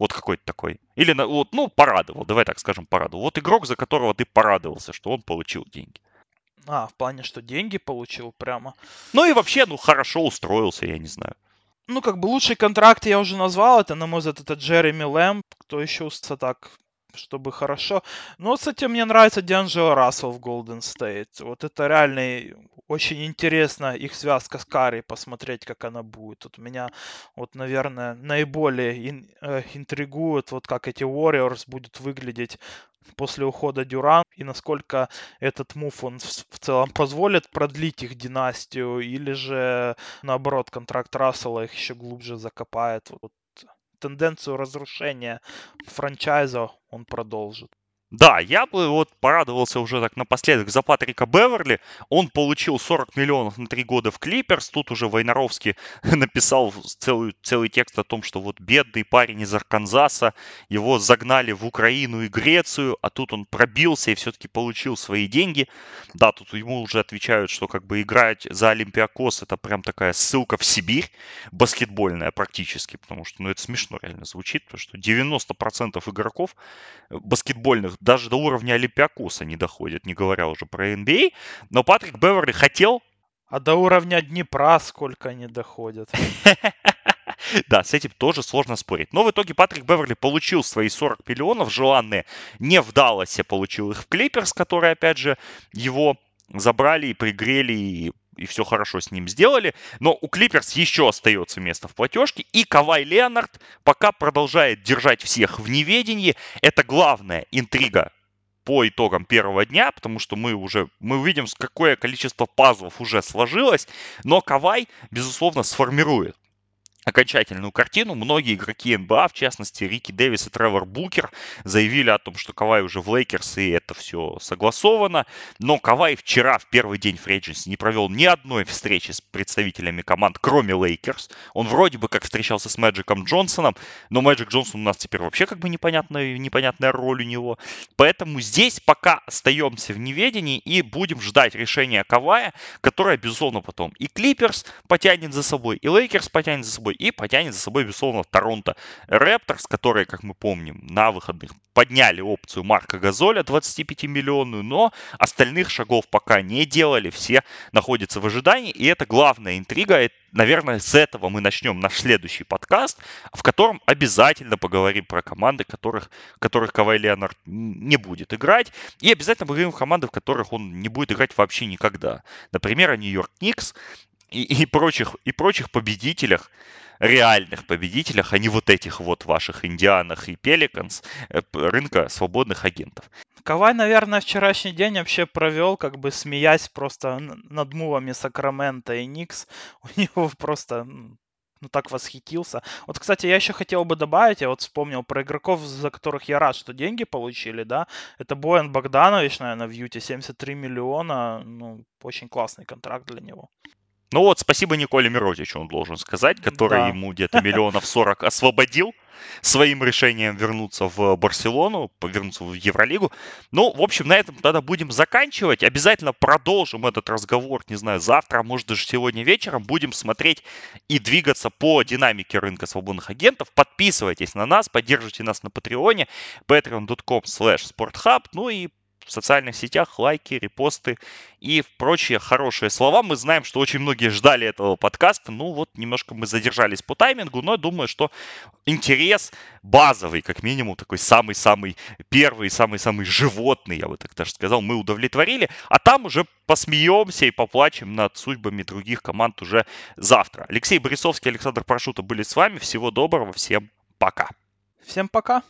Вот 0.00 0.12
какой-то 0.12 0.42
такой. 0.44 0.80
Или, 0.96 1.12
вот, 1.12 1.52
ну, 1.52 1.68
порадовал, 1.68 2.24
давай 2.24 2.44
так 2.44 2.58
скажем, 2.58 2.86
порадовал. 2.86 3.22
Вот 3.22 3.38
игрок, 3.38 3.64
за 3.64 3.76
которого 3.76 4.12
ты 4.12 4.24
порадовался, 4.24 4.92
что 4.92 5.10
он 5.10 5.22
получил 5.22 5.64
деньги. 5.70 6.00
А, 6.66 6.88
в 6.88 6.94
плане, 6.94 7.22
что 7.22 7.40
деньги 7.40 7.78
получил 7.78 8.32
прямо. 8.32 8.74
Ну 9.12 9.24
и 9.24 9.32
вообще, 9.32 9.66
ну, 9.66 9.76
хорошо 9.76 10.26
устроился, 10.26 10.86
я 10.86 10.98
не 10.98 11.06
знаю 11.06 11.36
ну, 11.86 12.00
как 12.00 12.18
бы 12.18 12.26
лучший 12.26 12.56
контракт 12.56 13.06
я 13.06 13.18
уже 13.20 13.36
назвал. 13.36 13.80
Это, 13.80 13.94
на 13.94 14.06
мой 14.06 14.20
взгляд, 14.20 14.40
это 14.40 14.54
Джереми 14.54 15.04
Лэм. 15.04 15.42
Кто 15.58 15.80
еще 15.80 16.08
так, 16.38 16.70
чтобы 17.14 17.52
хорошо. 17.52 18.02
Но, 18.38 18.56
кстати, 18.56 18.86
мне 18.86 19.04
нравится 19.04 19.42
Дианджело 19.42 19.94
Рассел 19.94 20.30
в 20.30 20.40
Golden 20.40 20.80
State. 20.80 21.44
Вот 21.44 21.64
это 21.64 21.86
реально 21.86 22.56
очень 22.88 23.24
интересно 23.24 23.94
их 23.94 24.14
связка 24.14 24.58
с 24.58 24.64
Карри, 24.64 25.00
посмотреть, 25.00 25.64
как 25.64 25.84
она 25.84 26.02
будет. 26.02 26.44
Вот 26.44 26.58
меня, 26.58 26.90
вот, 27.36 27.54
наверное, 27.54 28.14
наиболее 28.14 29.08
ин, 29.08 29.30
э, 29.40 29.62
интригует, 29.74 30.52
вот 30.52 30.66
как 30.66 30.88
эти 30.88 31.02
Warriors 31.02 31.64
будут 31.66 32.00
выглядеть 32.00 32.58
после 33.16 33.44
ухода 33.44 33.84
Дюран 33.84 34.24
и 34.36 34.44
насколько 34.44 35.08
этот 35.40 35.74
мув 35.74 36.04
он 36.04 36.18
в, 36.18 36.58
целом 36.58 36.90
позволит 36.90 37.50
продлить 37.50 38.02
их 38.02 38.14
династию 38.14 39.00
или 39.00 39.32
же 39.32 39.96
наоборот 40.22 40.70
контракт 40.70 41.14
Рассела 41.16 41.64
их 41.64 41.72
еще 41.72 41.94
глубже 41.94 42.36
закопает. 42.36 43.10
Вот 43.20 43.32
тенденцию 43.98 44.56
разрушения 44.56 45.40
франчайза 45.86 46.70
он 46.90 47.04
продолжит. 47.04 47.70
Да, 48.16 48.38
я 48.38 48.66
бы 48.66 48.88
вот 48.88 49.10
порадовался 49.18 49.80
уже 49.80 50.00
так 50.00 50.16
напоследок 50.16 50.68
за 50.68 50.82
Патрика 50.82 51.26
Беверли. 51.26 51.80
Он 52.10 52.28
получил 52.28 52.78
40 52.78 53.16
миллионов 53.16 53.58
на 53.58 53.66
три 53.66 53.82
года 53.82 54.12
в 54.12 54.20
Клиперс. 54.20 54.70
Тут 54.70 54.92
уже 54.92 55.08
Войнаровский 55.08 55.74
написал 56.04 56.72
целый, 56.86 57.34
целый 57.42 57.68
текст 57.68 57.98
о 57.98 58.04
том, 58.04 58.22
что 58.22 58.40
вот 58.40 58.60
бедный 58.60 59.04
парень 59.04 59.40
из 59.40 59.52
Арканзаса, 59.52 60.32
его 60.68 61.00
загнали 61.00 61.50
в 61.50 61.66
Украину 61.66 62.22
и 62.22 62.28
Грецию, 62.28 62.96
а 63.02 63.10
тут 63.10 63.32
он 63.32 63.46
пробился 63.46 64.12
и 64.12 64.14
все-таки 64.14 64.46
получил 64.46 64.96
свои 64.96 65.26
деньги. 65.26 65.66
Да, 66.12 66.30
тут 66.30 66.52
ему 66.52 66.82
уже 66.82 67.00
отвечают, 67.00 67.50
что 67.50 67.66
как 67.66 67.84
бы 67.84 68.00
играть 68.02 68.46
за 68.48 68.70
Олимпиакос 68.70 69.42
это 69.42 69.56
прям 69.56 69.82
такая 69.82 70.12
ссылка 70.12 70.56
в 70.56 70.64
Сибирь, 70.64 71.10
баскетбольная 71.50 72.30
практически, 72.30 72.96
потому 72.96 73.24
что 73.24 73.42
ну 73.42 73.48
это 73.48 73.60
смешно 73.60 73.98
реально 74.00 74.24
звучит, 74.24 74.64
потому 74.66 74.78
что 74.78 74.98
90% 74.98 76.00
игроков 76.08 76.54
баскетбольных 77.10 77.96
даже 78.04 78.28
до 78.28 78.36
уровня 78.36 78.74
Олимпиакоса 78.74 79.44
не 79.44 79.56
доходит, 79.56 80.06
не 80.06 80.14
говоря 80.14 80.46
уже 80.48 80.66
про 80.66 80.92
NBA. 80.92 81.32
Но 81.70 81.82
Патрик 81.82 82.18
Беверли 82.18 82.52
хотел... 82.52 83.02
А 83.46 83.60
до 83.60 83.74
уровня 83.76 84.20
Днепра 84.20 84.78
сколько 84.80 85.30
они 85.30 85.46
доходят? 85.46 86.10
Да, 87.68 87.84
с 87.84 87.92
этим 87.92 88.10
тоже 88.16 88.42
сложно 88.42 88.74
спорить. 88.74 89.12
Но 89.12 89.22
в 89.22 89.30
итоге 89.30 89.54
Патрик 89.54 89.84
Беверли 89.84 90.14
получил 90.14 90.64
свои 90.64 90.88
40 90.88 91.28
миллионов 91.28 91.70
желанные. 91.72 92.24
Не 92.58 92.80
в 92.80 92.92
Далласе 92.92 93.44
получил 93.44 93.90
их 93.90 94.02
в 94.02 94.06
Клиперс, 94.06 94.52
которые, 94.54 94.92
опять 94.92 95.18
же, 95.18 95.36
его 95.72 96.16
забрали 96.48 97.08
и 97.08 97.14
пригрели, 97.14 97.72
и 97.72 98.12
и 98.36 98.46
все 98.46 98.64
хорошо 98.64 99.00
с 99.00 99.10
ним 99.10 99.28
сделали. 99.28 99.74
Но 100.00 100.16
у 100.20 100.28
Клиперс 100.28 100.72
еще 100.72 101.08
остается 101.08 101.60
место 101.60 101.88
в 101.88 101.94
платежке. 101.94 102.44
И 102.52 102.64
Кавай 102.64 103.04
Леонард 103.04 103.60
пока 103.82 104.12
продолжает 104.12 104.82
держать 104.82 105.22
всех 105.22 105.58
в 105.58 105.68
неведении. 105.68 106.36
Это 106.62 106.82
главная 106.82 107.46
интрига 107.50 108.12
по 108.64 108.86
итогам 108.88 109.24
первого 109.24 109.66
дня, 109.66 109.92
потому 109.92 110.18
что 110.18 110.36
мы 110.36 110.54
уже, 110.54 110.88
мы 110.98 111.18
увидим, 111.18 111.46
какое 111.58 111.96
количество 111.96 112.46
пазлов 112.46 113.00
уже 113.00 113.22
сложилось, 113.22 113.86
но 114.24 114.40
Кавай, 114.40 114.88
безусловно, 115.10 115.62
сформирует 115.62 116.36
окончательную 117.04 117.72
картину. 117.72 118.14
Многие 118.14 118.54
игроки 118.54 118.96
НБА, 118.96 119.28
в 119.28 119.32
частности 119.32 119.84
Рики 119.84 120.12
Дэвис 120.12 120.46
и 120.46 120.50
Тревор 120.50 120.84
Букер, 120.84 121.30
заявили 121.64 122.10
о 122.10 122.18
том, 122.18 122.36
что 122.36 122.52
Кавай 122.52 122.82
уже 122.82 123.00
в 123.00 123.14
Лейкерс 123.14 123.58
и 123.58 123.70
это 123.70 123.94
все 123.94 124.38
согласовано. 124.40 125.26
Но 125.58 125.78
Кавай 125.78 126.16
вчера, 126.16 126.58
в 126.58 126.66
первый 126.66 126.98
день 126.98 127.16
free 127.16 127.35
agency, 127.35 127.68
не 127.68 127.76
провел 127.76 128.08
ни 128.08 128.24
одной 128.24 128.64
встречи 128.64 129.10
с 129.10 129.20
представителями 129.20 130.02
команд, 130.02 130.38
кроме 130.40 130.74
Лейкерс. 130.74 131.30
Он 131.52 131.66
вроде 131.66 131.98
бы 131.98 132.08
как 132.08 132.24
встречался 132.24 132.68
с 132.68 132.78
Мэджиком 132.78 133.24
Джонсоном, 133.24 133.76
но 134.10 134.20
Мэджик 134.20 134.50
Джонсон 134.50 134.80
у 134.80 134.84
нас 134.84 134.96
теперь 134.96 135.20
вообще 135.20 135.46
как 135.46 135.58
бы 135.58 135.68
непонятная, 135.68 136.38
непонятная 136.38 136.92
роль 136.92 137.22
у 137.22 137.24
него. 137.24 137.58
Поэтому 137.96 138.40
здесь 138.40 138.80
пока 138.80 139.20
остаемся 139.26 139.92
в 139.92 139.98
неведении 139.98 140.58
и 140.58 140.82
будем 140.82 141.20
ждать 141.20 141.54
решения 141.54 142.04
Кавая, 142.04 142.52
которое, 142.80 143.16
безусловно, 143.16 143.60
потом 143.60 143.92
и 143.98 144.06
Клиперс 144.06 144.64
потянет 144.88 145.32
за 145.32 145.42
собой, 145.42 145.76
и 145.76 145.88
Лейкерс 145.88 146.28
потянет 146.28 146.64
за 146.64 146.72
собой, 146.72 146.93
и 146.94 147.10
потянет 147.10 147.54
за 147.54 147.60
собой, 147.60 147.84
безусловно, 147.84 148.24
Торонто 148.24 148.76
Репторс, 149.08 149.66
которые, 149.66 150.06
как 150.06 150.22
мы 150.22 150.34
помним, 150.34 150.80
на 150.88 151.10
выходных 151.10 151.52
подняли 151.74 152.20
опцию 152.20 152.64
Марка 152.64 152.98
Газоля 152.98 153.42
25-миллионную, 153.42 154.62
но 154.62 154.92
остальных 155.18 155.70
шагов 155.70 156.08
пока 156.08 156.40
не 156.40 156.64
делали, 156.64 157.10
все 157.10 157.42
находятся 157.72 158.20
в 158.20 158.26
ожидании, 158.26 158.70
и 158.70 158.86
это 158.86 159.06
главная 159.06 159.58
интрига, 159.58 160.08
наверное, 160.32 160.78
с 160.78 160.94
этого 160.94 161.28
мы 161.28 161.40
начнем 161.40 161.80
наш 161.80 161.98
следующий 161.98 162.44
подкаст, 162.44 162.98
в 163.32 163.42
котором 163.42 163.80
обязательно 163.86 164.56
поговорим 164.56 165.04
про 165.04 165.22
команды, 165.22 165.64
которых, 165.64 166.10
которых 166.38 166.72
Кавай 166.72 166.98
Леонард 166.98 167.36
не 167.44 167.96
будет 167.96 168.32
играть, 168.32 168.72
и 169.00 169.10
обязательно 169.10 169.46
поговорим 169.46 169.70
о 169.70 169.72
командах, 169.72 170.10
в 170.10 170.14
которых 170.14 170.52
он 170.52 170.80
не 170.80 170.88
будет 170.88 171.12
играть 171.12 171.36
вообще 171.36 171.66
никогда. 171.66 172.22
Например, 172.52 172.90
о 172.90 172.96
Нью-Йорк 172.96 173.30
Никс 173.40 173.74
и, 174.42 174.62
и, 174.62 174.66
прочих, 174.66 175.16
и 175.24 175.32
прочих 175.32 175.70
победителях, 175.70 176.50
реальных 176.98 177.66
победителях, 177.66 178.32
а 178.32 178.38
не 178.38 178.48
вот 178.48 178.70
этих 178.70 179.00
вот 179.00 179.24
ваших 179.24 179.64
Индианах 179.64 180.28
и 180.28 180.36
Пеликанс 180.36 181.02
э, 181.28 181.40
рынка 181.52 182.08
свободных 182.08 182.64
агентов. 182.64 183.10
Кавай, 183.42 183.74
наверное, 183.74 184.20
вчерашний 184.20 184.72
день 184.72 184.94
вообще 184.94 185.26
провел, 185.26 185.76
как 185.76 185.98
бы 185.98 186.10
смеясь 186.10 186.68
просто 186.68 187.18
над 187.18 187.74
мувами 187.74 188.12
Сакрамента 188.12 188.94
и 188.94 189.06
Никс. 189.06 189.46
У 189.82 190.00
него 190.00 190.30
просто 190.38 190.86
ну, 191.64 191.68
так 191.70 191.90
восхитился. 191.90 192.62
Вот, 192.86 192.98
кстати, 192.98 193.26
я 193.26 193.36
еще 193.36 193.52
хотел 193.52 193.84
бы 193.84 193.96
добавить, 193.96 194.40
я 194.40 194.48
вот 194.48 194.60
вспомнил 194.60 195.02
про 195.02 195.22
игроков, 195.22 195.60
за 195.60 195.90
которых 195.90 196.28
я 196.28 196.38
рад, 196.38 196.56
что 196.56 196.72
деньги 196.72 197.04
получили, 197.04 197.64
да. 197.64 197.86
Это 198.18 198.34
Боян 198.34 198.72
Богданович, 198.72 199.40
наверное, 199.40 199.66
в 199.66 199.70
Юте, 199.70 200.00
73 200.00 200.54
миллиона, 200.54 201.42
ну, 201.44 201.84
очень 202.02 202.28
классный 202.28 202.64
контракт 202.64 203.06
для 203.06 203.20
него. 203.20 203.50
Ну 204.14 204.20
вот, 204.20 204.38
спасибо 204.38 204.76
Николе 204.76 205.10
Миротичу, 205.10 205.58
он 205.58 205.66
должен 205.66 205.96
сказать, 205.96 206.40
который 206.40 206.78
да. 206.78 206.86
ему 206.86 207.12
где-то 207.12 207.40
миллионов 207.40 207.84
40 207.84 208.22
освободил 208.22 208.94
своим 209.40 209.82
решением 209.82 210.36
вернуться 210.36 210.84
в 210.84 211.16
Барселону, 211.16 211.90
вернуться 212.00 212.44
в 212.44 212.52
Евролигу. 212.52 213.10
Ну, 213.50 213.72
в 213.72 213.82
общем, 213.82 214.06
на 214.06 214.16
этом 214.16 214.36
тогда 214.36 214.60
будем 214.60 214.92
заканчивать. 214.92 215.64
Обязательно 215.64 216.12
продолжим 216.12 216.86
этот 216.86 217.10
разговор, 217.10 217.64
не 217.66 217.74
знаю, 217.74 217.98
завтра, 217.98 218.38
а 218.38 218.42
может 218.44 218.68
даже 218.68 218.86
сегодня 218.86 219.24
вечером. 219.24 219.64
Будем 219.64 219.92
смотреть 219.92 220.44
и 220.86 221.00
двигаться 221.00 221.50
по 221.50 221.82
динамике 221.82 222.38
рынка 222.38 222.66
свободных 222.66 223.10
агентов. 223.10 223.50
Подписывайтесь 223.52 224.36
на 224.36 224.46
нас, 224.46 224.68
поддерживайте 224.68 225.24
нас 225.24 225.42
на 225.42 225.50
Патреоне, 225.50 226.06
patreon.com 226.46 227.22
slash 227.22 227.68
sporthub. 227.68 228.26
Ну 228.32 228.48
и 228.48 228.68
в 229.04 229.12
социальных 229.12 229.56
сетях, 229.56 229.98
лайки, 229.98 230.34
репосты 230.34 230.98
и 231.40 231.62
прочие 231.78 232.18
хорошие 232.18 232.70
слова. 232.70 233.02
Мы 233.02 233.16
знаем, 233.16 233.44
что 233.44 233.60
очень 233.60 233.80
многие 233.80 234.08
ждали 234.08 234.46
этого 234.46 234.76
подкаста. 234.76 235.30
Ну 235.30 235.52
вот, 235.52 235.70
немножко 235.76 236.14
мы 236.14 236.26
задержались 236.26 236.82
по 236.82 236.94
таймингу, 236.94 237.42
но 237.42 237.56
думаю, 237.56 237.88
что 237.88 238.10
интерес 238.66 239.32
базовый, 239.62 240.22
как 240.22 240.42
минимум, 240.42 240.76
такой 240.76 240.98
самый-самый 240.98 241.76
первый, 242.08 242.50
самый-самый 242.50 243.04
животный, 243.04 243.78
я 243.78 243.88
бы 243.88 243.96
так 243.96 244.14
даже 244.14 244.32
сказал, 244.32 244.62
мы 244.62 244.76
удовлетворили. 244.76 245.48
А 245.68 245.78
там 245.78 246.06
уже 246.06 246.24
посмеемся 246.46 247.26
и 247.26 247.30
поплачем 247.30 247.94
над 247.94 248.16
судьбами 248.16 248.62
других 248.62 249.02
команд 249.02 249.40
уже 249.42 249.66
завтра. 249.96 250.46
Алексей 250.48 250.78
Борисовский, 250.78 251.30
Александр 251.30 251.64
Парашута 251.64 252.02
были 252.02 252.22
с 252.22 252.34
вами. 252.36 252.58
Всего 252.58 252.90
доброго, 252.90 253.32
всем 253.32 253.70
пока. 253.98 254.30
Всем 254.84 255.08
пока. 255.08 255.42